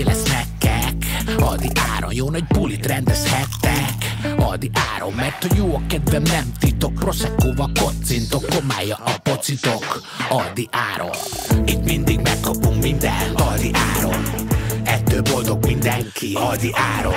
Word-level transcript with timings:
Snackek 0.00 0.94
Adi 1.38 1.68
áron 1.96 2.12
jó 2.12 2.30
nagy 2.30 2.44
bulit 2.44 2.86
rendezhettek. 2.86 3.94
Adi 4.36 4.70
áron, 4.94 5.12
mert 5.12 5.44
hogy 5.44 5.56
jó 5.56 5.74
a 5.74 5.80
kedvem 5.88 6.22
nem 6.22 6.52
titok. 6.58 6.94
Proseccoval 6.94 7.70
kocintok, 7.80 8.44
komája 8.46 8.96
a 8.96 9.12
pocitok. 9.22 10.02
Adi 10.28 10.68
áron 10.70 11.16
Itt 11.64 11.84
mindig 11.84 12.20
megkapunk 12.20 12.82
minden. 12.82 13.34
Adi 13.34 13.70
áron 13.96 14.24
Ettől 14.84 15.22
boldog 15.22 15.64
mindenki. 15.66 16.34
Aldi 16.34 16.70
áron 16.96 17.14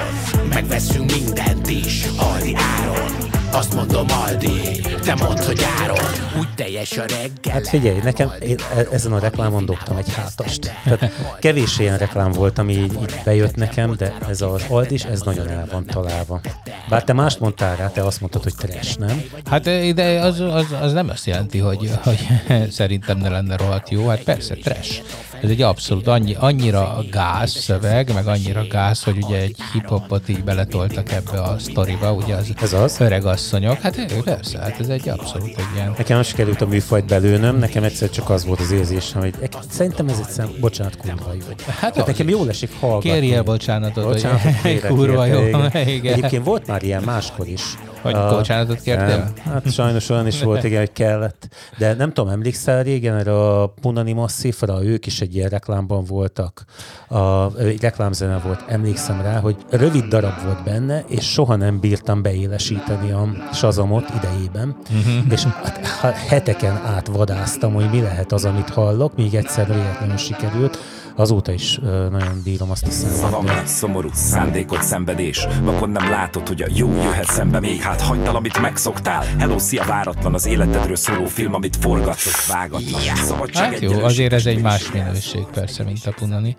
Megveszünk 0.50 1.12
mindent 1.12 1.70
is. 1.70 2.05
Aldi 2.18 2.55
áron 2.55 3.34
azt 3.56 3.74
mondom 3.74 4.06
Aldi, 4.10 4.82
te 5.04 5.16
mondd, 5.16 5.40
hogy 5.40 5.62
áron 5.82 5.98
Úgy 6.40 6.48
teljes 6.55 6.98
a 6.98 7.02
reggel 7.02 7.54
Hát 7.54 7.68
figyelj, 7.68 8.00
nekem 8.04 8.32
én 8.40 8.58
e- 8.76 8.88
ezen 8.92 9.14
a 9.14 9.20
reklámon 9.20 9.66
dobtam 9.66 9.98
egy 9.98 10.14
hátast. 10.14 10.72
Tehát 10.84 11.12
kevés 11.40 11.80
ilyen 11.80 11.98
reklám 11.98 12.32
volt, 12.32 12.58
ami 12.58 12.73
így, 12.73 12.94
így 13.02 13.22
bejött 13.23 13.55
nekem, 13.55 13.96
de 13.98 14.13
ez 14.30 14.41
az 14.41 14.63
Aldis, 14.70 15.04
ez 15.04 15.22
nagyon 15.22 15.49
el 15.49 15.68
van 15.72 15.86
találva. 15.86 16.41
Bár 16.90 17.04
te 17.04 17.13
mást 17.13 17.40
mondtál 17.40 17.76
rá, 17.76 17.88
te 17.90 18.04
azt 18.04 18.20
mondtad, 18.20 18.44
hogy 18.44 18.55
trash, 18.55 18.98
nem? 18.98 19.23
Hát 19.49 19.94
de 19.94 20.20
az, 20.20 20.40
az, 20.40 20.66
az 20.82 20.94
nem 20.94 21.10
azt 21.10 21.26
jelenti, 21.26 21.58
hogy, 21.58 21.91
hogy 22.04 22.27
szerintem 22.72 23.18
ne 23.18 23.30
lenne 23.30 23.58
rohadt 23.58 23.90
jó. 23.90 24.08
Hát 24.08 24.24
persze, 24.24 24.55
trash. 24.55 25.02
Ez 25.45 25.52
egy 25.52 25.62
abszolút 25.62 26.08
annyi, 26.08 26.35
annyira 26.40 27.04
gáz 27.12 27.52
szöveg, 27.52 28.13
meg 28.13 28.27
annyira 28.27 28.67
gáz, 28.70 29.04
hogy 29.04 29.17
ugye 29.23 29.38
egy 29.38 29.55
hip-hopot 29.73 30.30
így 30.30 30.44
beletoltak 30.44 31.12
ebbe 31.12 31.41
a 31.41 31.59
sztoriba, 31.59 32.13
ugye 32.13 32.35
az, 32.35 32.54
Ez 32.62 32.73
az? 32.73 32.99
öreg 32.99 33.26
asszonyok. 33.26 33.80
Hát 33.81 33.98
ő, 33.98 34.21
persze, 34.23 34.59
hát 34.59 34.80
ez 34.80 34.88
egy 34.88 35.09
abszolút 35.09 35.58
egy 35.58 35.66
ilyen 35.76 35.94
Nekem 35.98 36.18
most 36.18 36.35
került 36.35 36.62
a 36.62 36.66
műfajt 36.68 37.05
belőnöm, 37.05 37.58
nekem 37.58 37.84
egyszer 37.84 38.09
csak 38.09 38.30
az 38.30 38.45
volt 38.45 38.59
az 38.59 38.71
érzésem, 38.71 39.21
hogy 39.21 39.34
szerintem 39.70 40.08
ez 40.08 40.20
egyszer, 40.20 40.48
bocsánat, 40.59 40.98
kurva 40.98 41.34
jó. 41.34 41.46
Hát 41.68 41.91
Tehát 41.93 42.07
nekem 42.07 42.30
jól 42.30 42.49
esik 42.49 42.80
hallgatni. 42.80 43.09
Kérjél 43.09 43.43
bocsánatot, 43.43 44.04
Bocsánatot 44.04 44.52
hogy 44.62 44.82
kurva 44.96 45.26
jó. 45.26 45.41
Igen. 45.85 46.13
Egyébként 46.13 46.46
volt 46.46 46.68
már 46.68 46.84
ilyen 46.84 47.04
máskor 47.04 47.48
is. 47.48 47.62
Hogy 48.05 48.15
A- 48.15 48.29
bocsánatot 48.35 48.81
kértél? 48.81 49.05
Nem, 49.07 49.34
Hát 49.43 49.71
sajnos 49.71 50.09
olyan 50.09 50.27
is 50.27 50.43
volt, 50.43 50.63
igen, 50.63 50.79
hogy 50.79 50.91
kellett. 50.91 51.48
De 51.77 51.93
nem 51.93 52.13
tudom, 52.13 52.31
emlékszel 52.31 52.84
régen 52.84 53.15
erre 53.15 53.59
a 53.59 53.67
Punani 53.67 54.13
Masszifra, 54.13 54.84
ők 54.84 55.05
is 55.05 55.21
egy 55.21 55.35
ilyen 55.35 55.49
reklámban 55.49 56.03
voltak. 56.03 56.63
A, 57.07 57.55
egy 57.57 57.81
reklámzene 57.81 58.37
volt, 58.37 58.63
emlékszem 58.67 59.21
rá, 59.21 59.39
hogy 59.39 59.55
rövid 59.70 60.03
darab 60.03 60.43
volt 60.43 60.63
benne, 60.63 61.03
és 61.07 61.31
soha 61.31 61.55
nem 61.55 61.79
bírtam 61.79 62.21
beélesíteni 62.21 63.11
a 63.11 63.27
sazamot 63.53 64.06
idejében. 64.16 64.78
Uh-huh. 64.89 65.31
És 65.31 65.44
hát, 65.44 65.85
hát 65.85 66.17
heteken 66.17 66.81
át 66.85 67.07
vadáztam, 67.07 67.73
hogy 67.73 67.89
mi 67.89 68.01
lehet 68.01 68.31
az, 68.31 68.45
amit 68.45 68.69
hallok, 68.69 69.16
míg 69.16 69.35
egyszer 69.35 69.67
véletlenül 69.67 70.17
sikerült. 70.17 70.78
Azóta 71.16 71.52
is 71.52 71.80
ö, 71.84 72.09
nagyon 72.09 72.41
bírom 72.44 72.72
azt 72.72 72.88
a 72.88 72.90
Szavam 72.90 73.46
számot. 73.46 73.56
nagy, 73.56 73.68
szomorú, 73.68 74.09
szándékot 74.13 74.84
szenvedés 74.84 75.47
Vakon 75.63 75.90
nem 75.90 76.09
látod, 76.09 76.47
hogy 76.47 76.62
a 76.62 76.68
jó 76.74 76.94
jöhet 76.94 77.25
szembe 77.25 77.59
Még 77.59 77.81
hát 77.81 78.02
hagyd 78.02 78.28
amit 78.28 78.62
megszoktál 78.62 79.24
Hello, 79.38 79.59
szia, 79.59 79.84
váratlan 79.84 80.34
az 80.34 80.46
életedről 80.46 80.96
szóló 80.96 81.25
film 81.25 81.53
Amit 81.53 81.75
forgatok, 81.75 82.46
vágatlan 82.47 83.02
Szabadság 83.16 83.72
Hát 83.72 83.80
jó, 83.80 84.03
azért 84.03 84.34
ez 84.34 84.46
egy 84.46 84.62
más 84.62 84.91
minőség 84.91 85.46
persze, 85.53 85.84
mint 85.84 86.06
a 86.06 86.12
Punani. 86.12 86.56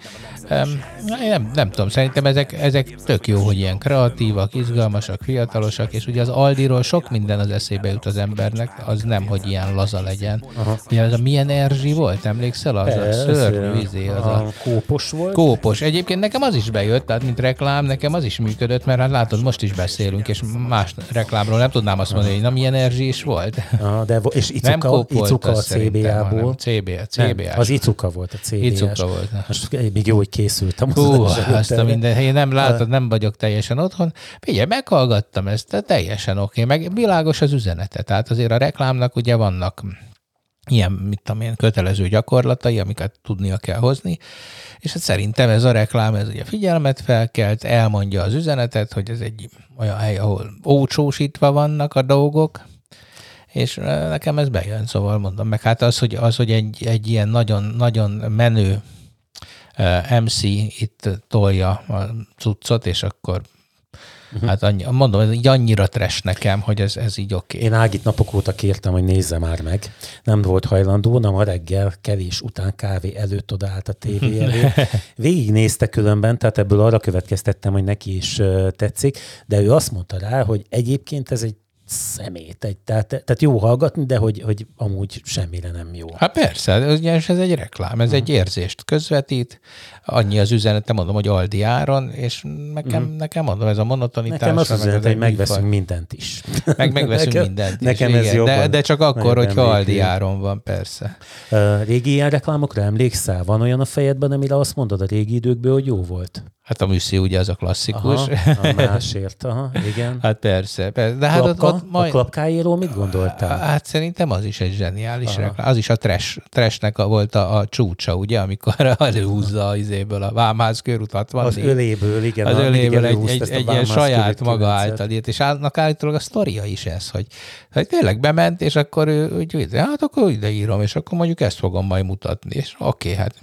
Um, 0.50 0.82
nem, 1.06 1.50
nem 1.54 1.70
tudom, 1.70 1.88
szerintem 1.88 2.26
ezek, 2.26 2.52
ezek 2.52 2.94
tök 3.04 3.26
jó, 3.26 3.40
hogy 3.40 3.56
ilyen 3.56 3.78
kreatívak, 3.78 4.54
izgalmasak, 4.54 5.20
fiatalosak, 5.22 5.92
és 5.92 6.06
ugye 6.06 6.20
az 6.20 6.28
Aldiról 6.28 6.82
sok 6.82 7.10
minden 7.10 7.38
az 7.38 7.50
eszébe 7.50 7.88
jut 7.88 8.06
az 8.06 8.16
embernek, 8.16 8.70
az 8.86 9.02
nem, 9.02 9.26
hogy 9.26 9.46
ilyen 9.46 9.74
laza 9.74 10.00
legyen. 10.00 10.44
Aha. 10.56 10.78
Ugye 10.90 11.02
az 11.02 11.12
a 11.12 11.18
milyen 11.22 11.48
erzsi 11.48 11.92
volt, 11.92 12.24
emlékszel? 12.24 12.76
Az 12.76 12.94
a 12.94 13.12
szörnyű 13.12 13.80
izé, 13.80 14.08
az 14.08 14.24
a 14.24 14.45
kópos 14.62 15.10
volt. 15.10 15.34
Kópos. 15.34 15.80
Egyébként 15.80 16.20
nekem 16.20 16.42
az 16.42 16.54
is 16.54 16.70
bejött, 16.70 17.06
tehát 17.06 17.22
mint 17.22 17.40
reklám, 17.40 17.84
nekem 17.84 18.14
az 18.14 18.24
is 18.24 18.38
működött, 18.38 18.84
mert 18.84 19.00
hát 19.00 19.10
látod, 19.10 19.42
most 19.42 19.62
is 19.62 19.72
beszélünk, 19.72 20.28
és 20.28 20.42
más 20.68 20.94
reklámról 21.12 21.58
nem 21.58 21.70
tudnám 21.70 21.98
azt 21.98 22.12
mondani, 22.12 22.34
hogy 22.34 22.42
na 22.42 22.50
milyen 22.50 22.74
erzsi 22.74 23.06
is 23.08 23.22
volt. 23.22 23.56
Ah, 23.80 24.04
de, 24.04 24.20
és 24.30 24.48
Nem 24.48 24.72
Icuka, 24.72 24.88
volt 24.88 25.10
Icuka 25.10 25.50
a 25.50 25.54
CBA-ból. 25.54 26.54
CBA, 26.54 26.90
Nem, 27.16 27.30
CBA. 27.30 27.52
az 27.56 27.68
Icuka 27.68 28.10
volt 28.10 28.32
a 28.32 28.38
CBA-s. 28.42 28.66
Icuka 28.66 29.06
volt. 29.06 29.30
Most 29.46 29.92
még 29.92 30.06
jó, 30.06 30.16
hogy 30.16 30.28
készültem. 30.28 30.92
Hú, 30.92 31.22
azt 31.52 31.70
a 31.70 31.84
minden, 31.84 32.16
én 32.16 32.32
nem 32.32 32.52
látod, 32.52 32.88
nem 32.88 33.08
vagyok 33.08 33.36
teljesen 33.36 33.78
otthon. 33.78 34.12
Figyelj, 34.40 34.66
meghallgattam 34.66 35.48
ezt, 35.48 35.84
teljesen 35.86 36.38
oké, 36.38 36.64
meg 36.64 36.94
világos 36.94 37.40
az 37.40 37.52
üzenete. 37.52 38.02
Tehát 38.02 38.30
azért 38.30 38.50
a 38.50 38.56
reklámnak 38.56 39.16
ugye 39.16 39.34
vannak 39.34 39.82
ilyen, 40.68 40.92
mit 40.92 41.20
tudom 41.24 41.40
én, 41.40 41.56
kötelező 41.56 42.08
gyakorlatai, 42.08 42.78
amiket 42.78 43.20
tudnia 43.22 43.56
kell 43.56 43.78
hozni, 43.78 44.18
és 44.78 44.92
hát 44.92 45.02
szerintem 45.02 45.48
ez 45.48 45.64
a 45.64 45.70
reklám, 45.70 46.14
ez 46.14 46.28
ugye 46.28 46.44
figyelmet 46.44 47.00
felkelt, 47.00 47.64
elmondja 47.64 48.22
az 48.22 48.34
üzenetet, 48.34 48.92
hogy 48.92 49.10
ez 49.10 49.20
egy 49.20 49.48
olyan 49.76 49.96
hely, 49.96 50.18
ahol 50.18 50.50
ócsósítva 50.64 51.52
vannak 51.52 51.94
a 51.94 52.02
dolgok, 52.02 52.60
és 53.52 53.74
nekem 53.84 54.38
ez 54.38 54.48
bejön, 54.48 54.86
szóval 54.86 55.18
mondom, 55.18 55.48
meg. 55.48 55.60
Hát 55.60 55.82
az, 55.82 55.98
hogy, 55.98 56.14
az, 56.14 56.36
hogy 56.36 56.50
egy, 56.50 56.86
egy 56.86 57.08
ilyen 57.08 57.28
nagyon, 57.28 57.62
nagyon 57.62 58.10
menő 58.10 58.82
MC 60.20 60.42
itt 60.80 61.08
tolja 61.28 61.70
a 61.70 62.10
cuccot, 62.36 62.86
és 62.86 63.02
akkor 63.02 63.42
uh-huh. 64.36 64.48
hát 64.48 64.62
annyi, 64.62 64.84
mondom, 64.90 65.20
ez 65.20 65.32
így 65.32 65.46
annyira 65.46 65.86
trash 65.86 66.24
nekem, 66.24 66.60
hogy 66.60 66.80
ez, 66.80 66.96
ez 66.96 67.18
így 67.18 67.34
oké. 67.34 67.56
Okay. 67.56 67.68
Én 67.68 67.74
Ágit 67.74 68.04
napok 68.04 68.34
óta 68.34 68.54
kértem, 68.54 68.92
hogy 68.92 69.04
nézze 69.04 69.38
már 69.38 69.60
meg. 69.60 69.94
Nem 70.24 70.42
volt 70.42 70.64
hajlandó, 70.64 71.18
nem 71.18 71.34
a 71.34 71.42
reggel 71.42 71.92
kevés 72.00 72.40
után 72.40 72.74
kávé 72.76 73.16
előtt 73.16 73.52
odaállt 73.52 73.88
a 73.88 73.92
tévé 73.92 74.40
elé. 74.44 74.72
Végignézte 75.16 75.86
különben, 75.86 76.38
tehát 76.38 76.58
ebből 76.58 76.80
arra 76.80 76.98
következtettem, 76.98 77.72
hogy 77.72 77.84
neki 77.84 78.16
is 78.16 78.40
tetszik, 78.70 79.18
de 79.46 79.60
ő 79.60 79.72
azt 79.72 79.92
mondta 79.92 80.18
rá, 80.18 80.42
hogy 80.42 80.64
egyébként 80.68 81.30
ez 81.30 81.42
egy 81.42 81.54
szemét, 81.86 82.64
egy, 82.64 82.76
tehát, 82.76 83.06
tehát 83.06 83.42
jó 83.42 83.58
hallgatni, 83.58 84.04
de 84.04 84.16
hogy, 84.16 84.40
hogy 84.40 84.66
amúgy 84.76 85.20
semmire 85.24 85.70
nem 85.70 85.94
jó. 85.94 86.06
Hát 86.14 86.32
persze, 86.32 86.92
ugyanis 86.92 87.28
ez 87.28 87.38
egy 87.38 87.54
reklám, 87.54 88.00
ez 88.00 88.12
egy 88.12 88.28
érzést 88.28 88.84
közvetít, 88.84 89.60
annyi 90.06 90.38
az 90.38 90.52
üzenete, 90.52 90.92
mondom, 90.92 91.14
hogy 91.14 91.28
Aldi 91.28 91.62
áron, 91.62 92.10
és 92.10 92.44
nekem, 92.72 93.02
uh-huh. 93.02 93.16
nekem 93.16 93.44
mondom, 93.44 93.68
ez 93.68 93.78
a 93.78 93.84
monotonitás. 93.84 94.40
Nekem 94.40 94.56
az 94.56 94.70
üzenet, 94.70 95.02
hogy 95.02 95.10
egy 95.10 95.16
megveszünk 95.16 95.58
műfaj. 95.58 95.76
mindent 95.78 96.12
is. 96.12 96.42
Meg 96.76 96.92
megveszünk 96.92 97.32
Nekem- 97.32 97.46
mindent 97.46 97.80
is, 97.80 97.86
Nekem 97.86 98.14
ez 98.14 98.32
igen, 98.32 98.44
de, 98.44 98.68
de 98.68 98.80
csak 98.80 99.00
akkor, 99.00 99.36
hogyha 99.36 99.62
Aldi 99.62 100.00
áron 100.00 100.40
van, 100.40 100.62
persze. 100.62 101.16
Ö, 101.50 101.82
Régi 101.82 102.10
ilyen 102.10 102.30
reklámokra 102.30 102.82
emlékszel? 102.82 103.44
Van 103.44 103.60
olyan 103.60 103.80
a 103.80 103.84
fejedben, 103.84 104.32
amire 104.32 104.56
azt 104.56 104.76
mondod 104.76 105.00
a 105.00 105.06
régi 105.06 105.34
időkből, 105.34 105.72
hogy 105.72 105.86
jó 105.86 106.02
volt? 106.02 106.42
Hát 106.66 106.82
a 106.82 106.86
műszi 106.86 107.18
ugye 107.18 107.38
az 107.38 107.48
a 107.48 107.54
klasszikus. 107.54 108.28
Aha, 108.28 108.68
a 108.68 108.72
másért, 108.86 109.44
aha, 109.44 109.70
igen. 109.86 110.18
Hát 110.22 110.38
persze, 110.38 110.90
persze. 110.90 111.16
De 111.16 111.28
hát 111.28 111.40
ott, 111.40 111.58
Klapka? 111.58 111.76
ott 111.76 111.90
majd... 111.90 112.08
A 112.08 112.10
klapkáéról 112.10 112.76
mit 112.76 112.94
gondoltál? 112.94 113.58
Hát 113.58 113.86
szerintem 113.86 114.30
az 114.30 114.44
is 114.44 114.60
egy 114.60 114.72
zseniális 114.72 115.36
reklám. 115.36 115.68
Az 115.68 115.76
is 115.76 115.88
a 115.88 115.96
trash, 115.96 116.38
trashnek 116.48 116.98
a, 116.98 117.06
volt 117.06 117.34
a, 117.34 117.56
a 117.56 117.66
csúcsa, 117.66 118.14
ugye, 118.14 118.40
amikor 118.40 118.96
előhúzza 118.98 119.66
az 119.66 119.90
izéből 119.96 120.22
a 120.22 120.32
Vámház 120.32 120.80
körutat. 120.80 121.30
Van 121.30 121.44
Az 121.44 121.56
öléből, 121.56 122.24
igen. 122.24 122.46
az 122.46 122.58
öléből 122.58 123.04
egy, 123.04 123.28
egy, 123.28 123.50
egy 123.50 123.68
ilyen 123.68 123.84
saját 123.84 124.40
maga 124.40 124.66
által 124.66 125.10
írt, 125.10 125.28
és 125.28 125.40
annak 125.40 125.78
állítólag 125.78 126.14
a 126.14 126.18
sztoria 126.18 126.64
is 126.64 126.86
ez, 126.86 127.10
hogy, 127.10 127.26
hogy 127.72 127.86
tényleg 127.86 128.20
bement, 128.20 128.60
és 128.60 128.76
akkor 128.76 129.08
ő 129.08 129.30
úgy, 129.36 129.68
hát 129.72 130.02
akkor 130.02 130.30
ide 130.30 130.50
írom, 130.50 130.82
és 130.82 130.96
akkor 130.96 131.18
mondjuk 131.18 131.40
ezt 131.40 131.58
fogom 131.58 131.86
majd 131.86 132.04
mutatni, 132.04 132.56
és 132.56 132.74
oké, 132.78 133.14
hát 133.14 133.34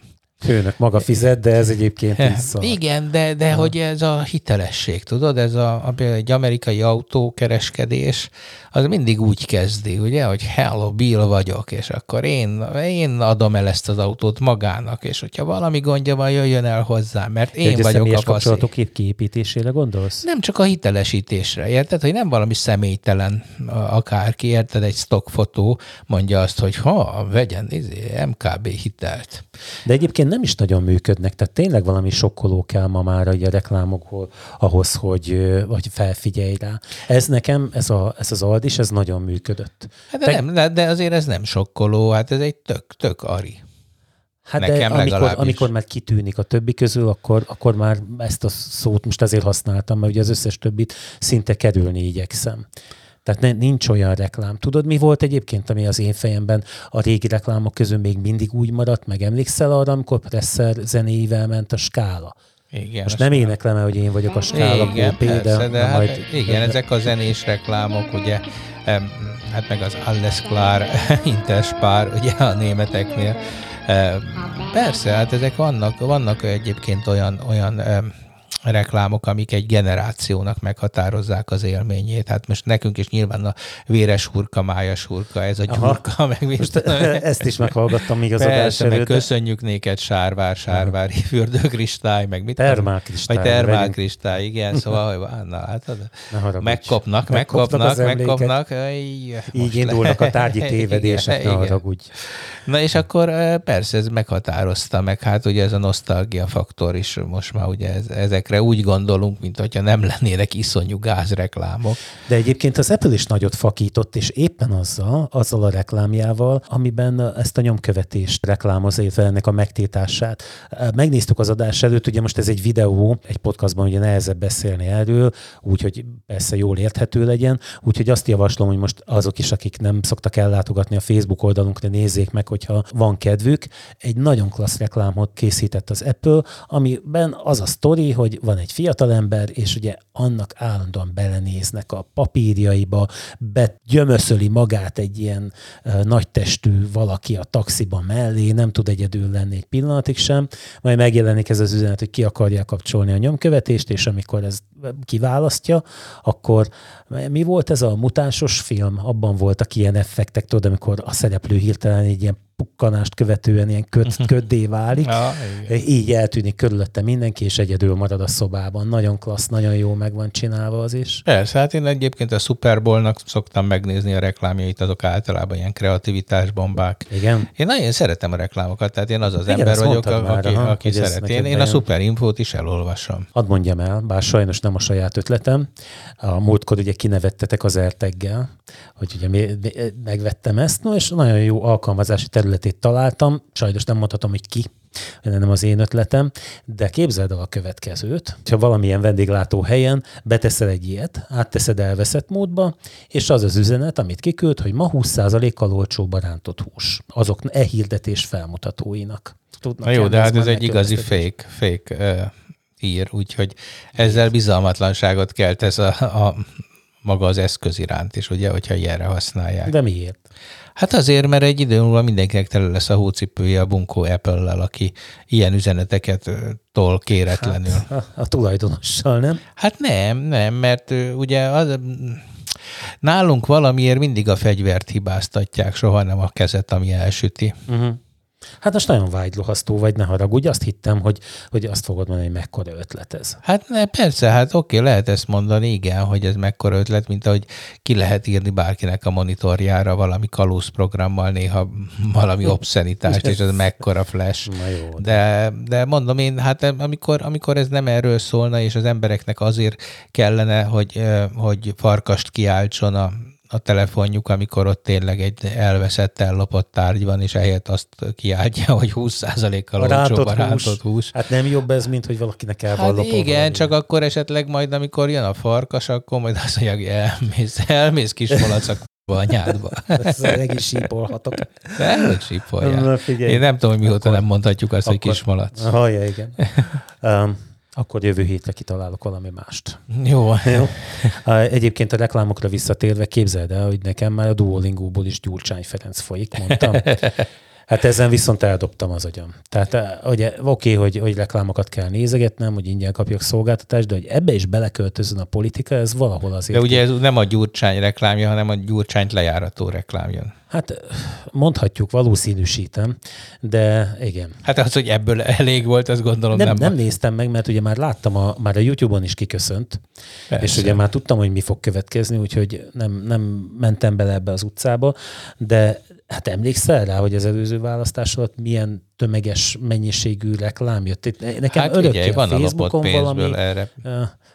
Főnök 0.43 0.77
maga 0.77 0.99
fizet, 0.99 1.39
de 1.39 1.51
ez 1.51 1.69
egyébként 1.69 2.17
vissza. 2.35 2.61
igen, 2.61 3.11
de, 3.11 3.33
de 3.33 3.53
hogy 3.53 3.77
ez 3.77 4.01
a 4.01 4.21
hitelesség, 4.23 5.03
tudod, 5.03 5.37
ez 5.37 5.53
a, 5.53 5.73
a 5.73 6.01
egy 6.01 6.31
amerikai 6.31 6.81
autókereskedés, 6.81 8.29
az 8.71 8.85
mindig 8.85 9.21
úgy 9.21 9.45
kezdi, 9.45 9.97
ugye, 9.97 10.25
hogy 10.25 10.41
hello, 10.43 10.91
Bill 10.91 11.19
vagyok, 11.19 11.71
és 11.71 11.89
akkor 11.89 12.23
én, 12.23 12.61
én 12.85 13.09
adom 13.19 13.55
el 13.55 13.67
ezt 13.67 13.89
az 13.89 13.97
autót 13.97 14.39
magának, 14.39 15.03
és 15.03 15.19
hogyha 15.19 15.45
valami 15.45 15.79
gondja 15.79 16.15
van, 16.15 16.31
jöjjön 16.31 16.65
el 16.65 16.81
hozzám, 16.81 17.31
mert 17.31 17.55
én 17.55 17.67
Egy 17.67 17.81
vagyok 17.81 18.05
a 18.07 18.09
faszi. 18.11 18.23
kapcsolatok 18.23 18.69
kép 18.69 18.91
kiépítésére 18.93 19.69
gondolsz? 19.69 20.23
Nem 20.23 20.39
csak 20.39 20.57
a 20.57 20.63
hitelesítésre, 20.63 21.67
érted? 21.69 22.01
Hogy 22.01 22.13
nem 22.13 22.29
valami 22.29 22.53
személytelen 22.53 23.43
a- 23.67 23.77
akárki, 23.95 24.47
érted? 24.47 24.83
Egy 24.83 24.95
stockfotó 24.95 25.79
mondja 26.05 26.41
azt, 26.41 26.59
hogy 26.59 26.75
ha, 26.75 27.27
vegyen 27.31 27.67
izé, 27.69 28.11
MKB 28.25 28.67
hitelt. 28.67 29.43
De 29.85 29.93
egyébként 29.93 30.29
nem 30.33 30.43
is 30.43 30.55
nagyon 30.55 30.83
működnek, 30.83 31.33
tehát 31.33 31.53
tényleg 31.53 31.83
valami 31.83 32.09
sokkoló 32.09 32.63
kell 32.63 32.87
ma 32.87 33.01
már 33.01 33.27
a 33.27 33.49
reklámokból 33.49 34.31
ahhoz, 34.59 34.93
hogy, 34.93 35.53
hogy 35.67 35.87
felfigyelj 35.91 36.55
rá. 36.59 36.79
Ez 37.07 37.25
nekem, 37.27 37.69
ez, 37.73 37.89
a, 37.89 38.15
ez 38.17 38.31
az 38.31 38.41
Aldis, 38.41 38.79
ez 38.79 38.89
nagyon 38.89 39.21
működött. 39.21 39.87
Hát 40.09 40.21
de, 40.21 40.25
Te- 40.25 40.41
nem, 40.41 40.73
de, 40.73 40.87
azért 40.87 41.13
ez 41.13 41.25
nem 41.25 41.43
sokkoló, 41.43 42.09
hát 42.09 42.31
ez 42.31 42.39
egy 42.39 42.55
tök, 42.55 42.93
tök 42.97 43.21
ari. 43.21 43.63
Hát 44.43 44.61
Nekem 44.61 44.77
de 44.93 44.99
amikor, 44.99 45.33
amikor 45.35 45.69
már 45.69 45.83
kitűnik 45.83 46.37
a 46.37 46.43
többi 46.43 46.73
közül, 46.73 47.07
akkor, 47.07 47.43
akkor 47.47 47.75
már 47.75 47.97
ezt 48.17 48.43
a 48.43 48.49
szót 48.49 49.05
most 49.05 49.21
azért 49.21 49.43
használtam, 49.43 49.99
mert 49.99 50.11
ugye 50.11 50.21
az 50.21 50.29
összes 50.29 50.57
többit 50.57 50.93
szinte 51.19 51.53
kerülni 51.53 52.03
igyekszem. 52.03 52.67
Tehát 53.23 53.41
ne, 53.41 53.51
nincs 53.51 53.89
olyan 53.89 54.13
reklám. 54.13 54.57
Tudod, 54.57 54.85
mi 54.85 54.97
volt 54.97 55.23
egyébként, 55.23 55.69
ami 55.69 55.87
az 55.87 55.99
én 55.99 56.13
fejemben 56.13 56.63
a 56.89 57.01
régi 57.01 57.27
reklámok 57.27 57.73
közül 57.73 57.97
még 57.97 58.17
mindig 58.17 58.53
úgy 58.53 58.71
maradt, 58.71 59.07
meg 59.07 59.21
emlékszel 59.21 59.71
arra, 59.71 59.91
amikor 59.91 60.19
Presser 60.19 60.75
zenéivel 60.75 61.47
ment 61.47 61.73
a 61.73 61.77
skála? 61.77 62.35
Igen, 62.71 63.03
Most 63.03 63.17
nem 63.17 63.31
éneklem 63.31 63.75
el, 63.75 63.83
hogy 63.83 63.95
én 63.95 64.11
vagyok 64.11 64.35
a 64.35 64.41
skála 64.41 64.89
igen, 64.91 65.11
kópé, 65.11 65.25
persze, 65.25 65.57
de, 65.57 65.67
de, 65.67 65.85
hát, 65.85 65.95
majd... 65.95 66.25
igen, 66.33 66.61
ezek 66.61 66.91
a 66.91 66.99
zenés 66.99 67.45
reklámok, 67.45 68.13
ugye, 68.13 68.39
hát 69.51 69.69
meg 69.69 69.81
az 69.81 69.97
Alles 70.05 70.41
klar 70.41 70.85
Interspár, 71.25 72.13
ugye 72.13 72.31
a 72.31 72.53
németeknél. 72.53 73.35
Persze, 74.73 75.11
hát 75.11 75.33
ezek 75.33 75.55
vannak, 75.55 75.99
vannak 75.99 76.43
egyébként 76.43 77.07
olyan, 77.07 77.39
olyan 77.49 77.81
reklámok, 78.63 79.25
amik 79.27 79.51
egy 79.51 79.65
generációnak 79.65 80.59
meghatározzák 80.59 81.51
az 81.51 81.63
élményét. 81.63 82.27
Hát 82.27 82.47
most 82.47 82.65
nekünk 82.65 82.97
is 82.97 83.09
nyilván 83.09 83.45
a 83.45 83.53
véres 83.87 84.25
hurka, 84.25 84.61
májas 84.61 85.05
hurka, 85.05 85.43
ez 85.43 85.59
a 85.59 85.63
Aha. 85.67 85.85
gyurka, 85.87 86.25
meg 86.39 86.41
mit 86.41 86.57
Most 86.57 86.75
ezt 86.75 87.43
is 87.45 87.57
meghallgattam 87.57 88.19
még 88.19 88.33
az 88.33 88.41
adás 88.41 88.55
Persze, 88.55 88.83
meg 88.83 88.93
előtt. 88.93 89.07
köszönjük 89.07 89.61
néked, 89.61 89.99
sárvár, 89.99 90.55
sárvári 90.55 91.13
fürdőkristály, 91.13 92.25
meg 92.25 92.43
mit. 92.43 92.55
Termálkristály, 92.55 93.35
Vagy 93.37 93.45
termálkristály, 93.45 94.43
igen, 94.45 94.75
szóval, 94.77 95.17
hogy 95.17 95.27
na, 95.47 95.57
hát 95.57 95.83
az- 95.87 96.59
megkapnak, 96.59 97.29
Megkapnak 97.29 97.97
megkapnak. 97.97 98.67
Így, 98.93 99.37
Így 99.51 99.75
indulnak 99.75 100.21
a 100.21 100.29
tárgyi 100.29 100.59
tévedések, 100.73 101.39
Igen, 101.39 101.51
ne 101.51 101.57
haragudj. 101.57 102.03
Na 102.65 102.79
és 102.79 102.95
akkor 102.95 103.29
eh, 103.29 103.57
persze 103.57 103.97
ez 103.97 104.07
meghatározta, 104.07 105.01
meg 105.01 105.21
hát 105.21 105.45
ugye 105.45 105.63
ez 105.63 105.73
a 105.73 105.77
nosztalgia 105.77 106.47
faktor 106.47 106.95
is 106.95 107.19
most 107.27 107.53
már 107.53 107.67
ugye 107.67 107.93
ez, 107.93 108.09
ezekre 108.53 108.69
úgy 108.69 108.81
gondolunk, 108.81 109.39
mint 109.39 109.59
hogyha 109.59 109.81
nem 109.81 110.03
lennének 110.03 110.53
iszonyú 110.53 110.99
gázreklámok. 110.99 111.95
De 112.27 112.35
egyébként 112.35 112.77
az 112.77 112.91
Apple 112.91 113.13
is 113.13 113.25
nagyot 113.25 113.55
fakított, 113.55 114.15
és 114.15 114.29
éppen 114.29 114.71
azzal, 114.71 115.27
azzal 115.31 115.63
a 115.63 115.69
reklámjával, 115.69 116.61
amiben 116.67 117.33
ezt 117.37 117.57
a 117.57 117.61
nyomkövetést 117.61 118.45
reklámoz, 118.45 118.97
illetve 118.97 119.23
ennek 119.23 119.47
a 119.47 119.51
megtétását. 119.51 120.43
Megnéztük 120.95 121.39
az 121.39 121.49
adás 121.49 121.83
előtt, 121.83 122.07
ugye 122.07 122.21
most 122.21 122.37
ez 122.37 122.49
egy 122.49 122.61
videó, 122.61 123.19
egy 123.27 123.37
podcastban 123.37 123.87
ugye 123.87 123.99
nehezebb 123.99 124.37
beszélni 124.37 124.85
erről, 124.85 125.31
úgyhogy 125.61 126.05
persze 126.25 126.55
jól 126.55 126.77
érthető 126.77 127.25
legyen, 127.25 127.59
úgyhogy 127.81 128.09
azt 128.09 128.27
javaslom, 128.27 128.67
hogy 128.67 128.77
most 128.77 129.03
azok 129.05 129.39
is, 129.39 129.51
akik 129.51 129.79
nem 129.79 130.01
szoktak 130.01 130.35
ellátogatni 130.35 130.95
a 130.95 130.99
Facebook 130.99 131.43
oldalunkra, 131.43 131.89
nézzék 131.89 132.31
meg, 132.31 132.47
hogyha 132.47 132.83
van 132.91 133.17
kedvük. 133.17 133.65
Egy 133.97 134.15
nagyon 134.15 134.49
klassz 134.49 134.77
reklámot 134.77 135.31
készített 135.33 135.89
az 135.89 136.01
Apple, 136.01 136.41
amiben 136.65 137.35
az 137.43 137.61
a 137.61 137.65
sztori, 137.65 138.11
hogy 138.11 138.39
van 138.43 138.57
egy 138.57 138.71
fiatalember, 138.71 139.49
és 139.53 139.75
ugye 139.75 139.95
annak 140.11 140.53
állandóan 140.55 141.11
belenéznek 141.13 141.91
a 141.91 142.09
papírjaiba, 142.13 143.07
begyömöszöli 143.39 144.47
magát 144.47 144.97
egy 144.97 145.19
ilyen 145.19 145.53
nagytestű 146.03 146.91
valaki 146.91 147.35
a 147.35 147.43
taxiban 147.43 148.03
mellé, 148.03 148.51
nem 148.51 148.71
tud 148.71 148.89
egyedül 148.89 149.31
lenni 149.31 149.55
egy 149.55 149.65
pillanatig 149.65 150.17
sem, 150.17 150.47
majd 150.81 150.97
megjelenik 150.97 151.49
ez 151.49 151.59
az 151.59 151.73
üzenet, 151.73 151.99
hogy 151.99 152.09
ki 152.09 152.23
akarja 152.23 152.65
kapcsolni 152.65 153.11
a 153.11 153.17
nyomkövetést, 153.17 153.89
és 153.89 154.07
amikor 154.07 154.43
ez 154.43 154.59
kiválasztja, 155.03 155.83
akkor 156.21 156.69
mi 157.29 157.43
volt 157.43 157.69
ez 157.69 157.81
a 157.81 157.95
mutánsos 157.95 158.59
film? 158.59 158.99
Abban 159.03 159.35
voltak 159.35 159.75
ilyen 159.75 159.95
effektek, 159.95 160.45
tudod, 160.45 160.65
amikor 160.65 161.01
a 161.05 161.13
szereplő 161.13 161.57
hirtelen 161.57 162.03
egy 162.03 162.21
ilyen 162.21 162.37
pukkanást 162.55 163.15
követően 163.15 163.69
ilyen 163.69 163.85
köd, 163.89 164.25
köddé 164.25 164.65
válik. 164.65 165.05
Ja, 165.05 165.31
igen. 165.69 165.87
Így 165.87 166.11
eltűnik 166.11 166.55
körülötte 166.55 167.01
mindenki, 167.01 167.45
és 167.45 167.57
egyedül 167.59 167.95
marad 167.95 168.21
a 168.21 168.27
szobában. 168.27 168.87
Nagyon 168.87 169.17
klassz, 169.19 169.47
nagyon 169.47 169.75
jó 169.75 169.93
meg 169.93 170.13
van 170.13 170.31
csinálva 170.31 170.79
az 170.79 170.93
is. 170.93 171.21
Persze, 171.23 171.59
hát 171.59 171.73
én 171.73 171.85
egyébként 171.85 172.31
a 172.31 172.39
Super 172.39 172.81
Bowl-nak 172.81 173.19
szoktam 173.25 173.65
megnézni 173.65 174.13
a 174.13 174.19
reklámjait, 174.19 174.81
azok 174.81 175.03
általában 175.03 175.57
ilyen 175.57 175.73
kreativitás 175.73 176.51
bombák. 176.51 177.05
Igen. 177.11 177.49
Én 177.55 177.65
nagyon 177.65 177.91
szeretem 177.91 178.31
a 178.31 178.35
reklámokat, 178.35 178.91
tehát 178.93 179.09
én 179.09 179.21
az 179.21 179.33
az 179.33 179.47
Igen, 179.47 179.59
ember 179.59 179.77
vagyok, 179.77 180.05
a- 180.05 180.21
már, 180.21 180.37
aki, 180.45 180.55
aha, 180.55 180.69
aki 180.69 180.91
szeret. 180.91 181.29
Én, 181.29 181.45
én 181.45 181.59
a. 181.59 181.65
Super 181.65 182.01
Infót 182.01 182.39
is 182.39 182.53
elolvasom. 182.53 183.27
Hadd 183.31 183.47
mondjam 183.47 183.79
el, 183.79 183.99
bár 183.99 184.21
sajnos 184.21 184.59
nem 184.59 184.75
a 184.75 184.79
saját 184.79 185.17
ötletem. 185.17 185.67
A 186.17 186.39
múltkor 186.39 186.77
ugye 186.77 186.91
kinevettetek 186.91 187.63
az 187.63 187.75
erteggel, 187.75 188.49
hogy 188.95 189.13
ugye 189.21 189.47
megvettem 190.03 190.57
ezt, 190.57 190.83
no, 190.83 190.95
és 190.95 191.09
nagyon 191.09 191.39
jó 191.39 191.63
alkalmazási 191.63 192.27
területét 192.43 192.75
találtam. 192.75 193.41
Sajnos 193.53 193.83
nem 193.83 193.97
mondhatom, 193.97 194.29
hogy 194.29 194.47
ki, 194.47 194.65
nem 195.21 195.49
az 195.49 195.63
én 195.63 195.79
ötletem, 195.79 196.31
de 196.65 196.89
képzeld 196.89 197.31
el 197.31 197.39
a 197.39 197.45
következőt, 197.45 198.37
ha 198.49 198.57
valamilyen 198.57 199.01
vendéglátó 199.01 199.61
helyen 199.61 200.03
beteszel 200.23 200.67
egy 200.67 200.87
ilyet, 200.87 201.25
átteszed 201.29 201.79
elveszett 201.79 202.29
módba, 202.29 202.75
és 203.07 203.29
az 203.29 203.43
az 203.43 203.55
üzenet, 203.55 203.99
amit 203.99 204.19
kiküld, 204.19 204.59
hogy 204.59 204.73
ma 204.73 204.89
20%-kal 204.93 205.73
olcsóbb 205.73 206.13
a 206.13 206.19
rántott 206.19 206.61
hús. 206.61 207.01
Azok 207.07 207.39
e-hirdetés 207.51 208.25
felmutatóinak. 208.25 209.35
Tudnak 209.59 209.85
Na 209.85 209.93
jó, 209.93 210.07
de 210.07 210.19
hát 210.19 210.35
ez 210.35 210.47
egy 210.47 210.63
igazi 210.63 210.95
fake, 210.95 211.45
fake 211.47 211.95
uh, 211.95 212.31
ír, 212.79 213.07
úgyhogy 213.11 213.55
ezzel 213.93 214.29
bizalmatlanságot 214.29 215.31
kelt 215.31 215.61
ez 215.61 215.79
a, 215.79 215.87
a 215.99 216.35
maga 217.01 217.25
az 217.25 217.37
eszköz 217.37 217.79
iránt 217.79 218.15
is, 218.15 218.29
ugye, 218.29 218.49
hogyha 218.49 218.73
ilyenre 218.73 219.05
használják. 219.05 219.69
De 219.69 219.81
miért? 219.81 220.17
Hát 220.73 220.93
azért, 220.93 221.27
mert 221.27 221.43
egy 221.43 221.59
idő 221.59 221.81
múlva 221.81 222.01
mindenkinek 222.01 222.47
tele 222.47 222.67
lesz 222.67 222.89
a 222.89 222.95
hócipője 222.95 223.61
a 223.61 223.65
bunkó 223.65 224.03
Apple-lel, 224.03 224.61
aki 224.61 224.91
ilyen 225.27 225.53
üzeneteket 225.53 226.27
ö, 226.27 226.49
tol 226.71 226.99
kéretlenül. 226.99 227.71
Hát, 227.71 227.91
A, 227.91 228.21
a 228.21 228.27
tulajdonossal, 228.27 229.19
nem? 229.19 229.39
hát 229.55 229.79
nem, 229.79 230.17
nem, 230.17 230.53
mert 230.53 230.93
ugye 231.15 231.41
az, 231.41 231.79
nálunk 232.99 233.45
valamiért 233.45 233.99
mindig 233.99 234.29
a 234.29 234.35
fegyvert 234.35 234.89
hibáztatják, 234.89 235.75
soha 235.75 236.03
nem 236.03 236.19
a 236.19 236.29
kezet, 236.29 236.71
ami 236.71 236.91
elsüti. 236.91 237.53
Uh-huh. 237.67 237.93
Hát 238.63 238.73
most 238.73 238.87
nagyon 238.87 239.09
vágylohasztó 239.09 239.77
vagy, 239.77 239.95
ne 239.95 240.03
haragudj. 240.03 240.47
Azt 240.47 240.63
hittem, 240.63 241.01
hogy, 241.01 241.19
hogy 241.49 241.65
azt 241.65 241.85
fogod 241.85 242.07
mondani, 242.07 242.27
hogy 242.27 242.37
mekkora 242.37 242.71
ötlet 242.71 243.13
ez. 243.13 243.37
Hát 243.41 243.69
ne, 243.69 243.85
persze, 243.85 244.29
hát 244.29 244.53
oké, 244.53 244.77
lehet 244.77 245.09
ezt 245.09 245.27
mondani, 245.27 245.71
igen, 245.71 246.03
hogy 246.03 246.25
ez 246.25 246.35
mekkora 246.35 246.77
ötlet, 246.77 247.07
mint 247.07 247.25
ahogy 247.25 247.45
ki 247.81 247.95
lehet 247.95 248.27
írni 248.27 248.49
bárkinek 248.49 249.05
a 249.05 249.09
monitorjára 249.09 249.95
valami 249.95 250.27
kalóz 250.27 250.67
programmal 250.67 251.29
néha 251.29 251.69
valami 252.13 252.45
obszenitást, 252.45 253.27
és 253.27 253.39
ez 253.39 253.55
mekkora 253.55 254.03
flash. 254.03 254.49
Jó. 254.71 254.99
De, 254.99 255.51
de 255.65 255.85
mondom 255.85 256.17
én, 256.17 256.39
hát 256.39 256.63
amikor, 256.63 257.21
amikor 257.21 257.57
ez 257.57 257.67
nem 257.67 257.87
erről 257.87 258.17
szólna, 258.17 258.59
és 258.59 258.75
az 258.75 258.85
embereknek 258.85 259.41
azért 259.41 259.81
kellene, 260.11 260.63
hogy, 260.63 261.03
hogy 261.35 261.73
farkast 261.77 262.29
kiáltson 262.29 262.95
a, 262.95 263.11
a 263.53 263.57
telefonjuk, 263.57 264.29
amikor 264.29 264.67
ott 264.67 264.83
tényleg 264.83 265.21
egy 265.21 265.45
elveszett, 265.55 266.19
ellopott 266.19 266.71
tárgy 266.71 267.05
van, 267.05 267.21
és 267.21 267.35
ehelyett 267.35 267.67
azt 267.67 267.87
kiáltja, 268.15 268.73
hogy 268.73 268.91
20%-kal 268.95 269.81
A 269.81 269.99
olcsóbb 269.99 270.25
a 270.25 270.33
rántott 270.33 270.81
hús. 270.81 271.11
Hát 271.13 271.29
nem 271.29 271.45
jobb 271.45 271.71
ez, 271.71 271.87
mint 271.87 272.05
hogy 272.05 272.17
valakinek 272.17 272.63
el 272.63 272.75
van 272.75 272.95
Hát 272.95 273.05
igen, 273.05 273.25
valami. 273.35 273.51
csak 273.51 273.71
akkor 273.71 274.03
esetleg 274.03 274.47
majd, 274.47 274.73
amikor 274.73 275.09
jön 275.09 275.23
a 275.23 275.33
farkas, 275.33 275.89
akkor 275.89 276.19
majd 276.19 276.35
azt 276.43 276.59
mondják, 276.61 276.77
hogy 276.77 276.85
elmész, 276.87 277.59
elmész 277.67 278.11
kis 278.13 278.29
malac 278.39 278.67
a 278.73 278.75
anyádba. 279.05 279.69
Ezzel 279.87 280.37
meg 280.37 280.53
is 280.53 280.65
sípolhatok. 280.65 281.33
Nem, 281.77 282.05
hogy 282.05 282.21
sípolják. 282.21 282.81
Na, 282.81 282.97
figyelj. 282.97 283.31
Én 283.31 283.39
nem 283.39 283.57
tudom, 283.57 283.71
hogy 283.75 283.79
mióta 283.85 283.95
Akkor- 283.95 284.11
nem 284.11 284.23
mondhatjuk 284.23 284.71
azt, 284.73 284.87
hogy 284.87 284.95
akkor- 284.95 285.11
kis 285.11 285.23
malac. 285.23 285.61
Hallja, 285.63 286.05
igen. 286.05 286.33
Um, 287.01 287.37
akkor 287.73 288.03
jövő 288.03 288.23
hétre 288.23 288.51
kitalálok 288.51 289.03
valami 289.03 289.29
mást. 289.29 289.79
Jó. 290.03 290.33
Jó. 290.45 290.67
Egyébként 291.33 291.93
a 291.93 291.97
reklámokra 291.97 292.49
visszatérve 292.49 293.05
képzeld 293.05 293.51
el, 293.51 293.65
hogy 293.65 293.79
nekem 293.83 294.13
már 294.13 294.27
a 294.27 294.33
Duolingóból 294.33 295.05
is 295.05 295.19
Gyurcsány 295.19 295.63
Ferenc 295.63 295.99
folyik, 295.99 296.37
mondtam. 296.37 296.75
Hát 297.65 297.83
ezen 297.83 298.09
viszont 298.09 298.43
eldobtam 298.43 298.91
az 298.91 299.05
agyam. 299.05 299.33
Tehát 299.49 299.73
eh, 299.73 299.91
ugye 300.05 300.33
oké, 300.41 300.73
hogy, 300.73 300.97
hogy 300.97 301.15
reklámokat 301.15 301.69
kell 301.69 301.89
nézegetnem, 301.89 302.53
hogy 302.53 302.67
ingyen 302.67 302.91
kapjak 302.91 303.21
szolgáltatást, 303.21 303.87
de 303.87 303.95
hogy 303.95 304.05
ebbe 304.05 304.33
is 304.33 304.45
beleköltözön 304.45 305.19
a 305.19 305.23
politika, 305.23 305.75
ez 305.75 305.93
valahol 305.93 306.33
azért. 306.33 306.59
De 306.59 306.65
ugye 306.65 306.81
ez 306.81 306.99
nem 306.99 307.17
a 307.17 307.23
Gyurcsány 307.23 307.79
reklámja, 307.79 308.27
hanem 308.27 308.49
a 308.49 308.55
Gyurcsányt 308.55 309.13
lejárató 309.13 309.69
reklámja. 309.69 310.33
Hát 310.53 310.81
mondhatjuk, 311.31 311.91
valószínűsítem, 311.91 312.97
de 313.39 313.97
igen. 314.01 314.29
Hát 314.41 314.57
az, 314.57 314.73
hogy 314.73 314.87
ebből 314.87 315.21
elég 315.21 315.65
volt, 315.65 315.89
azt 315.89 316.01
gondolom 316.01 316.37
Nem, 316.37 316.47
nem. 316.47 316.55
nem, 316.55 316.73
nem 316.73 316.83
néztem 316.83 317.13
meg, 317.13 317.29
mert 317.29 317.47
ugye 317.47 317.61
már 317.61 317.77
láttam, 317.77 318.15
a, 318.15 318.35
már 318.39 318.57
a 318.57 318.59
YouTube-on 318.59 319.03
is 319.03 319.13
kiköszönt, 319.13 319.81
Persze. 320.29 320.45
és 320.45 320.57
ugye 320.57 320.73
már 320.73 320.89
tudtam, 320.89 321.17
hogy 321.17 321.31
mi 321.31 321.41
fog 321.41 321.59
következni, 321.59 322.17
úgyhogy 322.17 322.67
nem, 322.71 323.03
nem 323.07 323.21
mentem 323.59 323.95
bele 323.95 324.13
ebbe 324.13 324.31
az 324.31 324.43
utcába, 324.43 324.93
de 325.37 325.81
hát 326.13 326.27
emlékszel 326.27 326.85
rá, 326.85 326.97
hogy 326.97 327.15
az 327.15 327.25
előző 327.25 327.59
választás 327.59 328.15
alatt 328.15 328.39
milyen 328.41 328.87
tömeges 328.95 329.57
mennyiségű 329.61 330.35
reklám 330.35 330.85
jött? 330.85 331.19
Nekem 331.39 331.61
hát 331.61 331.75
örökké 331.75 331.87
figyelj, 331.87 332.09
a 332.09 332.13
van 332.13 332.27
Facebookon 332.27 332.91
valami, 332.91 333.33
erre. 333.35 333.69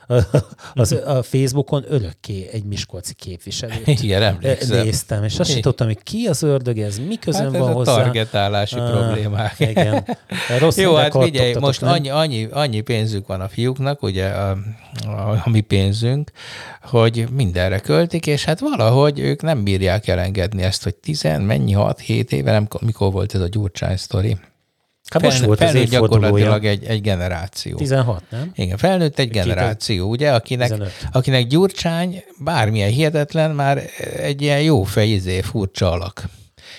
az, 0.74 0.92
a 0.92 1.22
Facebookon 1.22 1.84
örökké 1.88 2.48
egy 2.52 2.64
miskolci 2.64 3.14
képviselő. 3.14 3.72
Igen, 4.02 4.22
emlékszem. 4.22 4.84
Néztem, 4.84 5.24
és 5.24 5.38
azt 5.38 5.50
sem 5.50 5.60
tudtam, 5.60 5.86
hogy 5.86 6.02
ki 6.02 6.26
az 6.26 6.42
ördög 6.42 6.78
ez, 6.78 6.98
mi 6.98 7.16
közön 7.16 7.44
Hát 7.44 7.54
ez 7.54 7.60
van 7.60 7.70
a 7.70 7.72
hozzá. 7.72 7.94
targetálási 7.94 8.78
Ah, 8.78 8.90
problémák. 8.90 9.54
Igen. 9.58 10.06
Rossz 10.60 10.76
Jó, 10.76 10.94
hát 10.94 11.16
figyelj, 11.22 11.54
most 11.54 11.80
nem? 11.80 11.90
annyi, 11.92 12.08
annyi, 12.08 12.48
annyi 12.50 12.80
pénzük 12.80 13.26
van 13.26 13.40
a 13.40 13.48
fiúknak, 13.48 14.02
ugye 14.02 14.26
a, 14.26 14.56
a, 15.06 15.30
a 15.44 15.48
mi 15.50 15.60
pénzünk, 15.60 16.30
hogy 16.82 17.26
mindenre 17.32 17.78
költik, 17.78 18.26
és 18.26 18.44
hát 18.44 18.60
valahogy 18.60 19.18
ők 19.18 19.42
nem 19.42 19.64
bírják 19.64 20.08
elengedni 20.08 20.62
ezt, 20.62 20.82
hogy 20.82 20.94
tizen, 20.94 21.42
mennyi, 21.42 21.74
6-7 21.76 22.30
éve, 22.30 22.50
nem, 22.52 22.68
mikor 22.80 23.12
volt 23.12 23.34
ez 23.34 23.40
a 23.40 23.48
Gyurcsány 23.48 23.96
sztori. 23.96 24.36
Hát 25.10 25.22
most 25.22 25.40
volt 25.44 25.60
az 25.60 25.70
felnőtt 25.70 25.92
évfordulója. 25.92 26.28
gyakorlatilag 26.28 26.64
egy, 26.64 26.84
egy 26.84 27.00
generáció. 27.00 27.76
16, 27.76 28.22
nem? 28.30 28.50
Igen, 28.54 28.76
felnőtt 28.76 29.18
egy 29.18 29.30
generáció, 29.30 30.08
ugye, 30.08 30.32
akinek, 30.32 30.68
15. 30.68 30.92
akinek 31.12 31.46
Gyurcsány 31.46 32.24
bármilyen 32.38 32.90
hihetetlen, 32.90 33.50
már 33.50 33.82
egy 34.16 34.42
ilyen 34.42 34.62
jó 34.62 34.82
fejizé, 34.82 35.40
furcsa 35.40 35.90
alak. 35.90 36.24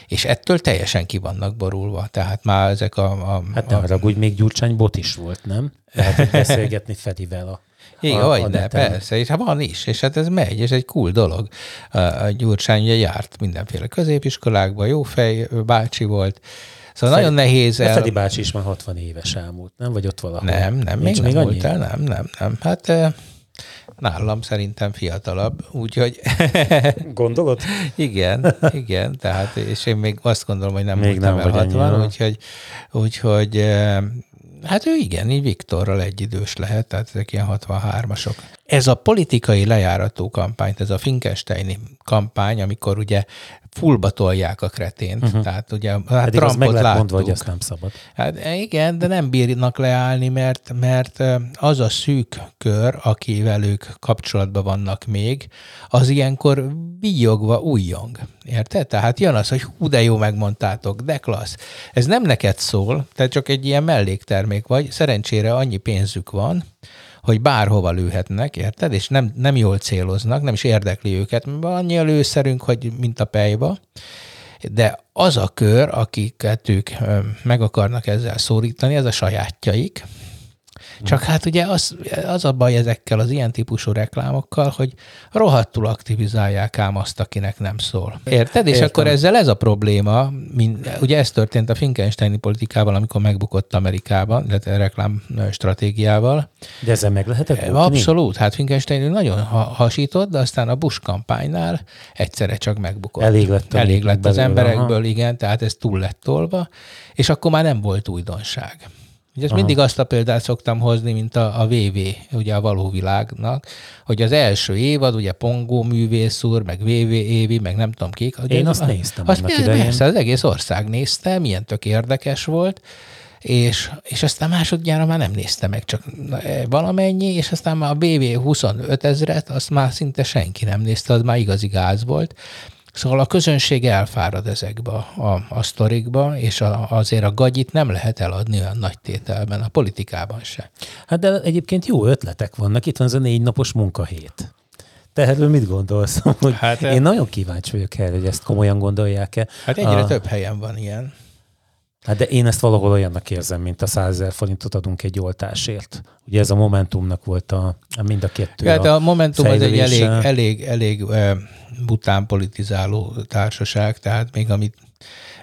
És 0.07 0.25
ettől 0.25 0.59
teljesen 0.59 1.05
ki 1.05 1.17
vannak 1.17 1.55
borulva. 1.55 2.07
Tehát 2.11 2.43
már 2.43 2.69
ezek 2.69 2.97
a... 2.97 3.35
a, 3.35 3.43
Hát 3.53 3.69
ne 3.69 3.75
a 3.75 3.79
haragudj, 3.79 4.19
még 4.19 4.35
Gyurcsány 4.35 4.75
bot 4.75 4.97
is 4.97 5.15
volt, 5.15 5.39
nem? 5.45 5.71
Lehet 5.93 6.15
hogy 6.15 6.29
beszélgetni 6.29 6.93
Fedivel 6.93 7.47
a, 7.47 7.59
igen, 8.01 8.21
a 8.21 8.37
ne, 8.37 8.47
neten. 8.59 8.89
persze, 8.89 9.17
és 9.17 9.27
hát 9.27 9.37
van 9.37 9.59
is, 9.59 9.87
és 9.87 9.99
hát 9.99 10.17
ez 10.17 10.27
megy, 10.27 10.59
és 10.59 10.71
egy 10.71 10.85
cool 10.85 11.11
dolog. 11.11 11.47
A, 11.91 11.99
Gyurcsány 12.29 12.83
ugye 12.83 12.95
járt 12.95 13.35
mindenféle 13.39 13.87
középiskolákba, 13.87 14.85
jó 14.85 15.03
fej, 15.03 15.47
bácsi 15.65 16.03
volt, 16.03 16.41
szóval 16.99 17.15
nagyon 17.15 17.33
nehéz 17.33 17.79
el... 17.79 17.93
Fedi 17.93 18.09
bácsi 18.09 18.39
is 18.39 18.51
már 18.51 18.63
60 18.63 18.97
éves 18.97 19.35
elmúlt, 19.35 19.73
nem? 19.77 19.93
Vagy 19.93 20.07
ott 20.07 20.19
valahol? 20.19 20.49
Nem, 20.49 20.75
nem, 20.75 20.99
még 20.99 21.03
Nincs 21.05 21.17
nem 21.21 21.25
még 21.25 21.35
volt 21.35 21.63
annyi? 21.63 21.63
el, 21.63 21.77
nem, 21.77 22.01
nem, 22.01 22.29
nem. 22.39 22.57
Hát 22.61 22.91
nálam 23.97 24.41
szerintem 24.41 24.91
fiatalabb, 24.91 25.65
úgyhogy 25.71 26.19
Gondolod? 27.13 27.59
igen, 27.95 28.55
igen, 28.71 29.17
tehát, 29.17 29.55
és 29.55 29.85
én 29.85 29.97
még 29.97 30.19
azt 30.21 30.45
gondolom, 30.45 30.73
hogy 30.73 30.83
nem 30.83 30.99
Még 30.99 31.19
nem 31.19 31.37
el 31.37 31.43
vagy 31.43 31.53
60, 31.53 31.81
annyira. 31.81 32.03
úgyhogy, 32.03 32.37
úgyhogy 32.91 33.65
hát 34.63 34.85
ő 34.85 34.95
igen, 34.95 35.29
így 35.29 35.41
Viktorral 35.41 36.01
egyidős 36.01 36.55
lehet, 36.55 36.87
tehát 36.87 37.09
ezek 37.13 37.31
ilyen 37.31 37.47
63-asok. 37.49 38.35
Ez 38.69 38.87
a 38.87 38.95
politikai 38.95 39.65
lejárató 39.65 40.29
kampányt, 40.29 40.81
ez 40.81 40.89
a 40.89 40.97
Finkensteini 40.97 41.79
kampány, 42.03 42.61
amikor 42.61 42.97
ugye 42.97 43.23
fullba 43.69 44.09
tolják 44.09 44.61
a 44.61 44.67
kretént, 44.67 45.23
uh-huh. 45.23 45.43
tehát 45.43 45.71
ugye 45.71 45.91
hát 45.91 46.23
Pedig 46.23 46.41
az 46.41 46.55
meg 46.55 46.67
Trumpot 46.67 46.81
lehet 46.81 46.97
mondva, 46.97 47.17
hogy 47.17 47.29
ezt 47.29 47.45
nem 47.45 47.59
szabad. 47.59 47.91
Hát 48.15 48.45
igen, 48.55 48.97
de 48.97 49.07
nem 49.07 49.29
bírnak 49.29 49.77
leállni, 49.77 50.27
mert, 50.27 50.71
mert 50.79 51.23
az 51.53 51.79
a 51.79 51.89
szűk 51.89 52.41
kör, 52.57 52.99
akivel 53.03 53.63
ők 53.63 53.85
kapcsolatban 53.99 54.63
vannak 54.63 55.05
még, 55.05 55.47
az 55.87 56.09
ilyenkor 56.09 56.71
víjogva 56.99 57.59
újjong. 57.59 58.17
Érted? 58.43 58.87
Tehát 58.87 59.19
jön 59.19 59.35
az, 59.35 59.49
hogy 59.49 59.61
hú, 59.61 59.87
de 59.87 60.01
jó 60.01 60.17
megmondtátok, 60.17 61.01
de 61.01 61.17
klassz. 61.17 61.55
Ez 61.93 62.05
nem 62.05 62.23
neked 62.23 62.57
szól, 62.57 63.07
te 63.15 63.27
csak 63.27 63.49
egy 63.49 63.65
ilyen 63.65 63.83
melléktermék 63.83 64.67
vagy, 64.67 64.91
szerencsére 64.91 65.55
annyi 65.55 65.77
pénzük 65.77 66.29
van, 66.29 66.63
hogy 67.29 67.41
bárhova 67.41 67.91
lőhetnek, 67.91 68.57
érted? 68.57 68.93
És 68.93 69.07
nem, 69.07 69.31
nem 69.35 69.55
jól 69.55 69.77
céloznak, 69.77 70.41
nem 70.41 70.53
is 70.53 70.63
érdekli 70.63 71.13
őket, 71.13 71.45
mert 71.45 71.63
annyi 71.63 71.97
a 71.97 72.03
lőszerünk, 72.03 72.61
hogy 72.61 72.91
mint 72.99 73.19
a 73.19 73.25
pejba. 73.25 73.77
De 74.71 74.99
az 75.13 75.37
a 75.37 75.47
kör, 75.53 75.89
akiket 75.91 76.69
ők 76.69 76.89
meg 77.43 77.61
akarnak 77.61 78.07
ezzel 78.07 78.37
szórítani, 78.37 78.95
ez 78.95 79.05
a 79.05 79.11
sajátjaik. 79.11 80.03
Csak 81.03 81.23
hát 81.23 81.45
ugye 81.45 81.65
az, 81.65 81.95
az 82.25 82.45
a 82.45 82.51
baj 82.51 82.75
ezekkel 82.75 83.19
az 83.19 83.29
ilyen 83.29 83.51
típusú 83.51 83.91
reklámokkal, 83.91 84.73
hogy 84.75 84.93
rohadtul 85.31 85.85
aktivizálják 85.85 86.79
ám 86.79 86.95
azt, 86.95 87.19
akinek 87.19 87.59
nem 87.59 87.77
szól. 87.77 88.19
Érted? 88.23 88.67
És 88.67 88.73
Értem. 88.73 88.87
akkor 88.87 89.07
ezzel 89.07 89.35
ez 89.35 89.47
a 89.47 89.53
probléma, 89.53 90.31
mint, 90.53 90.89
ugye 91.01 91.17
ez 91.17 91.31
történt 91.31 91.69
a 91.69 91.75
Finkensteini 91.75 92.37
politikával, 92.37 92.95
amikor 92.95 93.21
megbukott 93.21 93.73
Amerikában, 93.73 94.45
illetve 94.47 94.77
reklám 94.77 95.23
stratégiával. 95.51 96.49
De 96.79 96.91
ezzel 96.91 97.09
meg 97.09 97.27
lehetett 97.27 97.59
bukni? 97.59 97.79
Abszolút, 97.79 98.37
hát 98.37 98.55
Finkenstein 98.55 99.11
nagyon 99.11 99.43
ha- 99.43 99.63
hasított, 99.63 100.29
de 100.29 100.39
aztán 100.39 100.69
a 100.69 100.75
Bush 100.75 101.01
kampánynál 101.01 101.81
egyszerre 102.13 102.55
csak 102.55 102.77
megbukott. 102.77 103.23
Elég 103.23 103.47
lett 103.47 103.73
Elég 103.73 104.03
lett 104.03 104.25
az 104.25 104.35
belőle, 104.35 104.43
emberekből, 104.43 105.03
igen, 105.03 105.37
tehát 105.37 105.61
ez 105.61 105.73
túl 105.73 105.99
lett 105.99 106.19
tolva, 106.23 106.67
és 107.13 107.29
akkor 107.29 107.51
már 107.51 107.63
nem 107.63 107.81
volt 107.81 108.07
újdonság. 108.07 108.77
Ugye 109.39 109.47
ezt 109.47 109.57
Aha. 109.57 109.65
mindig 109.65 109.83
azt 109.83 109.99
a 109.99 110.03
példát 110.03 110.41
szoktam 110.43 110.79
hozni, 110.79 111.13
mint 111.13 111.35
a, 111.35 111.61
a 111.61 111.67
VV, 111.67 111.97
ugye 112.31 112.55
a 112.55 112.61
való 112.61 112.89
világnak, 112.89 113.65
hogy 114.05 114.21
az 114.21 114.31
első 114.31 114.77
évad, 114.77 115.15
ugye 115.15 115.31
Pongó 115.31 115.83
művész 115.83 116.43
úr, 116.43 116.63
meg 116.63 116.79
VV 116.79 116.87
Évi, 117.11 117.59
meg 117.59 117.75
nem 117.75 117.91
tudom 117.91 118.11
kik. 118.11 118.37
ugye 118.43 118.55
Én 118.55 118.67
az- 118.67 118.79
azt 118.79 118.89
néztem 118.89 119.27
azt 119.27 119.39
annak 119.39 119.51
persze, 119.55 119.71
idején. 119.73 119.87
az 119.87 120.01
egész 120.15 120.43
ország 120.43 120.89
nézte, 120.89 121.39
milyen 121.39 121.65
tök 121.65 121.85
érdekes 121.85 122.45
volt, 122.45 122.81
és, 123.39 123.91
és 124.03 124.23
aztán 124.23 124.49
másodjára 124.49 125.05
már 125.05 125.17
nem 125.17 125.31
nézte 125.31 125.67
meg, 125.67 125.85
csak 125.85 126.03
valamennyi, 126.69 127.33
és 127.33 127.51
aztán 127.51 127.77
már 127.77 127.91
a 127.91 127.93
BV 127.93 128.41
25 128.43 129.03
ezret, 129.03 129.49
azt 129.49 129.69
már 129.69 129.91
szinte 129.91 130.23
senki 130.23 130.65
nem 130.65 130.81
nézte, 130.81 131.13
az 131.13 131.21
már 131.21 131.37
igazi 131.37 131.67
gáz 131.67 132.05
volt. 132.05 132.35
Szóval 132.93 133.19
a 133.19 133.25
közönség 133.25 133.85
elfárad 133.85 134.47
ezekbe 134.47 134.91
a, 134.91 135.45
a 135.49 135.63
sztorikba, 135.63 136.37
és 136.37 136.61
a, 136.61 136.87
azért 136.89 137.23
a 137.23 137.33
gagyit 137.33 137.71
nem 137.71 137.89
lehet 137.89 138.19
eladni 138.19 138.59
olyan 138.59 138.77
nagy 138.77 138.99
tételben, 138.99 139.61
a 139.61 139.67
politikában 139.67 140.39
se. 140.43 140.69
Hát 141.07 141.19
de 141.19 141.41
egyébként 141.41 141.85
jó 141.85 142.05
ötletek 142.05 142.55
vannak. 142.55 142.85
Itt 142.85 142.97
van 142.97 143.07
ez 143.07 143.13
a 143.13 143.19
négy 143.19 143.41
napos 143.41 143.71
munkahét. 143.71 144.53
Te 145.13 145.27
erről 145.27 145.49
mit 145.49 145.67
gondolsz? 145.67 146.19
Hogy 146.39 146.53
Hát, 146.53 146.81
én 146.81 147.01
nagyon 147.01 147.29
kíváncsi 147.29 147.71
vagyok 147.71 147.97
erre, 147.97 148.11
hogy 148.11 148.25
ezt 148.25 148.43
komolyan 148.43 148.79
gondolják-e. 148.79 149.47
Hát 149.65 149.77
egyre 149.77 149.89
A- 149.89 150.05
több 150.05 150.25
helyen 150.25 150.59
van 150.59 150.77
ilyen. 150.77 151.13
Hát 152.05 152.17
de 152.17 152.25
én 152.25 152.45
ezt 152.45 152.59
valahol 152.59 152.91
olyannak 152.91 153.31
érzem, 153.31 153.61
mint 153.61 153.81
a 153.81 153.87
100 153.87 154.09
ezer 154.09 154.31
forintot 154.31 154.75
adunk 154.75 155.03
egy 155.03 155.19
oltásért. 155.19 156.01
Ugye 156.27 156.39
ez 156.39 156.49
a 156.49 156.55
Momentumnak 156.55 157.25
volt 157.25 157.51
a, 157.51 157.77
a 157.97 158.01
mind 158.03 158.23
a 158.23 158.27
kettő. 158.27 158.67
Hát 158.67 158.85
a 158.85 158.99
Momentum 158.99 159.45
az 159.45 159.61
egy 159.61 159.79
elég, 159.79 160.01
elég, 160.01 160.61
elég 160.61 161.05
bután 161.85 162.25
politizáló 162.25 163.13
társaság, 163.27 163.99
tehát 163.99 164.35
még 164.35 164.51
amit 164.51 164.75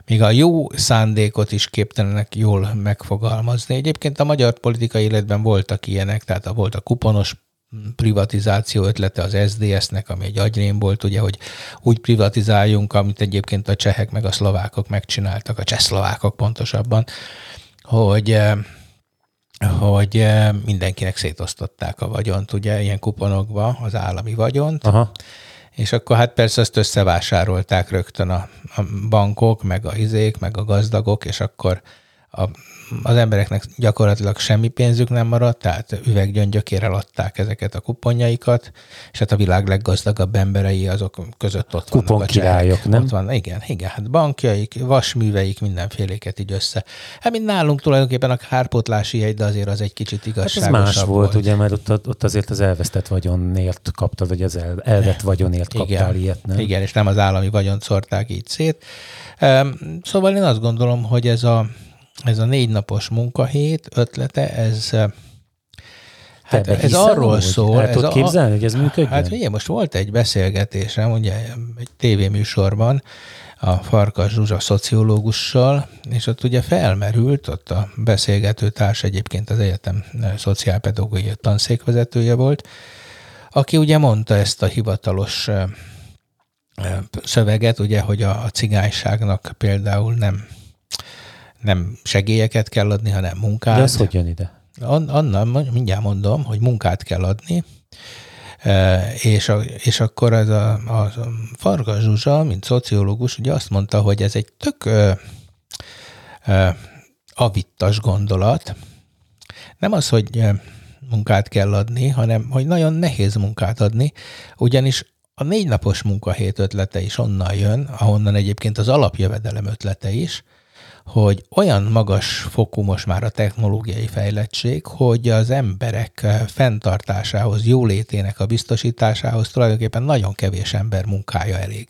még 0.07 0.23
a 0.23 0.31
jó 0.31 0.71
szándékot 0.73 1.53
is 1.53 1.69
képtelenek 1.69 2.37
jól 2.37 2.75
megfogalmazni. 2.75 3.75
Egyébként 3.75 4.21
a 4.21 4.25
magyar 4.25 4.59
politikai 4.59 5.05
életben 5.05 5.43
voltak 5.43 5.87
ilyenek, 5.87 6.25
tehát 6.25 6.47
a- 6.47 6.53
volt 6.53 6.75
a 6.75 6.81
kuponos 6.81 7.35
privatizáció 7.96 8.85
ötlete 8.85 9.23
az 9.23 9.37
SDS-nek, 9.49 10.08
ami 10.08 10.25
egy 10.25 10.38
agyrém 10.38 10.78
volt, 10.78 11.04
ugye, 11.04 11.20
hogy 11.20 11.38
úgy 11.82 11.99
privatizáljunk, 11.99 12.92
amit 12.92 13.20
egyébként 13.20 13.68
a 13.68 13.76
csehek 13.76 14.11
meg 14.11 14.25
a 14.25 14.32
szlovákok 14.32 14.88
megcsináltak, 14.88 15.58
a 15.58 15.64
csehszlovákok 15.64 16.37
pontosabban, 16.37 17.04
hogy 17.82 18.30
eh, 18.30 18.58
hogy 19.78 20.16
eh, 20.16 20.52
mindenkinek 20.64 21.16
szétosztották 21.16 22.00
a 22.00 22.08
vagyont, 22.08 22.52
ugye, 22.52 22.82
ilyen 22.82 22.99
kuponokba, 22.99 23.78
az 23.82 23.94
állami 23.94 24.35
vagyont, 24.35 24.85
Aha. 24.85 25.11
és 25.70 25.92
akkor 25.92 26.16
hát 26.16 26.32
persze 26.32 26.61
azt 26.61 26.76
összevásárolták 26.76 27.90
rögtön 27.90 28.30
a, 28.30 28.49
a 28.76 28.82
bankok, 29.08 29.62
meg 29.62 29.87
a 29.87 29.96
izék, 29.96 30.38
meg 30.38 30.56
a 30.56 30.64
gazdagok, 30.64 31.25
és 31.25 31.40
akkor 31.40 31.82
a, 32.30 32.44
az 33.02 33.16
embereknek 33.16 33.64
gyakorlatilag 33.76 34.38
semmi 34.38 34.69
pénzük 34.69 35.09
nem 35.09 35.26
maradt, 35.26 35.59
tehát 35.59 36.00
üveggyöngyökére 36.07 36.87
adták 36.87 37.38
ezeket 37.38 37.75
a 37.75 37.81
kuponjaikat, 37.81 38.73
és 39.12 39.19
hát 39.19 39.33
a 39.33 39.37
világ 39.37 39.69
leggazdagabb 39.69 40.35
emberei 40.35 40.88
azok 40.88 41.26
között 41.37 41.75
ott 41.75 41.88
vannak 41.88 42.09
a 42.09 42.12
Kuponkirályok, 42.12 42.85
nem? 42.85 43.02
Ott 43.02 43.11
van, 43.11 43.33
igen, 43.33 43.62
igen, 43.66 43.88
hát 43.88 44.11
bankjaik, 44.11 44.75
vasműveik, 44.81 45.61
mindenféléket 45.61 46.38
így 46.38 46.52
össze. 46.52 46.85
Hát 47.21 47.33
mint 47.33 47.45
nálunk 47.45 47.81
tulajdonképpen 47.81 48.31
a 48.31 48.37
kárpótlási 48.37 49.21
hegy, 49.21 49.35
de 49.35 49.45
azért 49.45 49.69
az 49.69 49.81
egy 49.81 49.93
kicsit 49.93 50.19
Hát 50.19 50.26
igazságosabb 50.26 50.75
ez 50.75 50.95
más 50.95 51.02
volt, 51.02 51.35
ugye, 51.35 51.55
mert 51.55 51.73
ott, 51.73 52.09
ott 52.09 52.23
azért 52.23 52.50
az 52.50 52.61
elvesztett 52.61 53.09
vagyonért 53.09 53.90
kaptad, 53.95 54.28
vagy 54.28 54.43
az 54.43 54.57
el, 54.57 54.81
elvett 54.83 55.21
vagyonért 55.21 55.75
kaptál 55.75 56.11
Igen. 56.11 56.23
ilyet, 56.23 56.47
nem? 56.47 56.59
Igen, 56.59 56.83
és 56.83 56.93
nem 56.93 57.07
az 57.07 57.19
állami 57.19 57.49
vagyont 57.49 57.83
szórták 57.83 58.31
így 58.31 58.47
szét. 58.47 58.85
Szóval 60.02 60.37
én 60.37 60.43
azt 60.43 60.61
gondolom, 60.61 61.02
hogy 61.02 61.28
ez 61.28 61.45
a, 61.45 61.66
ez 62.25 62.38
a 62.38 62.44
négy 62.44 62.68
napos 62.68 63.08
munkahét 63.08 63.88
ötlete, 63.94 64.50
ez 64.54 64.88
eh, 64.92 65.11
Hát 66.42 66.62
Te 66.62 66.80
ez 66.80 66.92
arról 66.94 67.30
amúgy? 67.30 67.42
szól. 67.42 67.82
El 67.82 67.92
tudod 67.92 68.12
képzelni, 68.12 68.50
hogy 68.50 68.64
ez 68.64 68.75
működjön? 68.75 69.08
Hát 69.08 69.30
ugye 69.30 69.49
most 69.49 69.66
volt 69.66 69.94
egy 69.94 70.11
beszélgetésem, 70.11 71.12
ugye 71.12 71.35
egy 71.78 71.88
tévéműsorban, 71.96 73.02
a 73.61 73.73
Farkas 73.73 74.32
Zsuzsa 74.32 74.61
szociológussal, 74.61 75.88
és 76.11 76.26
ott 76.26 76.44
ugye 76.44 76.62
felmerült, 76.62 77.49
ott 77.49 77.70
a 77.70 77.88
beszélgető 77.96 78.70
társ 78.70 79.02
egyébként 79.02 79.50
az 79.50 79.58
egyetem 79.58 80.04
eh, 80.20 80.32
szociálpedagógiai 80.37 81.35
tanszékvezetője 81.40 82.35
volt, 82.35 82.68
aki 83.50 83.76
ugye 83.76 83.99
mondta 83.99 84.35
ezt 84.35 84.62
a 84.62 84.66
hivatalos 84.66 85.49
eh, 85.49 85.64
szöveget, 87.25 87.78
ugye, 87.78 88.00
hogy 88.00 88.23
a, 88.23 88.42
a 88.44 88.49
cigányságnak 88.50 89.50
például 89.58 90.14
nem, 90.14 90.46
nem 91.61 91.99
segélyeket 92.03 92.69
kell 92.69 92.91
adni, 92.91 93.11
hanem 93.11 93.39
munkát. 93.39 93.77
De 93.77 93.83
ez 93.83 93.97
hogy 93.97 94.15
jön 94.15 94.27
ide? 94.27 94.61
An- 94.81 95.11
Annan, 95.11 95.49
mindjárt 95.73 96.03
mondom, 96.03 96.45
hogy 96.45 96.61
munkát 96.61 97.03
kell 97.03 97.25
adni, 97.25 97.65
e, 98.59 99.05
és, 99.23 99.49
a, 99.49 99.63
és 99.63 100.01
akkor 100.01 100.33
ez 100.33 100.49
a, 100.49 100.73
a 100.73 101.13
Fargas 101.57 102.03
Zsuzsa, 102.03 102.43
mint 102.43 102.65
szociológus, 102.65 103.39
ugye 103.39 103.53
azt 103.53 103.71
mondta, 103.71 104.01
hogy 104.01 104.23
ez 104.23 104.35
egy 104.35 104.53
tök 104.59 104.85
ö, 104.85 105.13
ö, 106.47 106.69
avittas 107.35 108.01
gondolat. 108.01 108.75
Nem 109.79 109.93
az, 109.93 110.09
hogy 110.09 110.45
munkát 111.11 111.49
kell 111.49 111.75
adni, 111.75 112.09
hanem 112.09 112.51
hogy 112.51 112.67
nagyon 112.67 112.93
nehéz 112.93 113.35
munkát 113.35 113.81
adni, 113.81 114.13
ugyanis 114.57 115.05
a 115.35 115.45
négy 115.45 115.69
napos 115.69 116.03
munkahét 116.03 116.59
ötlete 116.59 117.01
is 117.01 117.19
onnan 117.19 117.55
jön, 117.55 117.89
ahonnan 117.99 118.35
egyébként 118.35 118.79
az 118.79 118.89
alapjövedelem 118.89 119.67
ötlete 119.67 120.11
is, 120.11 120.45
hogy 121.07 121.45
olyan 121.51 121.83
magas 121.83 122.27
fokú 122.51 122.83
most 122.83 123.07
már 123.07 123.25
a 123.25 123.29
technológiai 123.29 124.07
fejlettség, 124.07 124.87
hogy 124.87 125.29
az 125.29 125.51
emberek 125.51 126.27
fenntartásához, 126.47 127.67
jólétének 127.67 128.41
a 128.41 128.47
biztosításához 128.47 129.49
tulajdonképpen 129.49 130.03
nagyon 130.03 130.35
kevés 130.35 130.75
ember 130.75 131.07
munkája 131.07 131.59
elég. 131.59 131.89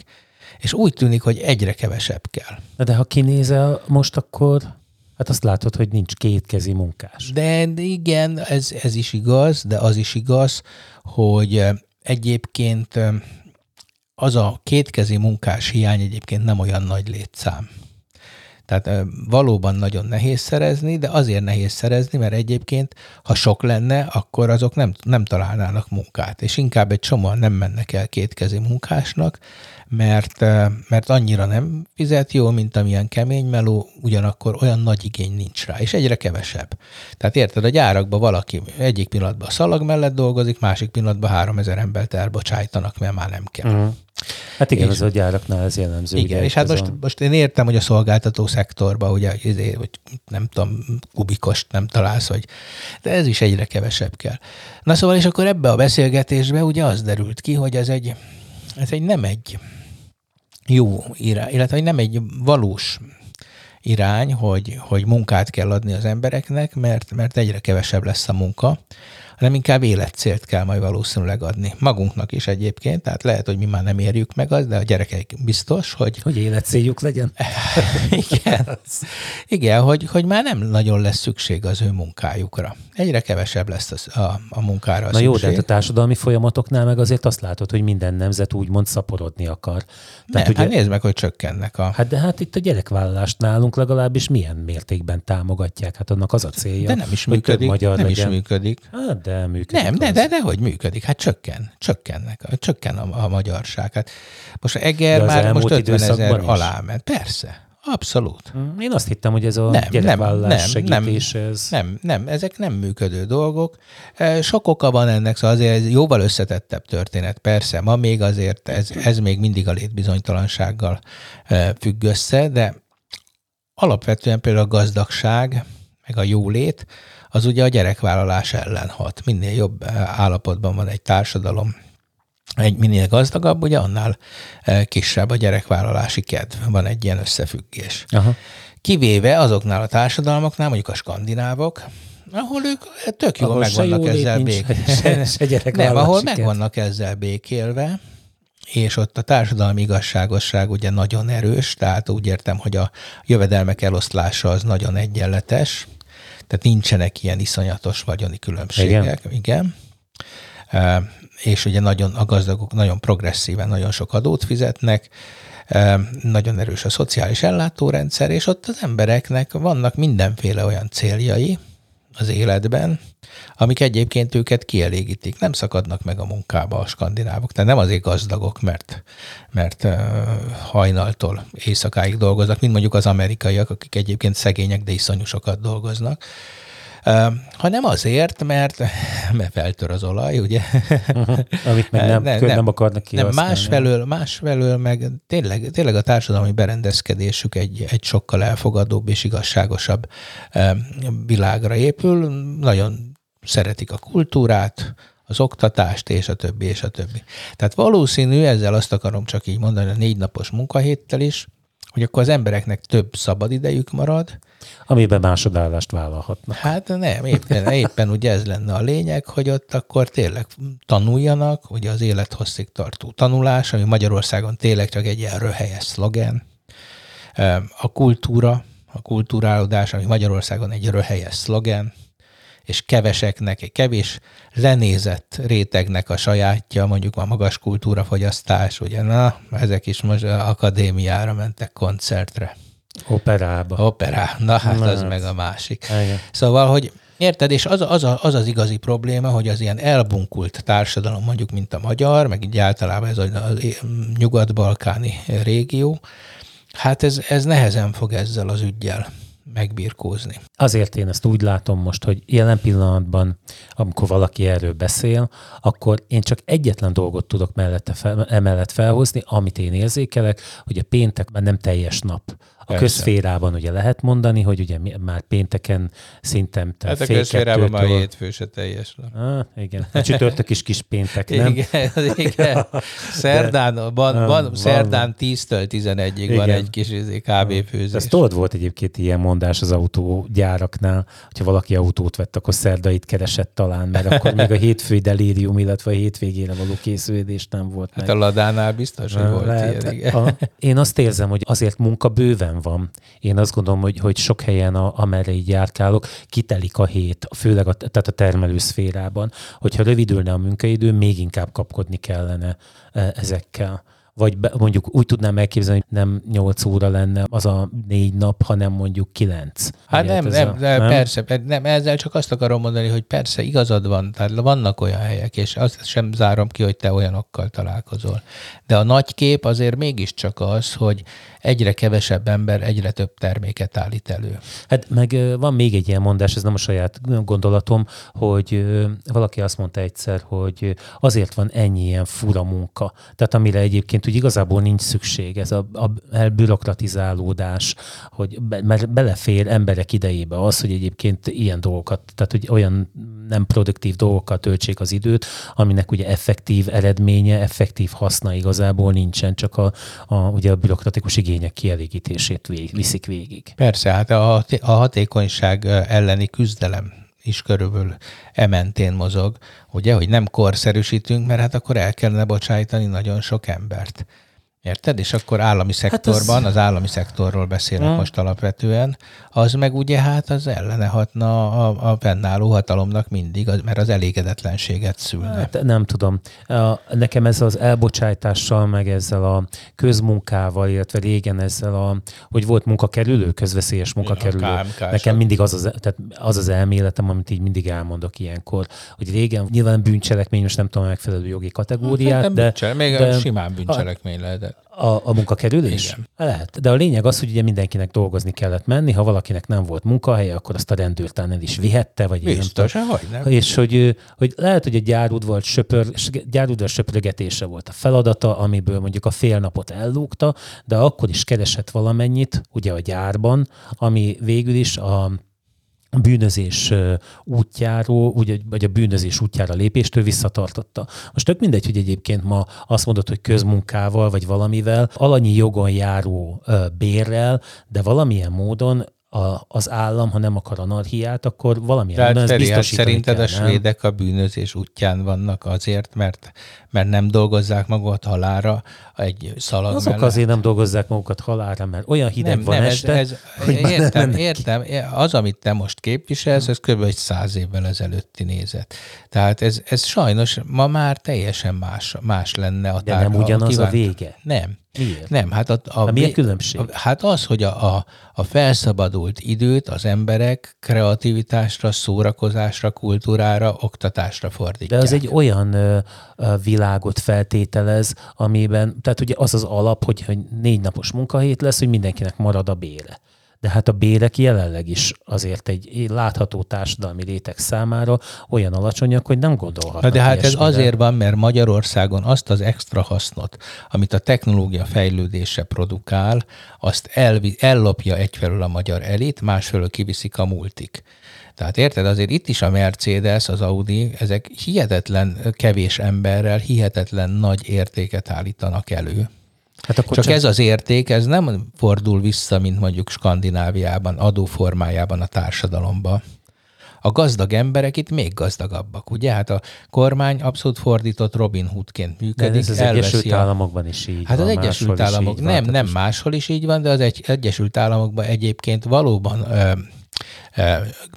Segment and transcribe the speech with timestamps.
[0.58, 2.58] És úgy tűnik, hogy egyre kevesebb kell.
[2.86, 4.62] De ha kinézel most, akkor
[5.16, 7.30] hát azt látod, hogy nincs kétkezi munkás.
[7.32, 10.62] De, de igen, ez, ez is igaz, de az is igaz,
[11.02, 11.64] hogy
[12.02, 12.98] egyébként
[14.14, 17.68] az a kétkezi munkás hiány egyébként nem olyan nagy létszám.
[18.66, 18.90] Tehát
[19.28, 24.74] valóban nagyon nehéz szerezni, de azért nehéz szerezni, mert egyébként, ha sok lenne, akkor azok
[24.74, 29.38] nem, nem találnának munkát, és inkább egy csomóan nem mennek el kétkezi munkásnak,
[29.88, 30.40] mert,
[30.88, 35.78] mert annyira nem fizet jól, mint amilyen kemény meló, ugyanakkor olyan nagy igény nincs rá,
[35.78, 36.78] és egyre kevesebb.
[37.16, 42.14] Tehát érted, a gyárakban valaki egyik pillanatban a szalag mellett dolgozik, másik pillanatban 3000 embert
[42.14, 43.72] elbocsájtanak, mert már nem kell.
[43.72, 43.94] Uh-huh.
[44.58, 46.16] Hát igen, és, az a gyáraknál ez jellemző.
[46.16, 46.96] Igen, és hát most, a...
[47.00, 49.90] most én értem, hogy a szolgáltató szektorban, ugye, izé, hogy
[50.30, 50.78] nem tudom,
[51.14, 52.44] kubikost nem találsz, vagy,
[53.02, 54.38] de ez is egyre kevesebb kell.
[54.82, 58.14] Na szóval, és akkor ebbe a beszélgetésbe ugye az derült ki, hogy ez egy,
[58.76, 59.58] ez egy nem egy
[60.66, 62.98] jó irány, illetve nem egy valós
[63.80, 68.78] irány, hogy, hogy munkát kell adni az embereknek, mert, mert egyre kevesebb lesz a munka,
[69.36, 71.74] hanem inkább életcélt kell majd valószínűleg adni.
[71.78, 75.34] Magunknak is egyébként, tehát lehet, hogy mi már nem érjük meg az, de a gyerekek
[75.44, 76.18] biztos, hogy...
[76.18, 77.32] Hogy életcéljuk legyen.
[78.30, 78.78] Igen.
[79.46, 82.76] Igen, hogy, hogy már nem nagyon lesz szükség az ő munkájukra.
[82.92, 85.24] Egyre kevesebb lesz a, a, a munkára a Na szükség.
[85.24, 89.46] jó, de hát a társadalmi folyamatoknál meg azért azt látod, hogy minden nemzet úgymond szaporodni
[89.46, 89.84] akar.
[90.32, 91.90] Tehát, nem, ugye, hát nézd meg, hogy csökkennek a...
[91.94, 95.96] Hát de hát itt a gyerekvállalást nálunk legalábbis milyen mértékben támogatják.
[95.96, 98.28] Hát annak az a célja, de nem is működik, magyar nem legyen.
[98.28, 98.80] is működik.
[98.92, 99.82] Hát de működik.
[99.82, 101.04] Nem, de, de, de hogy működik?
[101.04, 103.92] Hát csökken, csökkennek, csökken a, a magyarság.
[103.92, 104.10] Hát
[104.60, 107.02] most Eger már most 50 ezer alá ment.
[107.02, 108.52] Persze, Abszolút.
[108.56, 111.32] Mm, én azt hittem, hogy ez a nem, gyerekvállás nem, segítés.
[111.32, 111.66] Nem, ez...
[111.70, 113.76] nem, nem, ezek nem működő dolgok.
[114.14, 117.38] E, sok oka van ennek, szóval azért ez jóval összetettebb történet.
[117.38, 121.00] Persze, ma még azért ez, ez még mindig a létbizonytalansággal
[121.44, 122.74] e, függ össze, de
[123.74, 125.64] alapvetően például a gazdagság,
[126.06, 126.86] meg a jólét,
[127.36, 129.22] az ugye a gyerekvállalás ellen hat.
[129.24, 131.76] Minél jobb eh, állapotban van egy társadalom,
[132.54, 134.18] egy minél gazdagabb, ugye annál
[134.62, 136.56] eh, kisebb a gyerekvállalási kedv.
[136.70, 138.04] Van egy ilyen összefüggés.
[138.08, 138.34] Aha.
[138.80, 141.84] Kivéve azoknál a társadalmaknál, mondjuk a skandinávok,
[142.32, 145.26] ahol ők tök jól meg vannak ezzel békélve.
[145.84, 147.98] Nem, ahol meg vannak ezzel békélve,
[148.72, 152.90] és ott a társadalmi igazságosság ugye nagyon erős, tehát úgy értem, hogy a
[153.26, 155.86] jövedelmek eloszlása az nagyon egyenletes,
[156.46, 159.20] tehát nincsenek ilyen iszonyatos vagyoni különbségek.
[159.24, 159.32] Igen.
[159.32, 159.74] Igen.
[160.68, 161.02] E,
[161.42, 165.08] és ugye nagyon, a gazdagok nagyon progresszíven nagyon sok adót fizetnek,
[165.66, 171.58] e, nagyon erős a szociális ellátórendszer, és ott az embereknek vannak mindenféle olyan céljai
[172.18, 173.00] az életben,
[173.54, 175.40] amik egyébként őket kielégítik.
[175.40, 177.52] Nem szakadnak meg a munkába a skandinávok.
[177.52, 179.02] Tehát nem azért gazdagok, mert,
[179.50, 179.86] mert
[180.62, 186.24] hajnaltól éjszakáig dolgoznak, mint mondjuk az amerikaiak, akik egyébként szegények, de iszonyú sokat dolgoznak,
[187.56, 188.78] hanem azért, mert,
[189.38, 190.60] mert feltör az olaj, ugye?
[191.70, 193.36] Amit meg nem, nem, nem akarnak kihasználni.
[193.36, 200.08] Nem, másfelől, másfelől meg tényleg, tényleg a társadalmi berendezkedésük egy, egy sokkal elfogadóbb és igazságosabb
[201.26, 202.28] világra épül.
[202.60, 204.94] Nagyon szeretik a kultúrát,
[205.28, 207.22] az oktatást, és a többi, és a többi.
[207.56, 211.46] Tehát valószínű, ezzel azt akarom csak így mondani, a négy napos munkahéttel is,
[211.96, 214.38] hogy akkor az embereknek több szabadidejük marad.
[214.86, 216.56] Amiben másodállást vállalhatnak.
[216.56, 220.46] Hát nem, éppen, éppen ugye ez lenne a lényeg, hogy ott akkor tényleg
[220.86, 226.42] tanuljanak, ugye az élethosszig tartó tanulás, ami Magyarországon tényleg csak egy ilyen röhelyes szlogen.
[227.80, 231.92] A kultúra, a kulturálódás, ami Magyarországon egy röhelyes szlogen,
[232.66, 234.18] és keveseknek, egy kevés
[234.54, 241.72] lenézett rétegnek a sajátja, mondjuk a magas kultúrafogyasztás, ugye, na, ezek is most akadémiára mentek
[241.72, 242.56] koncertre.
[243.08, 243.76] Operába.
[243.86, 245.08] Operá, na hát na, az hát.
[245.08, 245.84] meg a másik.
[245.84, 246.18] Igen.
[246.32, 247.50] Szóval, hogy Érted?
[247.50, 251.78] És az, az, az az igazi probléma, hogy az ilyen elbunkult társadalom, mondjuk, mint a
[251.78, 253.52] magyar, meg így általában ez a, a
[254.18, 256.00] nyugat-balkáni régió,
[256.72, 259.06] hát ez, ez nehezen fog ezzel az ügyjel
[259.52, 260.40] megbirkózni.
[260.54, 263.38] Azért én ezt úgy látom most, hogy jelen pillanatban,
[263.70, 265.30] amikor valaki erről beszél,
[265.60, 270.86] akkor én csak egyetlen dolgot tudok mellette fel, emellett felhozni, amit én érzékelek, hogy a
[270.88, 272.22] péntekben nem teljes nap
[272.68, 277.84] A közférában ugye lehet mondani, hogy ugye már pénteken szintem te Hát a közférában már
[277.84, 278.96] hétfő se teljes.
[279.14, 279.86] Ah, igen.
[279.92, 281.46] A csütörtök is kis péntek, nem?
[281.46, 282.66] Igen, igen.
[283.22, 286.36] Szerdán, van, van, van, szerdán 10-től 11-ig igen.
[286.36, 287.92] van egy kis izé, kávéfőzés.
[287.92, 293.50] Ez tudod, volt egyébként ilyen mondás az autógyáraknál, hogyha valaki autót vett, akkor szerdait keresett
[293.54, 298.06] talán, mert akkor még a hétfői delírium, illetve a hétvégére való készülés nem volt Hát
[298.06, 298.16] meg.
[298.16, 300.14] a Ladánál biztos, hogy volt lehet, ilyen, igen.
[300.14, 302.90] A, én azt érzem, hogy azért munka bőven van.
[303.20, 307.68] Én azt gondolom, hogy, hogy sok helyen, a, amerre így járkálok, kitelik a hét, főleg
[307.68, 309.32] a, tehát a termelőszférában.
[309.58, 312.56] Hogyha rövidülne a munkaidő, még inkább kapkodni kellene
[312.92, 313.82] e, ezekkel
[314.18, 318.42] vagy be, mondjuk úgy tudnám elképzelni, hogy nem 8 óra lenne az a négy nap,
[318.42, 319.70] hanem mondjuk 9.
[319.86, 323.86] Hát nem, nem, a, nem, persze, nem, ezzel csak azt akarom mondani, hogy persze igazad
[323.86, 328.22] van, tehát vannak olyan helyek, és azt sem zárom ki, hogy te olyanokkal találkozol.
[328.66, 331.02] De a nagy kép azért mégiscsak az, hogy
[331.40, 334.38] egyre kevesebb ember egyre több terméket állít elő.
[334.68, 338.66] Hát meg van még egy ilyen mondás, ez nem a saját gondolatom, hogy
[339.12, 342.92] valaki azt mondta egyszer, hogy azért van ennyi ilyen fura munka.
[343.14, 347.74] Tehát amire egyébként hogy igazából nincs szükség, ez a, a elbürokratizálódás,
[348.10, 352.90] hogy be, mert belefér emberek idejébe az, hogy egyébként ilyen dolgokat, tehát hogy olyan
[353.28, 359.56] nem produktív dolgokkal töltsék az időt, aminek ugye effektív eredménye, effektív haszna igazából nincsen, csak
[359.56, 359.72] a,
[360.06, 363.52] a, ugye a bürokratikus igények kielégítését vég, viszik végig.
[363.56, 367.96] Persze, hát a, a hatékonyság elleni küzdelem is körülbelül
[368.32, 369.36] ementén mozog,
[369.70, 374.06] ugye, hogy nem korszerűsítünk, mert hát akkor el kellene bocsájtani nagyon sok embert.
[374.66, 374.98] Érted?
[374.98, 376.50] És akkor állami szektorban, hát az...
[376.50, 377.96] az állami szektorról beszélek hmm.
[377.96, 378.96] most alapvetően,
[379.30, 384.98] az meg ugye hát az ellene hatna a, a fennálló hatalomnak mindig, mert az elégedetlenséget
[384.98, 385.34] szülne.
[385.34, 386.20] Hát nem tudom.
[386.90, 391.96] Nekem ez az elbocsájtással, meg ezzel a közmunkával, illetve régen ezzel a,
[392.30, 394.46] hogy volt munkakerülő, közveszélyes munkakerülő.
[394.78, 399.46] Nekem mindig az az, tehát az az elméletem, amit így mindig elmondok ilyenkor, hogy régen
[399.50, 402.42] nyilván bűncselekmény, most nem tudom a megfelelő jogi kategóriát, hát, de...
[402.42, 404.55] Bűncselek, még de, simán bűncselekmény lehetett.
[404.78, 405.84] A, a munkakerülés?
[405.92, 406.08] Igen.
[406.16, 406.60] Lehet.
[406.60, 410.34] De a lényeg az, hogy ugye mindenkinek dolgozni kellett menni, ha valakinek nem volt munkahelye,
[410.34, 413.26] akkor azt a rendőrtán el is vihette, vagy Biztos, nem hogy nem.
[413.26, 415.86] És hogy, hogy lehet, hogy a gyárudvar söpör,
[416.30, 421.70] gyárudvar söprögetése volt a feladata, amiből mondjuk a fél napot ellúgta, de akkor is keresett
[421.70, 425.12] valamennyit, ugye a gyárban, ami végül is a
[425.96, 426.72] a bűnözés
[427.24, 428.12] útjáról,
[428.50, 430.86] vagy a bűnözés útjára lépéstől visszatartotta.
[431.12, 436.42] Most tök mindegy, hogy egyébként ma azt mondod, hogy közmunkával, vagy valamivel, alanyi jogon járó
[436.78, 438.84] bérrel, de valamilyen módon
[439.16, 443.24] a, az állam, ha nem akar anarhiát, akkor valamilyen Tehát módon Feri, hát szerinted kell,
[443.24, 443.92] a svédek nem?
[443.92, 446.32] a bűnözés útján vannak azért, mert,
[446.70, 448.62] mert nem dolgozzák magukat halára
[448.96, 450.08] egy szalag Azok mellett?
[450.08, 453.70] azért nem dolgozzák magukat halára, mert olyan hideg nem, van nem, este, ez, ez, hogy
[453.70, 454.64] értem, értem.
[454.92, 456.82] Az, amit te most képviselsz, ez kb.
[456.82, 458.74] egy száz évvel ezelőtti nézet.
[459.08, 462.80] Tehát ez, ez sajnos ma már teljesen más, más lenne a.
[462.80, 464.16] De nem ugyanaz a, a vége?
[464.22, 464.58] Nem.
[464.78, 465.08] Miért?
[465.08, 466.60] Nem, hát a, a, a milyen különbség?
[466.60, 474.30] A, hát az, hogy a, a, a felszabadult időt az emberek kreativitásra, szórakozásra, kultúrára, oktatásra
[474.30, 474.80] fordítják.
[474.80, 475.78] De az egy olyan ö,
[476.16, 481.58] ö, világot feltételez, amiben, tehát ugye az az alap, hogy, hogy négy napos munkahét lesz,
[481.58, 483.00] hogy mindenkinek marad a bére
[483.46, 489.18] de hát a bérek jelenleg is azért egy látható társadalmi réteg számára olyan alacsonyak, hogy
[489.18, 489.92] nem gondolhatnak.
[489.92, 493.36] de hát ez azért van, mert Magyarországon azt az extra hasznot,
[493.70, 496.24] amit a technológia fejlődése produkál,
[496.60, 500.82] azt elvi, ellopja egyfelől a magyar elit, másfelől kiviszik a multik.
[501.34, 507.48] Tehát érted, azért itt is a Mercedes, az Audi, ezek hihetetlen kevés emberrel, hihetetlen nagy
[507.48, 509.08] értéket állítanak elő.
[509.66, 515.00] Hát akkor csak, csak ez az érték, ez nem fordul vissza, mint mondjuk Skandináviában, adóformájában
[515.00, 516.02] a társadalomba.
[516.80, 519.12] A gazdag emberek itt még gazdagabbak, ugye?
[519.12, 522.32] Hát a kormány abszolút fordított Robin Hoodként működik.
[522.32, 523.16] De ez az Egyesült a...
[523.16, 526.70] Államokban is így Hát van, az Egyesült Államok, nem, nem máshol is így van, de
[526.70, 529.52] az egy, Egyesült Államokban egyébként valóban ö,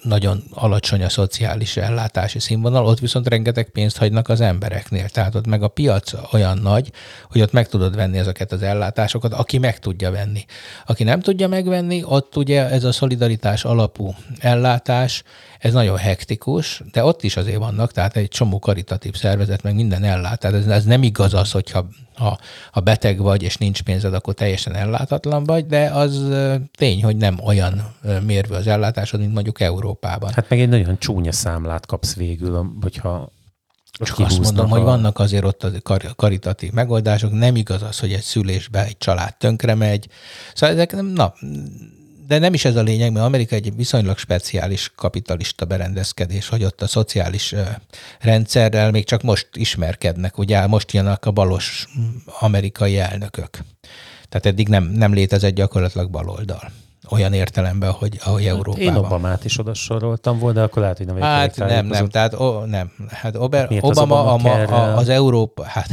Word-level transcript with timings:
nagyon 0.01 0.43
alacsony 0.53 1.03
a 1.03 1.09
szociális 1.09 1.77
ellátási 1.77 2.39
színvonal, 2.39 2.85
ott 2.85 2.99
viszont 2.99 3.27
rengeteg 3.27 3.69
pénzt 3.69 3.97
hagynak 3.97 4.29
az 4.29 4.41
embereknél. 4.41 5.09
Tehát 5.09 5.35
ott 5.35 5.47
meg 5.47 5.63
a 5.63 5.67
piac 5.67 6.33
olyan 6.33 6.57
nagy, 6.57 6.91
hogy 7.31 7.41
ott 7.41 7.51
meg 7.51 7.67
tudod 7.67 7.95
venni 7.95 8.17
ezeket 8.17 8.51
az 8.51 8.62
ellátásokat, 8.62 9.33
aki 9.33 9.57
meg 9.57 9.79
tudja 9.79 10.12
venni. 10.12 10.45
Aki 10.85 11.03
nem 11.03 11.19
tudja 11.19 11.47
megvenni, 11.47 12.03
ott 12.03 12.35
ugye 12.35 12.69
ez 12.69 12.83
a 12.83 12.91
szolidaritás 12.91 13.63
alapú 13.65 14.15
ellátás, 14.39 15.23
ez 15.59 15.73
nagyon 15.73 15.97
hektikus, 15.97 16.81
de 16.91 17.03
ott 17.03 17.23
is 17.23 17.37
azért 17.37 17.57
vannak, 17.57 17.91
tehát 17.91 18.15
egy 18.15 18.27
csomó 18.27 18.59
karitatív 18.59 19.15
szervezet, 19.15 19.63
meg 19.63 19.75
minden 19.75 20.03
ellát. 20.03 20.39
Tehát 20.39 20.57
ez, 20.57 20.67
ez 20.67 20.85
nem 20.85 21.03
igaz 21.03 21.33
az, 21.33 21.51
hogyha 21.51 21.87
ha, 22.15 22.39
ha 22.71 22.79
beteg 22.79 23.19
vagy, 23.19 23.43
és 23.43 23.57
nincs 23.57 23.81
pénzed, 23.81 24.13
akkor 24.13 24.33
teljesen 24.33 24.75
ellátatlan 24.75 25.43
vagy, 25.43 25.65
de 25.65 25.89
az 25.89 26.27
tény, 26.77 27.03
hogy 27.03 27.17
nem 27.17 27.39
olyan 27.43 27.95
mérvő 28.25 28.55
az 28.55 28.67
ellátásod, 28.67 29.19
mint 29.19 29.33
mondjuk 29.33 29.59
Európában. 29.59 30.31
Hát 30.33 30.49
meg 30.49 30.59
egy 30.59 30.69
nagyon 30.69 30.99
csúnya 30.99 31.31
számlát 31.31 31.85
kapsz 31.85 32.15
végül, 32.15 32.71
hogyha 32.81 33.31
Csak 33.91 34.19
azt 34.19 34.39
mondom, 34.41 34.65
a... 34.65 34.75
hogy 34.75 34.81
vannak 34.81 35.19
azért 35.19 35.43
ott 35.43 35.63
a 35.63 35.71
kar- 35.83 36.15
karitatív 36.15 36.71
megoldások, 36.71 37.31
nem 37.31 37.55
igaz 37.55 37.81
az, 37.81 37.99
hogy 37.99 38.13
egy 38.13 38.21
szülésbe 38.21 38.85
egy 38.85 38.97
család 38.97 39.35
tönkre 39.35 39.75
megy. 39.75 40.07
Szóval 40.53 40.75
ezek 40.75 40.91
nem, 40.91 41.05
na, 41.05 41.33
de 42.29 42.39
nem 42.39 42.53
is 42.53 42.65
ez 42.65 42.75
a 42.75 42.81
lényeg, 42.81 43.11
mert 43.11 43.25
Amerika 43.25 43.55
egy 43.55 43.75
viszonylag 43.75 44.17
speciális 44.17 44.91
kapitalista 44.95 45.65
berendezkedés, 45.65 46.47
hogy 46.47 46.63
ott 46.63 46.81
a 46.81 46.87
szociális 46.87 47.55
rendszerrel 48.19 48.91
még 48.91 49.05
csak 49.05 49.21
most 49.21 49.47
ismerkednek, 49.53 50.37
ugye 50.37 50.67
most 50.67 50.91
jönnek 50.91 51.25
a 51.25 51.31
balos 51.31 51.87
amerikai 52.39 52.97
elnökök. 52.97 53.49
Tehát 54.29 54.45
eddig 54.45 54.67
nem, 54.67 54.83
nem 54.83 55.13
létezett 55.13 55.53
gyakorlatilag 55.53 56.09
baloldal 56.09 56.71
olyan 57.09 57.33
értelemben, 57.33 57.91
hogy 57.91 58.19
ahogy 58.23 58.43
hát 58.45 58.51
Európában. 58.51 58.87
Én 58.87 58.95
Obamát 58.95 59.45
is 59.45 59.59
oda 59.59 59.73
soroltam 59.73 60.39
volna, 60.39 60.59
de 60.59 60.65
akkor 60.65 60.81
lehet, 60.81 60.97
hogy 60.97 61.05
nem 61.05 61.17
Hát 61.21 61.57
nem, 61.57 61.85
nem, 61.85 62.09
tehát 62.09 62.33
o, 62.33 62.65
nem. 62.65 62.91
Hát 63.09 63.35
Ober, 63.35 63.67
Obama, 63.81 64.33
az, 64.33 64.33
Obama 64.33 64.53
a, 64.53 64.93
a, 64.93 64.97
az 64.97 65.09
Európa, 65.09 65.63
hát 65.63 65.89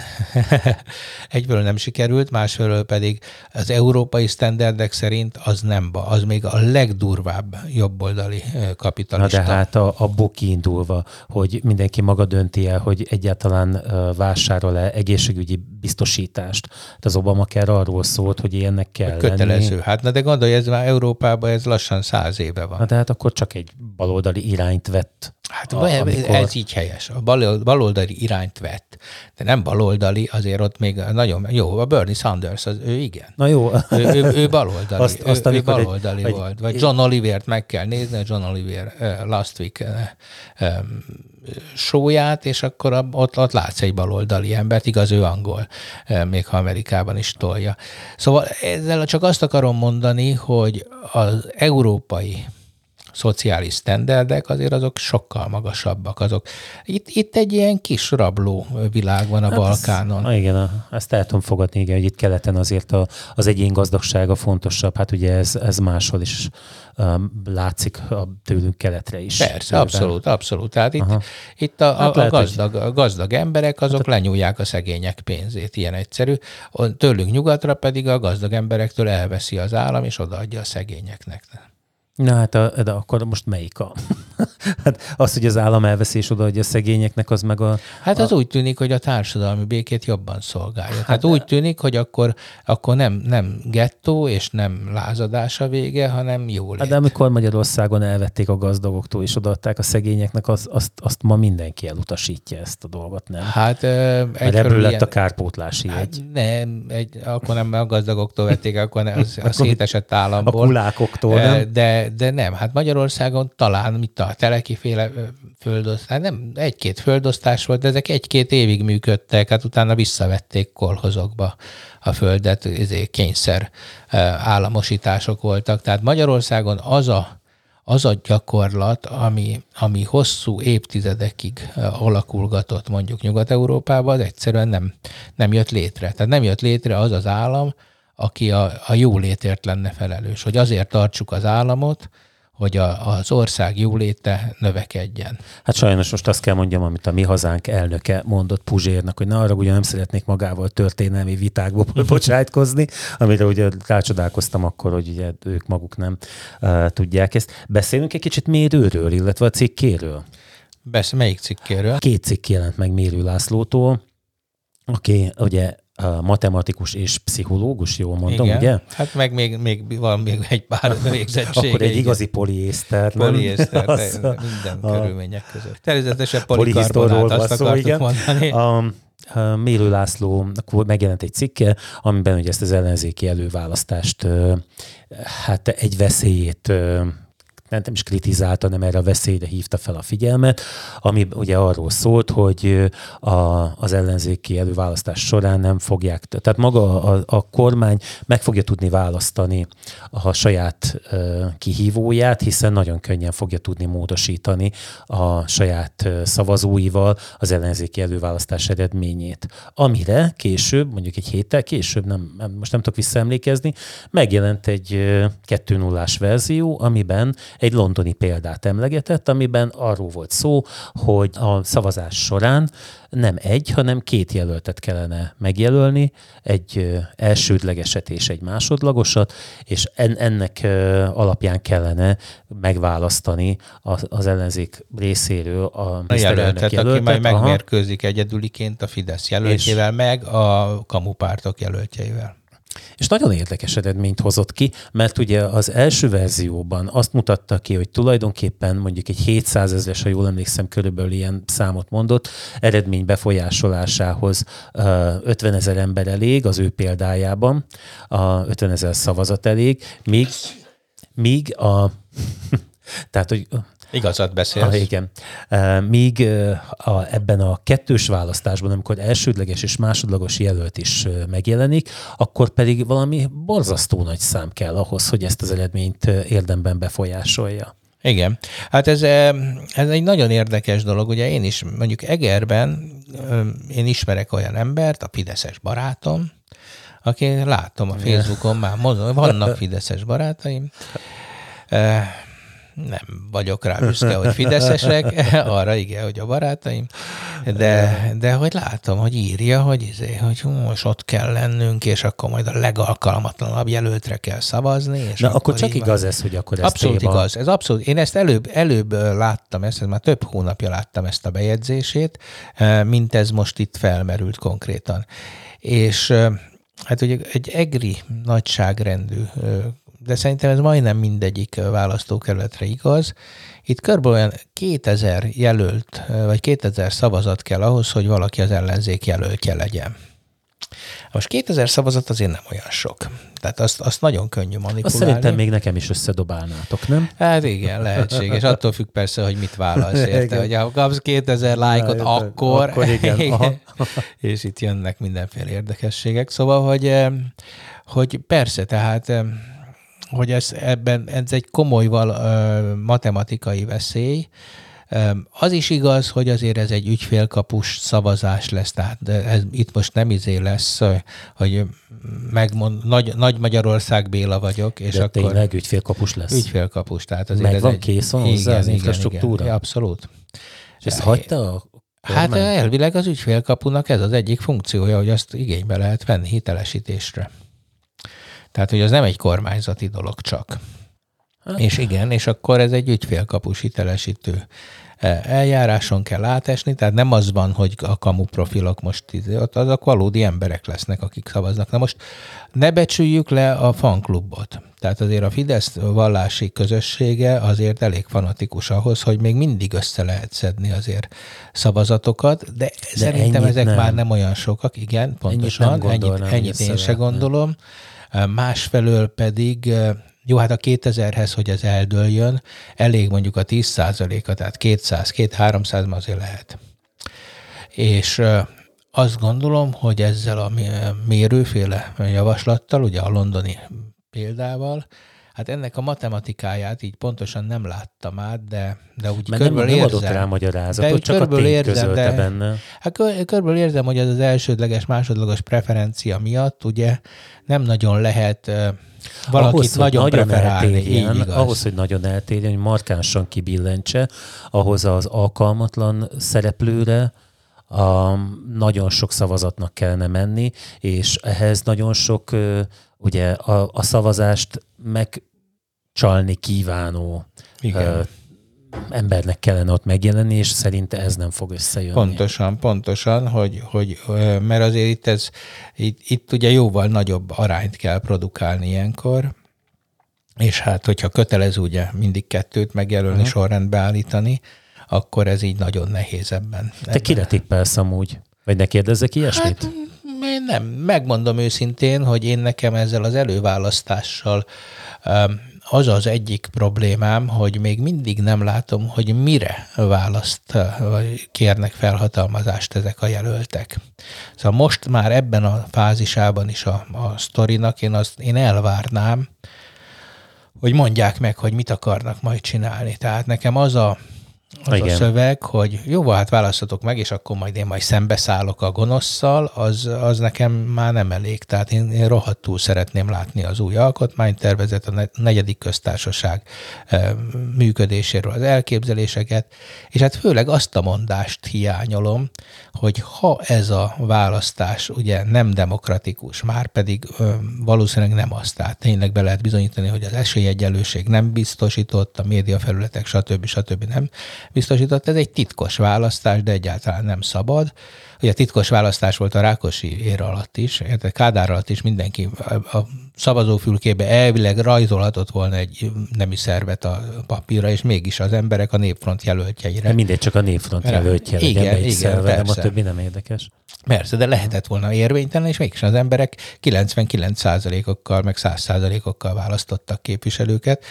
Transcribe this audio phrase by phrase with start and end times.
[1.28, 3.20] egyből nem sikerült, másfelől pedig
[3.52, 8.42] az európai sztenderdek szerint az nem ba, az még a legdurvább jobboldali
[8.76, 9.38] kapitalista.
[9.38, 13.82] Na de hát a, abból kiindulva, hogy mindenki maga dönti el, hogy egyáltalán
[14.16, 16.68] vásárol-e egészségügyi biztosítást.
[16.68, 19.70] Tehát az Obama kell arról szólt, hogy ilyennek kell Kötelező.
[19.70, 19.82] Lenni.
[19.82, 22.78] Hát na de gondolj, ez már Európában ez lassan száz éve van.
[22.78, 25.34] Na de hát akkor csak egy baloldali irányt vett.
[25.48, 26.34] Hát a, amikor...
[26.34, 27.10] ez így helyes.
[27.10, 27.20] A
[27.64, 28.98] baloldali irányt vett.
[29.36, 31.78] De nem baloldali, azért ott még nagyon jó.
[31.78, 33.26] A Bernie Sanders, az, ő igen.
[33.36, 33.72] Na jó.
[33.90, 35.02] Ő, ő, ő baloldali.
[35.02, 36.60] Azt, azt, ő, ő baloldali egy, volt.
[36.60, 39.84] Vagy John Olivert meg kell nézni, John Oliver uh, last week
[40.60, 41.04] uh, um,
[41.74, 45.68] sóját, és akkor ott, ott látsz egy baloldali embert, igaz, ő angol,
[46.30, 47.76] még ha Amerikában is tolja.
[48.16, 52.44] Szóval ezzel csak azt akarom mondani, hogy az európai
[53.16, 56.20] szociális standardek azért azok sokkal magasabbak.
[56.20, 56.46] Azok.
[56.84, 60.26] Itt, itt egy ilyen kis rabló világ van a hát Balkánon.
[60.26, 64.34] Ez, igen, ezt el tudom fogadni, igen, hogy itt keleten azért a, az egyén gazdagsága
[64.34, 64.96] fontosabb.
[64.96, 66.48] Hát ugye ez, ez máshol is
[66.96, 69.36] um, látszik a tőlünk keletre is.
[69.36, 69.80] Persze, Tőlben.
[69.80, 70.70] abszolút, abszolút.
[70.70, 71.04] Tehát itt,
[71.58, 75.20] itt a, hát a, lehet, a, gazdag, a gazdag emberek azok hát, lenyúlják a szegények
[75.20, 76.34] pénzét, ilyen egyszerű.
[76.96, 81.74] Tőlünk nyugatra pedig a gazdag emberektől elveszi az állam, és odaadja a szegényeknek.
[82.16, 83.92] Na hát, a, de akkor most melyik a?
[84.84, 87.78] hát az, hogy az állam elveszés oda, hogy a szegényeknek, az meg a...
[88.02, 88.34] Hát az a...
[88.34, 90.96] úgy tűnik, hogy a társadalmi békét jobban szolgálja.
[90.96, 96.08] Hát, hát úgy tűnik, hogy akkor, akkor nem, nem gettó és nem lázadás a vége,
[96.08, 100.92] hanem jó Hát de amikor Magyarországon elvették a gazdagoktól és odaadták a szegényeknek, az, azt,
[100.96, 103.42] azt ma mindenki elutasítja ezt a dolgot, nem?
[103.42, 105.02] Hát egy ebből lett ilyen...
[105.02, 106.24] a kárpótlási hát egy.
[106.32, 110.62] Nem, egy, akkor nem a gazdagoktól vették, akkor az, a szétesett államból.
[110.62, 111.72] A kulákoktól, nem?
[111.72, 115.10] De de nem, hát Magyarországon talán mit a telekiféle
[115.60, 121.56] földosztás, hát nem egy-két földosztás volt, de ezek egy-két évig működtek, hát utána visszavették kolhozokba
[122.00, 123.70] a földet, ezért kényszer
[124.38, 125.80] államosítások voltak.
[125.82, 127.40] Tehát Magyarországon az a,
[127.84, 134.94] az a gyakorlat, ami, ami hosszú évtizedekig alakulgatott mondjuk Nyugat-Európában, az egyszerűen nem,
[135.34, 136.10] nem jött létre.
[136.12, 137.74] Tehát nem jött létre az az állam,
[138.16, 142.08] aki a, a jólétért lenne felelős, hogy azért tartsuk az államot,
[142.56, 145.38] hogy a, az ország jóléte növekedjen.
[145.64, 149.40] Hát sajnos most azt kell mondjam, amit a mi hazánk elnöke mondott Puzsérnak, hogy na
[149.40, 152.86] arra ugye nem szeretnék magával történelmi vitákba bocsájtkozni,
[153.18, 156.16] amire ugye rácsodálkoztam akkor, hogy ugye ők maguk nem
[156.60, 157.52] uh, tudják ezt.
[157.68, 160.24] Beszélünk egy kicsit mérőről, illetve a cikkéről.
[160.82, 161.98] Besz, melyik cikkéről?
[161.98, 164.02] Két cikk jelent meg Mérő Lászlótól,
[164.84, 165.74] aki ugye
[166.20, 168.58] matematikus és pszichológus, jól mondom, igen.
[168.58, 168.78] ugye?
[168.88, 171.68] Hát meg még, még van még egy pár végzettség.
[171.68, 173.12] Akkor egy igazi poliészter.
[173.12, 175.76] Poliészter, az, minden a, körülmények között.
[175.76, 177.98] Természetesen polikarbonát, azt szó, igen.
[177.98, 178.50] mondani.
[178.50, 178.92] A,
[179.56, 180.46] Mérő László
[180.86, 184.26] megjelent egy cikke, amiben ugye ezt az ellenzéki előválasztást
[185.44, 186.72] hát egy veszélyét
[187.68, 190.60] nem, nem is kritizálta, nem erre a veszélyre hívta fel a figyelmet,
[190.98, 193.30] ami ugye arról szólt, hogy a,
[193.76, 199.66] az ellenzéki előválasztás során nem fogják, tehát maga a, a kormány meg fogja tudni választani
[200.10, 201.00] a saját
[201.58, 204.72] kihívóját, hiszen nagyon könnyen fogja tudni módosítani
[205.06, 209.48] a saját szavazóival az ellenzéki előválasztás eredményét.
[209.74, 213.72] Amire később, mondjuk egy héttel később, nem, most nem tudok visszaemlékezni,
[214.10, 220.62] megjelent egy uh, 2 0 verzió, amiben egy londoni példát emlegetett, amiben arról volt szó,
[220.92, 222.70] hogy a szavazás során
[223.10, 229.32] nem egy, hanem két jelöltet kellene megjelölni, egy elsődlegeset és egy másodlagosat,
[229.64, 230.60] és ennek
[231.14, 232.16] alapján kellene
[232.60, 233.56] megválasztani
[234.08, 240.24] az ellenzék részéről a, a jelöltet, jelöltet, aki majd megmérkőzik egyedüliként a Fidesz jelöltjével, meg
[240.24, 242.36] a kamupártok jelöltjeivel.
[242.96, 247.88] És nagyon érdekes eredményt hozott ki, mert ugye az első verzióban azt mutatta ki, hogy
[247.88, 252.28] tulajdonképpen mondjuk egy 700 ezeres, ha jól emlékszem, körülbelül ilyen számot mondott,
[252.60, 257.64] eredmény befolyásolásához 50 ezer ember elég az ő példájában,
[258.08, 260.28] a 50 ezer szavazat elég, míg,
[261.14, 261.90] míg a
[263.10, 263.46] tehát, hogy
[263.90, 264.66] Igazat beszélsz.
[264.66, 265.10] Ah, igen.
[265.88, 266.28] Míg
[266.70, 273.28] a, ebben a kettős választásban, amikor elsődleges és másodlagos jelölt is megjelenik, akkor pedig valami
[273.32, 277.76] borzasztó nagy szám kell ahhoz, hogy ezt az eredményt érdemben befolyásolja.
[278.02, 278.38] Igen.
[278.70, 279.02] Hát ez,
[279.74, 281.08] ez egy nagyon érdekes dolog.
[281.08, 282.92] Ugye én is mondjuk Egerben
[283.68, 286.30] én ismerek olyan embert, a Fideszes barátom,
[287.02, 290.70] aki látom a Facebookon már, mondom, vannak Fideszes barátaim.
[292.88, 296.86] Nem vagyok rá büszke, hogy fideszesek, arra igen, hogy a barátaim,
[297.56, 302.30] de, de hogy látom, hogy írja, hogy, izé, hogy most ott kell lennünk, és akkor
[302.30, 304.98] majd a legalkalmatlanabb jelöltre kell szavazni.
[305.12, 305.88] És Na, akkor csak így van.
[305.88, 307.10] igaz ez, hogy akkor ez Abszolút téma.
[307.12, 307.36] igaz.
[307.36, 307.86] Ez abszolút.
[307.86, 312.18] Én ezt előbb, előbb láttam, ezt, ez már több hónapja láttam ezt a bejegyzését,
[312.84, 315.06] mint ez most itt felmerült konkrétan.
[315.58, 316.14] És
[316.84, 319.24] hát ugye egy egri nagyságrendű,
[320.06, 323.12] de szerintem ez majdnem mindegyik választókerületre igaz.
[323.62, 329.54] Itt körülbelül olyan 2000 jelölt, vagy 2000 szavazat kell ahhoz, hogy valaki az ellenzék jelöltje
[329.54, 329.96] legyen.
[331.12, 332.96] Most 2000 szavazat azért nem olyan sok.
[333.40, 334.82] Tehát azt, azt nagyon könnyű manipulálni.
[334.82, 337.10] Azt szerintem még nekem is összedobálnátok, nem?
[337.18, 338.42] Hát igen, lehetséges.
[338.42, 340.38] Attól függ persze, hogy mit válasz, érte?
[340.38, 342.06] Hogy ha kapsz 2000 lájkot, érted.
[342.06, 342.68] akkor...
[342.68, 343.18] Akkor igen,
[344.20, 346.30] és itt jönnek mindenféle érdekességek.
[346.30, 347.06] Szóval, hogy,
[347.86, 349.12] hogy persze, tehát
[350.10, 354.28] hogy ez, ebben, ez egy komoly val, ö, matematikai veszély,
[354.88, 359.94] Em, Az is igaz, hogy azért ez egy ügyfélkapus szavazás lesz, tehát ez, itt most
[359.94, 360.94] nem izé lesz, ö,
[361.36, 361.62] hogy
[362.30, 366.32] megmond, nagy, nagy Magyarország Béla vagyok, és De akkor tényleg ügyfélkapus lesz.
[366.32, 367.04] ügyfélkapus.
[367.04, 369.44] Tehát azért Megvan, ez egy, kész van hozzá az infrastruktúra?
[369.44, 370.08] Igen, abszolút.
[370.78, 371.64] És ezt hagyta a
[372.00, 377.30] Hát elvileg az ügyfélkapunak ez az egyik funkciója, hogy azt igénybe lehet venni hitelesítésre.
[378.56, 380.58] Tehát, hogy az nem egy kormányzati dolog csak.
[381.44, 381.58] Hát.
[381.58, 384.46] És igen, és akkor ez egy ügyfélkapus hitelesítő
[384.96, 389.56] eh, eljáráson kell átesni, tehát nem az van, hogy a kamu profilok most izé, ott
[389.56, 391.70] azok valódi emberek lesznek, akik szavaznak.
[391.70, 391.96] Na most
[392.52, 394.60] ne becsüljük le a fanklubot.
[394.78, 400.32] Tehát azért a Fidesz vallási közössége azért elég fanatikus ahhoz, hogy még mindig össze lehet
[400.32, 401.14] szedni azért
[401.52, 403.76] szavazatokat, de, de szerintem ennyit ezek nem.
[403.76, 407.56] már nem olyan sokak, igen, pontosan, nem ennyit, hogy ennyit én se gondolom.
[408.34, 409.72] Másfelől pedig,
[410.24, 412.42] jó, hát a 2000-hez, hogy ez eldőljön,
[412.76, 416.58] elég mondjuk a 10%-a, tehát 200, 200-300 azért lehet.
[417.70, 418.22] És
[418.90, 423.58] azt gondolom, hogy ezzel a mé- mérőféle javaslattal, ugye a londoni
[424.10, 424.86] példával,
[425.36, 429.74] hát ennek a matematikáját így pontosan nem láttam át, de, de úgy Mert nem, körülbelül
[429.74, 430.14] nem adott érzem.
[430.14, 432.54] rá De magyarázatot, úgy csak a tényt érzem, de- benne.
[432.80, 436.98] Hát kör- körülbelül érzem, hogy ez az elsődleges, másodlagos preferencia miatt ugye
[437.46, 438.50] nem nagyon lehet
[439.30, 444.08] valakit ahhoz, nagyon, nagyon eltérjen, ahhoz, hogy nagyon eltérjen, hogy markánsan kibillentse,
[444.50, 447.12] ahhoz az alkalmatlan szereplőre
[447.68, 448.14] a,
[448.54, 452.60] nagyon sok szavazatnak kellene menni, és ehhez nagyon sok ö,
[452.98, 457.26] ugye a, a szavazást megcsalni kívánó
[457.60, 457.86] Igen.
[457.86, 458.02] ö,
[458.90, 461.94] embernek kellene ott megjelenni, és szerinte ez nem fog összejönni.
[461.94, 463.98] Pontosan, pontosan, hogy, hogy
[464.40, 465.30] mert azért itt, ez,
[465.76, 469.34] itt, itt ugye jóval nagyobb arányt kell produkálni ilyenkor,
[470.36, 473.30] és hát, hogyha kötelező ugye mindig kettőt megjelölni, uh-huh.
[473.30, 474.40] sorrendbe állítani,
[474.88, 476.72] akkor ez így nagyon nehéz ebben.
[476.82, 478.18] Te kire tippelsz amúgy?
[478.44, 479.62] Vagy ne kérdezzek ilyesmit?
[479.62, 479.72] Hát,
[480.26, 484.44] én nem, megmondom őszintén, hogy én nekem ezzel az előválasztással
[485.04, 491.72] öm, az az egyik problémám, hogy még mindig nem látom, hogy mire választ, vagy kérnek
[491.72, 493.78] felhatalmazást ezek a jelöltek.
[494.36, 499.28] Szóval most már ebben a fázisában is a, a sztorinak én, azt, én elvárnám,
[500.60, 502.96] hogy mondják meg, hogy mit akarnak majd csinálni.
[502.96, 503.98] Tehát nekem az a,
[504.64, 504.96] az a Igen.
[504.96, 509.86] szöveg, hogy jó, hát választatok meg, és akkor majd én majd szembeszállok a gonoszszal, az,
[510.00, 511.42] az nekem már nem elég.
[511.42, 516.42] Tehát én, én rohadtul szeretném látni az új alkotmánytervezet, a ne- negyedik köztársaság
[516.86, 517.10] eh,
[517.56, 519.46] működéséről az elképzeléseket,
[519.88, 522.30] és hát főleg azt a mondást hiányolom,
[522.72, 528.78] hogy ha ez a választás ugye nem demokratikus, már pedig ö, valószínűleg nem az, tehát
[528.78, 533.46] tényleg be lehet bizonyítani, hogy az esélyegyenlőség nem biztosított, a médiafelületek stb.
[533.46, 533.84] stb.
[533.84, 534.08] nem
[534.52, 535.08] biztosított.
[535.08, 537.72] Ez egy titkos választás, de egyáltalán nem szabad.
[538.22, 542.54] Ugye titkos választás volt a Rákosi ér alatt is, tehát Kádár alatt is mindenki a,
[542.54, 548.76] a szavazófülkébe elvileg rajzolhatott volna egy nemi szervet a papírra, és mégis az emberek a
[548.76, 552.42] népfront jelöltjeire De mindegy, csak a névfront Rá- jelöltje Igen, melyik igen, szerve, nem a
[552.42, 552.60] persze.
[552.60, 553.48] többi nem érdekes.
[553.86, 560.84] Persze, de lehetett volna érvénytelen, és mégis az emberek 99%-okkal, meg 100%-okkal választottak képviselőket.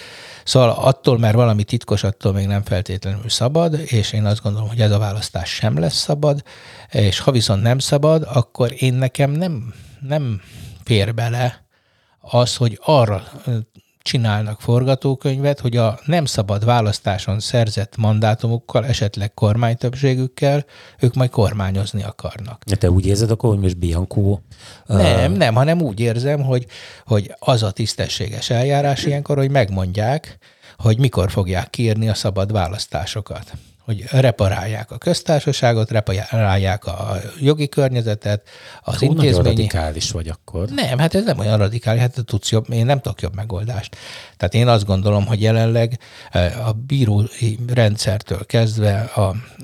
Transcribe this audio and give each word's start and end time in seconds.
Szóval 0.44 0.70
attól, 0.70 1.18
mert 1.18 1.36
valami 1.36 1.64
titkos, 1.64 2.04
attól 2.04 2.34
még 2.34 2.48
nem 2.48 2.64
feltétlenül 2.64 3.30
szabad, 3.30 3.80
és 3.86 4.14
én 4.14 4.26
azt 4.26 4.42
gondolom, 4.42 4.68
hogy 4.68 4.82
ez 4.82 4.92
a 4.92 4.98
választás 4.98 5.50
sem 5.50 5.80
lesz 5.80 5.96
szabad, 5.96 6.44
és 6.92 7.20
ha 7.20 7.32
viszont 7.32 7.62
nem 7.62 7.80
szabad, 7.80 8.28
akkor 8.34 8.74
én 8.78 8.94
nekem 8.94 9.32
nem, 9.32 9.74
nem 10.00 10.42
fér 10.84 11.14
bele 11.14 11.66
az, 12.20 12.56
hogy 12.56 12.80
arra 12.84 13.24
csinálnak 14.06 14.62
forgatókönyvet, 14.62 15.60
hogy 15.60 15.78
a 15.78 16.00
nem 16.06 16.26
szabad 16.26 16.66
választáson 16.66 17.40
szerzett 17.40 17.98
mandátumokkal, 17.98 18.86
esetleg 18.86 19.34
kormánytöbbségükkel, 19.34 20.66
ők 21.00 21.14
majd 21.14 21.30
kormányozni 21.30 22.04
akarnak. 22.04 22.64
Te 22.64 22.90
úgy 22.90 23.06
érzed 23.06 23.32
akkor, 23.32 23.50
hogy 23.50 23.60
most 23.60 23.78
Bianco... 23.78 24.40
Nem, 24.86 25.32
uh... 25.32 25.38
nem, 25.38 25.56
hanem 25.56 25.82
úgy 25.82 26.00
érzem, 26.00 26.44
hogy, 26.44 26.66
hogy 27.06 27.36
az 27.40 27.64
a 27.64 27.72
tisztességes 27.72 28.50
eljárás 28.50 29.04
ilyenkor, 29.04 29.38
hogy 29.38 29.52
megmondják, 29.52 30.38
hogy 30.78 31.00
mikor 31.00 31.32
fogják 31.32 31.70
kiírni 31.70 32.10
a 32.10 32.14
szabad 32.14 32.52
választásokat 32.52 33.52
hogy 33.86 34.04
reparálják 34.12 34.92
a 34.92 34.98
köztársaságot, 34.98 35.92
reparálják 35.92 36.86
a 36.86 37.18
jogi 37.40 37.70
környezetet, 37.70 38.48
az 38.82 38.98
Hú, 38.98 39.06
intézményi... 39.06 39.48
radikális 39.48 40.12
vagy 40.12 40.28
akkor. 40.28 40.70
Nem, 40.70 40.98
hát 40.98 41.16
ez 41.16 41.24
nem 41.24 41.40
olyan 41.40 41.58
radikális, 41.58 42.02
hát 42.02 42.18
tudsz 42.26 42.52
jobb, 42.52 42.66
én 42.70 42.86
nem 42.86 43.00
tudok 43.00 43.22
jobb 43.22 43.36
megoldást. 43.36 43.96
Tehát 44.38 44.54
én 44.54 44.68
azt 44.68 44.86
gondolom, 44.86 45.26
hogy 45.26 45.42
jelenleg 45.42 46.00
a 46.66 46.72
bírói 46.72 47.56
rendszertől 47.74 48.46
kezdve 48.46 49.00
a, 49.00 49.22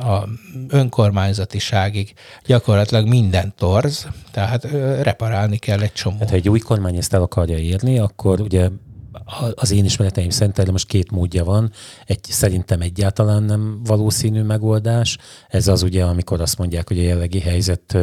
a 0.07 0.27
önkormányzatiságig 0.67 2.13
gyakorlatilag 2.45 3.07
minden 3.07 3.53
torz, 3.57 4.07
tehát 4.31 4.65
eh, 4.65 5.03
reparálni 5.03 5.57
kell 5.57 5.79
egy 5.79 5.93
csomó. 5.93 6.17
Hát, 6.19 6.29
ha 6.29 6.35
egy 6.35 6.49
új 6.49 6.59
kormány 6.59 6.97
ezt 6.97 7.13
el 7.13 7.21
akarja 7.21 7.57
érni, 7.57 7.99
akkor 7.99 8.41
ugye 8.41 8.69
az 9.55 9.71
én 9.71 9.85
ismereteim 9.85 10.29
szerint 10.29 10.59
erre 10.59 10.71
most 10.71 10.87
két 10.87 11.11
módja 11.11 11.43
van. 11.43 11.71
Egy 12.05 12.23
szerintem 12.23 12.81
egyáltalán 12.81 13.43
nem 13.43 13.83
valószínű 13.83 14.41
megoldás. 14.41 15.17
Ez 15.47 15.67
az 15.67 15.81
ugye, 15.81 16.03
amikor 16.03 16.41
azt 16.41 16.57
mondják, 16.57 16.87
hogy 16.87 16.99
a 16.99 17.01
jellegi 17.01 17.39
helyzet 17.39 17.97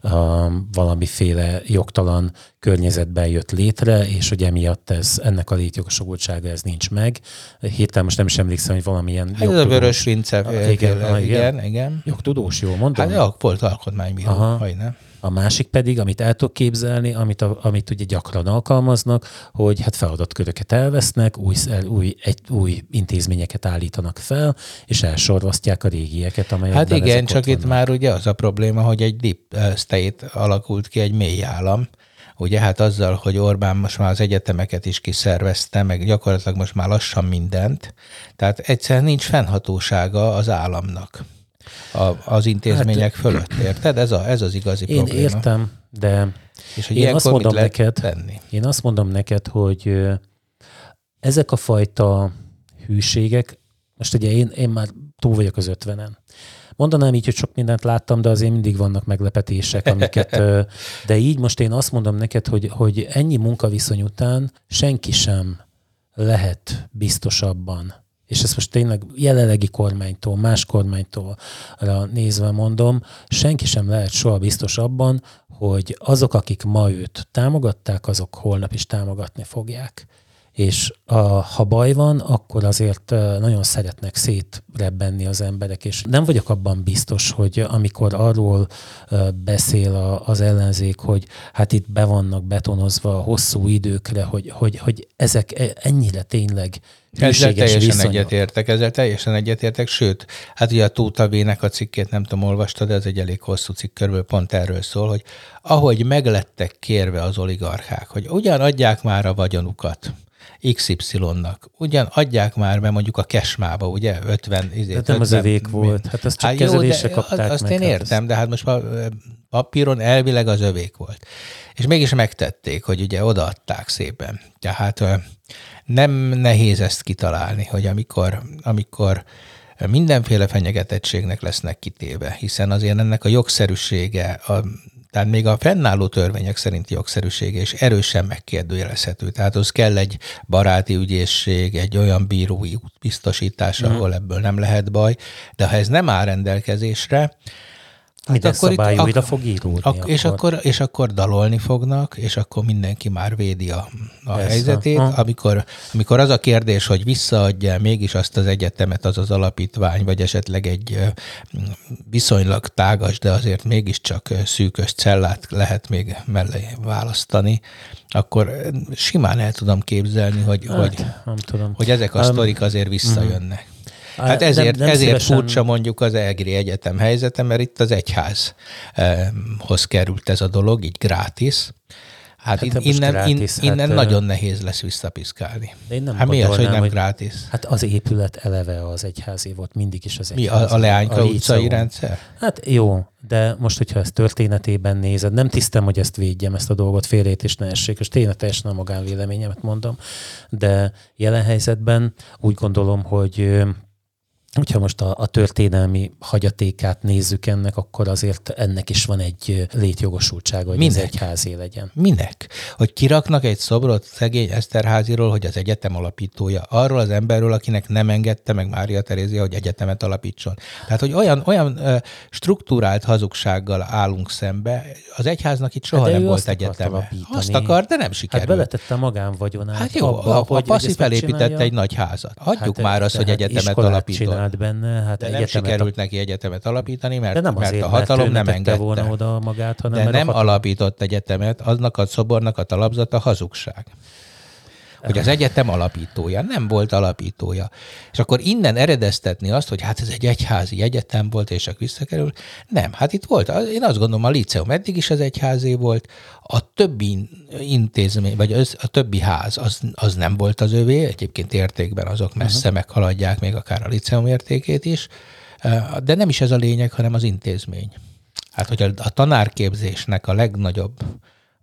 a 0.00 0.50
valamiféle 0.72 1.60
jogtalan 1.66 2.32
környezetben 2.58 3.26
jött 3.26 3.50
létre, 3.50 4.08
és 4.08 4.28
hogy 4.28 4.42
emiatt 4.42 4.90
ez, 4.90 5.20
ennek 5.22 5.50
a 5.50 5.54
létjogosultsága 5.54 6.48
ez 6.48 6.62
nincs 6.62 6.90
meg. 6.90 7.20
Héten 7.60 8.04
most 8.04 8.16
nem 8.16 8.26
is 8.26 8.38
emlékszem, 8.38 8.74
hogy 8.74 8.84
valamilyen 8.84 9.34
hát 9.34 9.48
ez 9.48 9.58
a 9.58 9.66
vörös 9.66 10.04
vince. 10.04 10.38
Igen, 10.38 10.70
igen, 10.70 11.22
igen, 11.22 11.64
igen. 11.64 12.02
Jogtudós, 12.04 12.60
jól 12.60 12.76
mondom? 12.76 13.08
Hát 13.08 13.16
jó, 13.16 13.26
volt 13.38 13.62
alkotmánybíró, 13.62 14.28
Aha. 14.28 14.66
nem. 14.78 14.96
A 15.20 15.30
másik 15.30 15.66
pedig, 15.66 16.00
amit 16.00 16.20
el 16.20 16.34
tudok 16.34 16.54
képzelni, 16.54 17.14
amit, 17.14 17.42
a, 17.42 17.58
amit 17.62 17.90
ugye 17.90 18.04
gyakran 18.04 18.46
alkalmaznak, 18.46 19.26
hogy 19.52 19.80
hát 19.80 19.96
feladatköröket 19.96 20.72
elvesznek, 20.72 21.38
új, 21.38 21.54
új, 21.86 22.14
egy, 22.22 22.40
új 22.48 22.82
intézményeket 22.90 23.66
állítanak 23.66 24.18
fel, 24.18 24.56
és 24.86 25.02
elsorvasztják 25.02 25.84
a 25.84 25.88
régieket, 25.88 26.52
amelyek 26.52 26.76
Hát 26.76 26.90
igen, 26.90 27.24
csak 27.24 27.46
itt 27.46 27.64
már 27.64 27.90
ugye 27.90 28.12
az 28.12 28.26
a 28.26 28.32
probléma, 28.32 28.82
hogy 28.82 29.02
egy 29.02 29.16
deep 29.16 29.76
state 29.76 30.26
alakult 30.26 30.88
ki, 30.88 31.00
egy 31.00 31.12
mély 31.12 31.44
állam, 31.44 31.88
ugye 32.36 32.60
hát 32.60 32.80
azzal, 32.80 33.18
hogy 33.22 33.36
Orbán 33.36 33.76
most 33.76 33.98
már 33.98 34.10
az 34.10 34.20
egyetemeket 34.20 34.86
is 34.86 35.00
kiszervezte, 35.00 35.82
meg 35.82 36.04
gyakorlatilag 36.04 36.56
most 36.56 36.74
már 36.74 36.88
lassan 36.88 37.24
mindent, 37.24 37.94
tehát 38.36 38.58
egyszerűen 38.58 39.04
nincs 39.04 39.22
fennhatósága 39.22 40.34
az 40.34 40.48
államnak 40.48 41.24
a, 41.92 42.12
az 42.24 42.46
intézmények 42.46 43.14
hát, 43.14 43.20
fölött, 43.20 43.52
érted? 43.52 43.98
Ez, 43.98 44.12
a, 44.12 44.28
ez 44.28 44.42
az 44.42 44.54
igazi 44.54 44.84
én 44.88 44.96
probléma. 44.96 45.18
Én 45.18 45.24
értem, 45.24 45.72
de 45.90 46.32
és 46.76 46.86
hogy 46.86 46.96
én 46.96 47.14
azt 47.14 47.30
mondom 47.30 47.54
neked, 47.54 47.92
tenni? 47.92 48.40
én 48.50 48.64
azt 48.64 48.82
mondom 48.82 49.08
neked, 49.08 49.46
hogy 49.46 50.08
ezek 51.20 51.52
a 51.52 51.56
fajta 51.56 52.32
hűségek, 52.86 53.58
most 53.94 54.14
ugye 54.14 54.30
én, 54.30 54.48
én 54.48 54.68
már 54.68 54.88
túl 55.18 55.34
vagyok 55.34 55.56
az 55.56 55.66
ötvenen. 55.66 56.18
Mondanám 56.76 57.14
így, 57.14 57.24
hogy 57.24 57.34
sok 57.34 57.54
mindent 57.54 57.84
láttam, 57.84 58.20
de 58.20 58.28
azért 58.28 58.52
mindig 58.52 58.76
vannak 58.76 59.04
meglepetések, 59.04 59.86
amiket, 59.86 60.42
de 61.06 61.16
így 61.16 61.38
most 61.38 61.60
én 61.60 61.72
azt 61.72 61.92
mondom 61.92 62.16
neked, 62.16 62.46
hogy, 62.46 62.68
hogy 62.70 63.06
ennyi 63.10 63.36
munkaviszony 63.36 64.02
után 64.02 64.52
senki 64.66 65.12
sem 65.12 65.60
lehet 66.14 66.88
biztosabban, 66.90 67.94
és 68.28 68.42
ezt 68.42 68.54
most 68.54 68.70
tényleg 68.70 69.02
jelenlegi 69.14 69.68
kormánytól, 69.68 70.36
más 70.36 70.64
kormánytól 70.64 71.36
nézve 72.12 72.50
mondom, 72.50 73.02
senki 73.28 73.66
sem 73.66 73.88
lehet 73.88 74.10
soha 74.10 74.38
biztos 74.38 74.78
abban, 74.78 75.22
hogy 75.48 75.96
azok, 75.98 76.34
akik 76.34 76.62
ma 76.62 76.90
őt 76.90 77.28
támogatták, 77.30 78.06
azok 78.06 78.34
holnap 78.34 78.72
is 78.72 78.86
támogatni 78.86 79.44
fogják 79.44 80.06
és 80.58 80.92
a, 81.04 81.18
ha 81.42 81.64
baj 81.64 81.92
van, 81.92 82.18
akkor 82.18 82.64
azért 82.64 83.10
nagyon 83.40 83.62
szeretnek 83.62 84.16
szétrebbenni 84.16 85.26
az 85.26 85.40
emberek, 85.40 85.84
és 85.84 86.02
nem 86.02 86.24
vagyok 86.24 86.48
abban 86.48 86.82
biztos, 86.84 87.30
hogy 87.30 87.66
amikor 87.68 88.14
arról 88.14 88.66
beszél 89.44 90.20
az 90.24 90.40
ellenzék, 90.40 90.98
hogy 90.98 91.26
hát 91.52 91.72
itt 91.72 91.90
be 91.90 92.04
vannak 92.04 92.44
betonozva 92.44 93.10
hosszú 93.10 93.66
időkre, 93.66 94.22
hogy, 94.22 94.50
hogy, 94.50 94.78
hogy 94.78 95.06
ezek 95.16 95.58
e, 95.58 95.72
ennyire 95.74 96.22
tényleg 96.22 96.80
ezzel 97.18 97.52
teljesen 97.52 97.80
viszonyok. 97.80 98.14
egyetértek, 98.14 98.68
ezzel 98.68 98.90
teljesen 98.90 99.34
egyetértek, 99.34 99.88
sőt, 99.88 100.26
hát 100.54 100.72
ugye 100.72 100.84
a 100.84 100.88
Tóta 100.88 101.28
B-nek 101.28 101.62
a 101.62 101.68
cikkét 101.68 102.10
nem 102.10 102.24
tudom, 102.24 102.44
olvastad, 102.44 102.88
de 102.88 102.94
ez 102.94 103.06
egy 103.06 103.18
elég 103.18 103.40
hosszú 103.40 103.72
cikk, 103.72 103.94
körülbelül 103.94 104.26
pont 104.26 104.52
erről 104.52 104.82
szól, 104.82 105.08
hogy 105.08 105.22
ahogy 105.62 106.04
meglettek 106.04 106.76
kérve 106.78 107.22
az 107.22 107.38
oligarchák, 107.38 108.08
hogy 108.08 108.26
ugyan 108.28 108.60
adják 108.60 109.02
már 109.02 109.26
a 109.26 109.34
vagyonukat, 109.34 110.12
XY-nak. 110.74 111.70
Ugyan 111.76 112.08
adják 112.14 112.54
már 112.54 112.80
be 112.80 112.90
mondjuk 112.90 113.16
a 113.16 113.22
kesmába, 113.22 113.88
ugye, 113.88 114.18
50... 114.26 114.70
Izé, 114.74 114.94
hát 114.94 115.06
nem 115.06 115.20
az 115.20 115.32
övék 115.32 115.68
volt, 115.68 116.06
hát 116.06 116.24
azt 116.24 116.38
csak 116.38 116.50
hát 116.50 116.58
kezelésre 116.58 117.10
kapták 117.10 117.50
Azt 117.50 117.62
meg, 117.62 117.72
én 117.72 117.78
hát 117.78 117.88
értem, 117.88 118.26
de 118.26 118.34
hát 118.34 118.48
most 118.48 118.64
papíron 119.50 120.00
elvileg 120.00 120.48
az 120.48 120.60
övék 120.60 120.96
volt. 120.96 121.26
És 121.74 121.86
mégis 121.86 122.14
megtették, 122.14 122.84
hogy 122.84 123.00
ugye 123.00 123.24
odaadták 123.24 123.88
szépen. 123.88 124.40
Tehát 124.58 125.04
nem 125.84 126.10
nehéz 126.20 126.80
ezt 126.80 127.02
kitalálni, 127.02 127.64
hogy 127.64 127.86
amikor, 127.86 128.42
amikor 128.62 129.24
mindenféle 129.86 130.46
fenyegetettségnek 130.46 131.42
lesznek 131.42 131.78
kitéve, 131.78 132.36
hiszen 132.38 132.70
azért 132.70 132.98
ennek 132.98 133.24
a 133.24 133.28
jogszerűsége, 133.28 134.30
a 134.32 134.64
tehát 135.18 135.32
még 135.32 135.46
a 135.46 135.56
fennálló 135.56 136.06
törvények 136.06 136.56
szerinti 136.56 136.94
jogszerűsége 136.94 137.60
is 137.60 137.72
erősen 137.72 138.24
megkérdőjelezhető. 138.24 139.30
Tehát 139.30 139.56
az 139.56 139.70
kell 139.70 139.96
egy 139.96 140.18
baráti 140.46 140.94
ügyészség, 140.94 141.76
egy 141.76 141.96
olyan 141.96 142.26
bírói 142.26 142.74
biztosítás, 143.00 143.80
mhm. 143.80 143.90
ahol 143.90 144.14
ebből 144.14 144.38
nem 144.38 144.58
lehet 144.58 144.90
baj, 144.90 145.16
de 145.56 145.68
ha 145.68 145.76
ez 145.76 145.88
nem 145.88 146.08
áll 146.08 146.24
rendelkezésre, 146.24 147.32
Hát 148.28 148.44
akkor 148.44 148.68
szabály 148.70 148.98
újra 148.98 149.22
fog 149.22 149.44
írulni. 149.44 149.78
Ak- 149.82 149.98
akkor. 149.98 150.10
És, 150.10 150.24
akkor, 150.24 150.58
és 150.62 150.80
akkor 150.80 151.12
dalolni 151.12 151.58
fognak, 151.58 152.16
és 152.16 152.36
akkor 152.36 152.64
mindenki 152.64 153.08
már 153.08 153.36
védi 153.36 153.70
a, 153.70 153.88
a 154.24 154.36
helyzetét. 154.36 154.98
Amikor, 154.98 155.64
amikor 155.92 156.20
az 156.20 156.30
a 156.30 156.38
kérdés, 156.38 156.86
hogy 156.86 157.04
visszaadja 157.04 157.78
mégis 157.80 158.14
azt 158.14 158.36
az 158.36 158.46
egyetemet, 158.46 159.04
az 159.04 159.18
az 159.18 159.30
alapítvány, 159.30 160.04
vagy 160.04 160.20
esetleg 160.20 160.66
egy 160.66 160.98
viszonylag 162.10 162.66
tágas, 162.66 163.18
de 163.18 163.30
azért 163.30 163.64
mégiscsak 163.64 164.28
szűkös 164.44 164.92
cellát 164.92 165.46
lehet 165.50 165.88
még 165.88 166.16
mellé 166.24 166.68
választani, 166.82 167.60
akkor 168.08 168.50
simán 168.94 169.38
el 169.38 169.52
tudom 169.52 169.80
képzelni, 169.80 170.42
hogy, 170.42 170.66
hát, 170.68 170.78
hogy, 170.78 171.04
nem 171.24 171.36
tudom. 171.36 171.72
hogy 171.74 171.90
ezek 171.90 172.14
a 172.14 172.18
um, 172.18 172.24
sztorik 172.24 172.60
azért 172.60 172.88
visszajönnek. 172.88 173.66
Mm. 173.70 173.77
Hát 174.18 174.42
ezért, 174.42 174.76
nem, 174.76 174.86
nem 174.86 174.94
ezért 174.94 175.08
szívesen... 175.08 175.36
furcsa 175.36 175.62
mondjuk 175.62 176.00
az 176.00 176.14
Egri 176.14 176.54
Egyetem 176.54 176.98
helyzete, 176.98 177.42
mert 177.42 177.60
itt 177.60 177.80
az 177.80 177.90
egyházhoz 177.90 178.54
került 179.84 180.28
ez 180.28 180.40
a 180.40 180.48
dolog, 180.48 180.84
így 180.84 180.96
grátis. 180.98 181.70
Hát, 182.38 182.58
hát 182.58 182.84
innen, 182.84 183.10
grátis, 183.10 183.56
in, 183.60 183.72
innen 183.72 183.86
hát, 183.86 183.96
nagyon 183.96 184.24
nehéz 184.24 184.60
lesz 184.60 184.80
visszapiszkálni. 184.80 185.74
Én 185.88 186.02
nem 186.02 186.16
hát 186.16 186.28
mi 186.28 186.42
az, 186.42 186.56
hogy 186.56 186.64
nem 186.64 186.78
hogy 186.78 186.90
grátis? 186.90 187.34
Hát 187.50 187.64
az 187.64 187.82
épület 187.82 188.36
eleve 188.36 188.88
az 188.88 189.04
egyházé 189.04 189.52
volt, 189.52 189.74
mindig 189.74 190.04
is 190.04 190.18
az 190.18 190.32
egyházi. 190.32 190.64
Mi, 190.64 190.70
a, 190.70 190.74
a 190.74 190.78
Leányka 190.78 191.14
a 191.14 191.24
utcai 191.24 191.68
rendszer? 191.68 192.18
Hát 192.40 192.60
jó, 192.66 193.06
de 193.28 193.56
most, 193.58 193.78
hogyha 193.78 194.00
ezt 194.00 194.12
történetében 194.12 194.96
nézed, 194.96 195.32
nem 195.32 195.48
tisztem, 195.48 195.84
hogy 195.84 195.98
ezt 195.98 196.16
védjem, 196.16 196.54
ezt 196.54 196.70
a 196.70 196.74
dolgot 196.74 197.06
félrét 197.06 197.44
és 197.44 197.56
ne 197.56 197.66
essék, 197.66 197.98
és 197.98 198.08
tényleg 198.08 198.36
teljesen 198.36 198.70
a 198.70 198.74
magánvéleményemet 198.74 199.62
mondom, 199.62 199.98
de 200.48 200.92
jelen 201.16 201.42
helyzetben 201.42 202.14
úgy 202.38 202.54
gondolom, 202.54 203.02
hogy 203.02 203.62
hogyha 204.58 204.78
most 204.78 205.00
a, 205.00 205.14
a 205.18 205.26
történelmi 205.26 206.10
hagyatékát 206.18 207.02
nézzük 207.02 207.46
ennek, 207.46 207.76
akkor 207.76 208.08
azért 208.08 208.48
ennek 208.48 208.90
is 208.90 209.04
van 209.04 209.20
egy 209.20 209.66
létjogosultsága, 209.72 210.68
hogy 210.68 210.78
Minek? 210.78 210.96
ez 210.96 211.02
egyházé 211.02 211.54
legyen. 211.54 211.90
Minek? 211.94 212.48
Hogy 212.76 212.92
kiraknak 212.92 213.44
egy 213.44 213.58
szobrot 213.58 214.04
szegény 214.04 214.50
Eszterháziról, 214.50 215.30
hogy 215.30 215.46
az 215.46 215.56
egyetem 215.56 215.96
alapítója. 215.96 216.62
Arról 216.68 216.98
az 216.98 217.10
emberről, 217.10 217.52
akinek 217.52 217.88
nem 217.88 218.10
engedte 218.10 218.52
meg 218.52 218.68
Mária 218.68 219.00
Terézia, 219.00 219.40
hogy 219.40 219.54
egyetemet 219.54 220.02
alapítson. 220.02 220.54
Tehát, 220.84 221.00
hogy 221.00 221.12
olyan, 221.12 221.42
olyan 221.46 221.80
struktúrált 222.30 223.04
hazugsággal 223.04 223.82
állunk 223.82 224.30
szembe, 224.30 224.86
az 225.16 225.26
egyháznak 225.26 225.74
itt 225.74 225.84
soha 225.84 226.02
Hát 226.02 226.12
nem 226.12 226.22
volt 226.22 226.48
azt 226.48 226.80
alapítani. 226.80 227.22
Azt 227.30 227.54
akar, 227.54 227.84
de 227.84 227.96
nem 227.96 228.06
Hát 228.06 228.14
sikerült. 228.14 228.48
beletette 228.48 228.94
a 228.94 228.96
magánvagyonát. 228.96 229.76
Hát 229.76 229.92
jó, 229.92 230.06
abba, 230.06 230.40
a, 230.40 230.56
a 230.56 230.60
Paszi 230.60 230.86
ezt 230.86 230.96
felépítette 230.96 231.58
egy 231.58 231.72
nagy 231.72 231.94
házat. 231.94 232.32
Hagyjuk 232.38 232.76
Hát, 232.76 232.84
már 232.84 233.02
azt, 233.02 233.12
de 233.12 233.18
hogy 233.18 233.28
hát 233.28 233.40
egyetemet 233.40 233.78
alapított. 233.78 234.47
Csinált 234.50 234.80
benne, 234.80 235.02
hát 235.02 235.18
De 235.18 235.30
nem 235.30 235.46
sikerült 235.46 235.96
neki 235.96 236.18
egyetemet 236.18 236.66
alapítani, 236.66 237.18
mert, 237.18 237.34
De 237.34 237.40
nem 237.40 237.54
mert 237.54 237.66
azért, 237.66 237.84
a 237.84 237.88
hatalom 237.88 238.30
mert 238.30 238.46
nem 238.46 238.54
engedte. 238.54 238.80
volna 238.80 239.06
oda 239.10 239.38
magát, 239.40 239.80
hanem 239.80 239.98
De 240.02 240.08
a 240.08 240.10
nem 240.10 240.26
hatalom- 240.26 240.48
alapított 240.48 241.02
egyetemet, 241.02 241.60
aznak 241.60 241.96
a 241.96 242.06
szobornak 242.06 242.58
a 242.58 242.62
talapzata 242.62 243.18
hazugság. 243.18 243.86
Hogy 245.02 245.18
az 245.18 245.28
egyetem 245.28 245.68
alapítója, 245.68 246.42
nem 246.42 246.68
volt 246.68 246.92
alapítója. 246.92 247.70
És 248.12 248.18
akkor 248.18 248.40
innen 248.40 248.76
eredeztetni 248.76 249.50
azt, 249.50 249.68
hogy 249.68 249.80
hát 249.80 250.00
ez 250.00 250.08
egy 250.08 250.26
egyházi 250.26 250.82
egyetem 250.82 251.30
volt, 251.30 251.50
és 251.50 251.62
csak 251.62 251.78
visszakerül. 251.78 252.32
Nem, 252.68 252.92
hát 252.92 253.12
itt 253.12 253.24
volt, 253.24 253.48
én 253.48 253.84
azt 253.84 253.98
gondolom, 253.98 254.24
a 254.24 254.30
liceum 254.30 254.70
eddig 254.70 254.96
is 254.96 255.10
az 255.10 255.20
egyházé 255.20 255.74
volt, 255.74 256.08
a 256.42 256.72
többi 256.74 257.28
intézmény, 257.60 258.36
vagy 258.36 258.52
az, 258.52 258.76
a 258.80 258.86
többi 258.86 259.20
ház, 259.20 259.56
az, 259.56 259.80
az 259.94 260.14
nem 260.14 260.36
volt 260.36 260.60
az 260.60 260.72
övé, 260.72 261.04
egyébként 261.04 261.52
értékben 261.52 262.06
azok 262.06 262.34
messze 262.34 262.58
uh-huh. 262.58 262.72
meghaladják 262.72 263.40
még 263.40 263.54
akár 263.54 263.86
a 263.86 263.88
liceum 263.88 264.26
értékét 264.26 264.84
is, 264.84 265.08
de 266.04 266.14
nem 266.14 266.28
is 266.28 266.40
ez 266.40 266.50
a 266.50 266.56
lényeg, 266.56 266.92
hanem 266.92 267.14
az 267.14 267.22
intézmény. 267.22 267.92
Hát, 268.52 268.68
hogy 268.68 268.82
a, 268.82 268.90
a 268.96 269.10
tanárképzésnek 269.10 270.26
a 270.26 270.32
legnagyobb, 270.32 270.92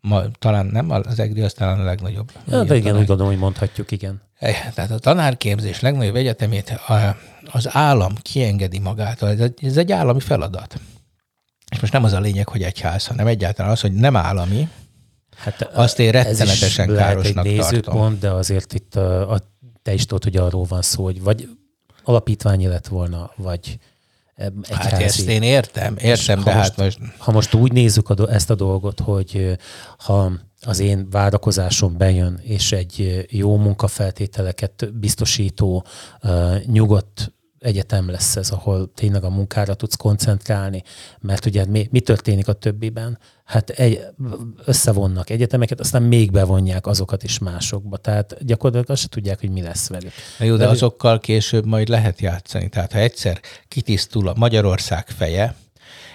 ma, 0.07 0.21
talán 0.39 0.65
nem 0.65 0.89
az 0.91 1.19
EGRI, 1.19 1.41
az 1.41 1.53
talán 1.53 1.79
a 1.79 1.83
legnagyobb. 1.83 2.31
Ja, 2.47 2.63
de 2.63 2.75
igen, 2.75 2.93
úgy 2.97 3.05
gondolom, 3.05 3.31
hogy 3.31 3.41
mondhatjuk, 3.41 3.91
igen. 3.91 4.21
Eh, 4.35 4.71
Tehát 4.73 4.91
a 4.91 4.99
tanárképzés 4.99 5.79
legnagyobb 5.79 6.15
egyetemét 6.15 6.79
az 7.51 7.67
állam 7.75 8.13
kiengedi 8.21 8.79
magától. 8.79 9.29
Ez 9.29 9.39
egy, 9.39 9.65
ez 9.65 9.77
egy 9.77 9.91
állami 9.91 10.19
feladat. 10.19 10.79
És 11.71 11.79
most 11.79 11.93
nem 11.93 12.03
az 12.03 12.13
a 12.13 12.19
lényeg, 12.19 12.47
hogy 12.47 12.61
egyház, 12.63 13.07
hanem 13.07 13.27
egyáltalán 13.27 13.71
az, 13.71 13.81
hogy 13.81 13.93
nem 13.93 14.15
állami, 14.15 14.69
Hát 15.35 15.61
Azt 15.61 15.99
én 15.99 16.07
ez 16.07 16.13
rettenetesen 16.13 16.89
lehet 16.89 17.05
károsnak 17.07 17.45
egy 17.45 17.55
tartom. 17.57 17.69
nézőpont, 17.77 18.19
de 18.19 18.31
azért 18.31 18.73
itt 18.73 18.95
a, 18.95 19.31
a, 19.31 19.39
te 19.81 19.93
is 19.93 20.05
tudod, 20.05 20.23
hogy 20.23 20.37
arról 20.37 20.63
van 20.63 20.81
szó, 20.81 21.03
hogy 21.03 21.21
vagy 21.21 21.49
alapítványi 22.03 22.67
lett 22.67 22.87
volna, 22.87 23.31
vagy 23.35 23.77
egyházi. 24.35 24.73
hát 24.73 25.01
ezt 25.01 25.27
én 25.27 25.41
értem, 25.41 25.95
értem, 25.97 26.43
de 26.43 26.51
hát 26.51 26.77
most 26.77 26.99
Ha 27.17 27.31
most 27.31 27.53
úgy 27.53 27.71
nézzük 27.71 28.09
a, 28.09 28.31
ezt 28.31 28.49
a 28.49 28.55
dolgot, 28.55 28.99
hogy 28.99 29.57
ha 29.97 30.31
az 30.61 30.79
én 30.79 31.09
várakozásom 31.09 31.97
bejön, 31.97 32.39
és 32.43 32.71
egy 32.71 33.25
jó 33.29 33.57
munkafeltételeket 33.57 34.93
biztosító, 34.93 35.85
nyugodt 36.65 37.33
egyetem 37.65 38.09
lesz 38.09 38.35
ez, 38.35 38.49
ahol 38.49 38.91
tényleg 38.93 39.23
a 39.23 39.29
munkára 39.29 39.73
tudsz 39.73 39.95
koncentrálni, 39.95 40.83
mert 41.19 41.45
ugye 41.45 41.65
mi, 41.65 41.87
mi 41.91 41.99
történik 41.99 42.47
a 42.47 42.53
többiben? 42.53 43.19
Hát 43.43 43.69
egy, 43.69 44.05
összevonnak 44.65 45.29
egyetemeket, 45.29 45.79
aztán 45.79 46.03
még 46.03 46.31
bevonják 46.31 46.87
azokat 46.87 47.23
is 47.23 47.39
másokba. 47.39 47.97
Tehát 47.97 48.45
gyakorlatilag 48.45 48.89
azt 48.89 49.01
se 49.01 49.07
tudják, 49.07 49.39
hogy 49.39 49.49
mi 49.49 49.61
lesz 49.61 49.89
velük. 49.89 50.11
Na 50.39 50.45
jó, 50.45 50.55
de 50.55 50.67
azokkal 50.67 51.19
később 51.19 51.65
majd 51.65 51.87
lehet 51.87 52.21
játszani. 52.21 52.69
Tehát 52.69 52.91
ha 52.91 52.99
egyszer 52.99 53.39
kitisztul 53.67 54.27
a 54.27 54.33
Magyarország 54.35 55.07
feje, 55.07 55.55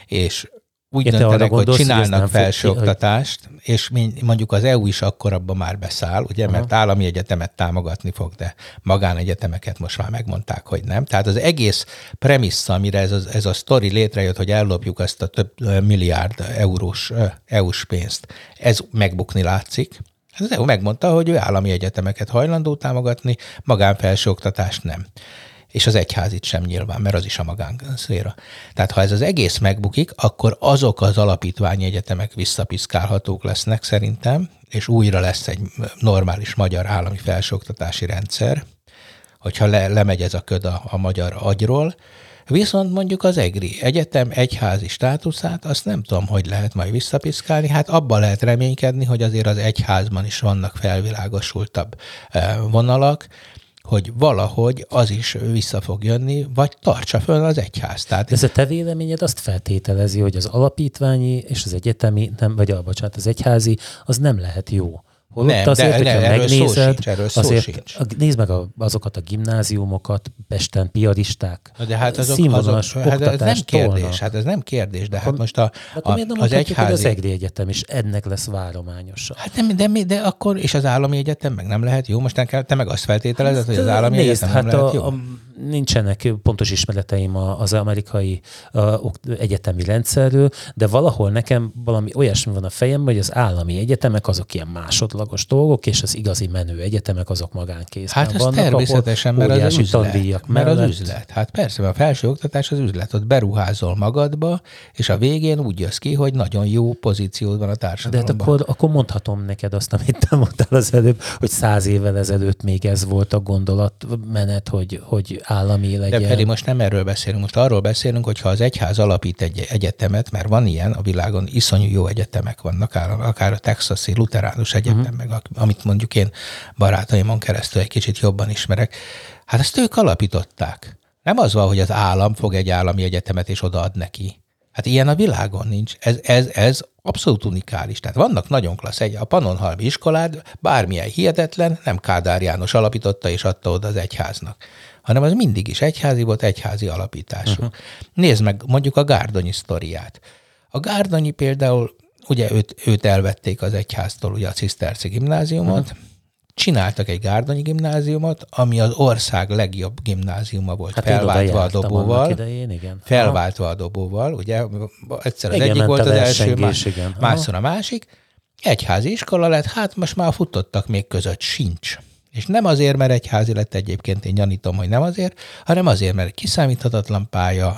és 0.06 0.50
úgy 0.92 1.04
Ja, 1.04 1.10
döntenek, 1.10 1.38
hogy 1.40 1.48
gondolsz, 1.48 1.76
hogy 1.76 1.86
csinálnak 1.86 2.24
ki- 2.24 2.30
felsőoktatást, 2.30 3.40
és 3.60 3.88
mi- 3.88 4.12
mondjuk 4.22 4.52
az 4.52 4.64
EU 4.64 4.86
is 4.86 5.02
akkor 5.02 5.32
abban 5.32 5.56
már 5.56 5.78
beszáll, 5.78 6.22
ugye, 6.28 6.48
mert 6.48 6.72
állami 6.72 7.04
egyetemet 7.04 7.52
támogatni 7.54 8.10
fog, 8.10 8.34
de 8.34 8.54
magánegyetemeket 8.82 9.78
most 9.78 9.98
már 9.98 10.10
megmondták, 10.10 10.66
hogy 10.66 10.84
nem. 10.84 11.04
Tehát 11.04 11.26
az 11.26 11.36
egész 11.36 11.86
premissza, 12.18 12.74
amire 12.74 12.98
ez 12.98 13.12
a, 13.12 13.18
ez 13.32 13.46
a 13.46 13.52
sztori 13.52 13.90
létrejött, 13.90 14.36
hogy 14.36 14.50
ellopjuk 14.50 14.98
azt 14.98 15.22
a 15.22 15.26
több 15.26 15.52
milliárd 15.84 16.44
eurós 16.56 17.12
EU-s 17.46 17.84
pénzt, 17.84 18.26
ez 18.58 18.78
megbukni 18.92 19.42
látszik. 19.42 20.00
Az 20.38 20.52
EU 20.52 20.64
megmondta, 20.64 21.12
hogy 21.12 21.28
ő 21.28 21.38
állami 21.38 21.70
egyetemeket 21.70 22.28
hajlandó 22.28 22.74
támogatni, 22.76 23.36
magánfelsőoktatást 23.64 24.84
nem. 24.84 25.06
És 25.70 25.86
az 25.86 25.94
egyházit 25.94 26.44
sem 26.44 26.62
nyilván, 26.62 27.00
mert 27.00 27.14
az 27.14 27.24
is 27.24 27.38
a 27.38 27.44
magánszféra. 27.44 28.34
Tehát 28.74 28.90
ha 28.90 29.00
ez 29.00 29.12
az 29.12 29.22
egész 29.22 29.58
megbukik, 29.58 30.10
akkor 30.16 30.56
azok 30.60 31.00
az 31.00 31.18
alapítványi 31.18 31.84
egyetemek 31.84 32.34
visszapiszkálhatók 32.34 33.44
lesznek 33.44 33.82
szerintem, 33.82 34.50
és 34.68 34.88
újra 34.88 35.20
lesz 35.20 35.48
egy 35.48 35.60
normális 35.98 36.54
magyar 36.54 36.86
állami 36.86 37.18
felsőoktatási 37.18 38.06
rendszer, 38.06 38.64
hogyha 39.38 39.66
le, 39.66 39.88
lemegy 39.88 40.22
ez 40.22 40.34
a 40.34 40.40
köd 40.40 40.64
a, 40.64 40.82
a 40.84 40.96
magyar 40.96 41.36
agyról, 41.38 41.94
Viszont 42.50 42.92
mondjuk 42.92 43.22
az 43.24 43.38
EGRI 43.38 43.78
egyetem 43.80 44.28
egyházi 44.34 44.88
státuszát, 44.88 45.64
azt 45.64 45.84
nem 45.84 46.02
tudom, 46.02 46.26
hogy 46.26 46.46
lehet 46.46 46.74
majd 46.74 46.90
visszapiszkálni. 46.90 47.68
Hát 47.68 47.88
abban 47.88 48.20
lehet 48.20 48.42
reménykedni, 48.42 49.04
hogy 49.04 49.22
azért 49.22 49.46
az 49.46 49.58
egyházban 49.58 50.24
is 50.24 50.40
vannak 50.40 50.76
felvilágosultabb 50.76 51.96
eh, 52.28 52.56
vonalak, 52.70 53.26
hogy 53.82 54.12
valahogy 54.14 54.86
az 54.88 55.10
is 55.10 55.36
vissza 55.52 55.80
fog 55.80 56.04
jönni, 56.04 56.46
vagy 56.54 56.76
tartsa 56.80 57.20
föl 57.20 57.44
az 57.44 57.58
egyház. 57.58 58.04
Tehát 58.04 58.32
ez 58.32 58.42
a 58.42 58.48
te 58.48 58.66
véleményed 58.66 59.22
azt 59.22 59.40
feltételezi, 59.40 60.20
hogy 60.20 60.36
az 60.36 60.46
alapítványi 60.46 61.36
és 61.36 61.64
az 61.64 61.74
egyetemi, 61.74 62.32
nem, 62.38 62.56
vagy 62.56 62.70
a, 62.70 62.82
bocsánat, 62.82 63.16
az 63.16 63.26
egyházi, 63.26 63.78
az 64.04 64.18
nem 64.18 64.40
lehet 64.40 64.70
jó. 64.70 65.00
Holott 65.30 65.50
Nem, 65.50 65.68
azért, 65.68 65.90
de 65.90 65.96
hogyha 65.96 66.18
ne, 66.20 66.26
erről 66.26 66.48
szó 66.48 66.58
megnézed, 66.58 66.92
sincs, 66.92 67.08
erről 67.08 67.28
azért 67.34 67.62
sincs. 67.62 67.96
Nézd 68.18 68.38
meg 68.38 68.50
a, 68.50 68.68
azokat 68.78 69.16
a 69.16 69.20
gimnáziumokat, 69.20 70.32
Pesten 70.48 70.90
piaristák, 70.90 71.70
Na 71.78 71.84
de 71.84 71.96
hát 71.96 72.16
azok, 72.18 72.36
színvonalas 72.36 72.94
azok 72.94 73.08
hát 73.08 73.20
ez 73.20 73.40
nem 73.40 73.56
kérdés, 73.64 74.00
tolnak. 74.00 74.14
hát 74.14 74.34
ez 74.34 74.44
nem 74.44 74.60
kérdés, 74.60 75.08
de 75.08 75.16
hát 75.16 75.26
Akkor- 75.26 75.38
most 75.38 75.58
a, 75.58 75.72
a, 76.02 76.12
miért 76.14 76.28
nem 76.28 76.40
az 76.40 76.48
hogy 76.48 76.58
az 76.58 76.58
egyházi... 76.70 77.06
EGRI 77.06 77.30
Egyetem 77.30 77.68
is 77.68 77.80
ennek 77.80 78.26
lesz 78.26 78.46
várományosa? 78.46 79.34
Hát 79.36 79.56
nem, 79.56 79.76
de, 79.76 79.88
mi- 79.88 80.04
de 80.04 80.18
akkor, 80.18 80.56
és 80.58 80.74
az 80.74 80.84
állami 80.84 81.16
egyetem 81.16 81.52
meg 81.52 81.66
nem 81.66 81.82
lehet 81.84 82.06
jó? 82.06 82.20
Most 82.20 82.34
te, 82.66 82.74
meg 82.74 82.88
azt 82.88 83.04
feltételezed, 83.04 83.64
hogy 83.64 83.76
az 83.76 83.88
állami 83.88 84.16
Nézd, 84.16 84.28
egyetem 84.28 84.48
hát 84.48 84.62
nem 84.64 84.72
lehet 84.72 84.90
a, 84.90 84.94
jó? 84.94 85.02
a, 85.04 85.14
nincsenek 85.68 86.34
pontos 86.42 86.70
ismereteim 86.70 87.36
az 87.36 87.72
amerikai 87.72 88.40
egyetemi 89.38 89.84
rendszerről, 89.84 90.48
de 90.74 90.86
valahol 90.86 91.30
nekem 91.30 91.72
valami 91.84 92.10
olyasmi 92.14 92.52
van 92.52 92.64
a 92.64 92.70
fejemben, 92.70 93.14
hogy 93.14 93.22
az 93.22 93.34
állami 93.34 93.78
egyetemek 93.78 94.28
azok 94.28 94.54
ilyen 94.54 94.66
másodlagos 94.66 95.46
dolgok, 95.46 95.86
és 95.86 96.02
az 96.02 96.16
igazi 96.16 96.46
menő 96.46 96.80
egyetemek 96.80 97.30
azok 97.30 97.52
magánkézben 97.52 98.24
Hát 98.24 98.34
ez 98.34 98.40
vannak, 98.40 98.54
természetesen, 98.54 99.34
mert 99.34 99.62
az 99.62 99.78
üzlet. 99.78 100.46
Mert 100.46 100.68
az 100.68 100.80
üzlet. 100.80 101.30
Hát 101.30 101.50
persze, 101.50 101.82
mert 101.82 101.94
a 101.94 101.98
felsőoktatás 101.98 102.72
az 102.72 102.78
üzlet. 102.78 103.14
Ott 103.14 103.26
beruházol 103.26 103.96
magadba, 103.96 104.60
és 104.92 105.08
a 105.08 105.18
végén 105.18 105.60
úgy 105.60 105.80
jössz 105.80 105.96
ki, 105.96 106.14
hogy 106.14 106.34
nagyon 106.34 106.66
jó 106.66 106.92
pozíciód 106.92 107.58
van 107.58 107.68
a 107.68 107.72
De 107.72 107.76
társadalomban. 107.76 108.36
hát 108.36 108.46
akkor, 108.48 108.64
akkor 108.68 108.90
mondhatom 108.90 109.44
neked 109.44 109.74
azt, 109.74 109.92
amit 109.92 110.26
te 110.28 110.36
mondtál 110.36 110.78
az 110.78 110.94
előbb, 110.94 111.20
hogy 111.38 111.48
száz 111.48 111.86
évvel 111.86 112.18
ezelőtt 112.18 112.62
még 112.62 112.84
ez 112.84 113.04
volt 113.04 113.32
a 113.32 113.40
gondolatmenet, 113.40 114.68
hogy, 114.68 115.00
hogy 115.04 115.42
állami 115.50 115.96
legyen. 115.96 116.22
De 116.22 116.28
pedig 116.28 116.46
most 116.46 116.66
nem 116.66 116.80
erről 116.80 117.04
beszélünk, 117.04 117.42
most 117.42 117.56
arról 117.56 117.80
beszélünk, 117.80 118.24
hogy 118.24 118.40
ha 118.40 118.48
az 118.48 118.60
egyház 118.60 118.98
alapít 118.98 119.42
egy 119.42 119.66
egyetemet, 119.70 120.30
mert 120.30 120.48
van 120.48 120.66
ilyen, 120.66 120.92
a 120.92 121.02
világon 121.02 121.48
iszonyú 121.52 121.90
jó 121.90 122.06
egyetemek 122.06 122.60
vannak, 122.60 122.94
akár, 122.94 123.52
a 123.52 123.58
texasi 123.58 124.14
luteránus 124.14 124.74
egyetem, 124.74 125.14
meg 125.16 125.30
a- 125.30 125.42
amit 125.54 125.84
mondjuk 125.84 126.14
én 126.14 126.30
barátaimon 126.76 127.38
keresztül 127.38 127.80
egy 127.80 127.88
kicsit 127.88 128.18
jobban 128.18 128.50
ismerek, 128.50 128.96
hát 129.46 129.60
ezt 129.60 129.78
ők 129.78 129.96
alapították. 129.96 130.98
Nem 131.22 131.38
az 131.38 131.52
van, 131.52 131.66
hogy 131.66 131.80
az 131.80 131.90
állam 131.90 132.34
fog 132.34 132.54
egy 132.54 132.70
állami 132.70 133.02
egyetemet 133.02 133.48
és 133.48 133.62
odaad 133.62 133.96
neki. 133.96 134.40
Hát 134.72 134.86
ilyen 134.86 135.08
a 135.08 135.14
világon 135.14 135.66
nincs. 135.68 135.94
Ez, 135.98 136.18
ez, 136.22 136.46
ez 136.46 136.80
abszolút 137.02 137.44
unikális. 137.44 138.00
Tehát 138.00 138.16
vannak 138.16 138.48
nagyon 138.48 138.76
klassz. 138.76 139.00
Egy, 139.00 139.14
a 139.14 139.24
Pannonhalmi 139.24 139.84
iskolád 139.84 140.42
bármilyen 140.60 141.08
hihetetlen, 141.08 141.78
nem 141.84 141.96
Kádár 141.98 142.42
János 142.42 142.74
alapította 142.74 143.28
és 143.28 143.44
adta 143.44 143.70
oda 143.70 143.88
az 143.88 143.96
egyháznak, 143.96 144.64
hanem 145.02 145.22
az 145.22 145.32
mindig 145.32 145.68
is 145.68 145.80
egyházi 145.80 146.22
volt, 146.22 146.42
egyházi 146.42 146.86
alapítású. 146.88 147.50
Uh-huh. 147.50 147.70
Nézd 148.14 148.42
meg 148.42 148.62
mondjuk 148.66 148.96
a 148.96 149.04
Gárdonyi 149.04 149.52
sztoriát. 149.52 150.20
A 150.68 150.80
Gárdonyi 150.80 151.30
például, 151.30 151.94
ugye 152.28 152.50
őt, 152.50 152.74
őt 152.86 153.04
elvették 153.04 153.62
az 153.62 153.74
egyháztól, 153.74 154.32
ugye 154.32 154.48
a 154.48 154.52
Ciszterci 154.52 155.08
gimnáziumot, 155.08 155.80
uh-huh. 155.80 155.98
csináltak 156.54 157.08
egy 157.08 157.20
Gárdonyi 157.20 157.62
gimnáziumot, 157.62 158.46
ami 158.50 158.80
az 158.80 158.92
ország 158.92 159.50
legjobb 159.50 160.02
gimnáziuma 160.02 160.74
volt, 160.74 160.94
Hát 160.94 161.04
felváltva 161.04 161.62
a 161.62 161.68
dobóval. 161.68 162.30
idején, 162.30 162.70
igen. 162.70 163.00
Felváltva 163.04 163.68
a 163.68 163.74
dobóval, 163.74 164.34
ugye? 164.34 164.64
Egyszer 165.22 165.50
az 165.50 165.56
Igen, 165.56 165.70
egyik 165.70 165.84
volt 165.84 166.00
az 166.00 166.10
első, 166.10 166.54
más, 166.54 166.84
igen. 166.84 167.10
Aha. 167.10 167.20
másszor 167.20 167.54
a 167.54 167.60
másik. 167.60 168.06
Egyházi 168.62 169.10
iskola 169.10 169.48
lett, 169.48 169.64
hát 169.64 169.96
most 169.96 170.16
már 170.16 170.32
futottak 170.32 170.86
még 170.86 171.06
között 171.06 171.40
sincs. 171.40 171.98
És 172.30 172.46
nem 172.46 172.64
azért, 172.64 172.96
mert 172.96 173.10
egyházi 173.10 173.54
lett 173.54 173.74
egyébként, 173.74 174.24
én 174.24 174.34
gyanítom, 174.34 174.76
hogy 174.76 174.88
nem 174.88 175.02
azért, 175.02 175.40
hanem 175.64 175.86
azért, 175.86 176.14
mert 176.14 176.34
kiszámíthatatlan 176.34 177.28
pálya, 177.30 177.76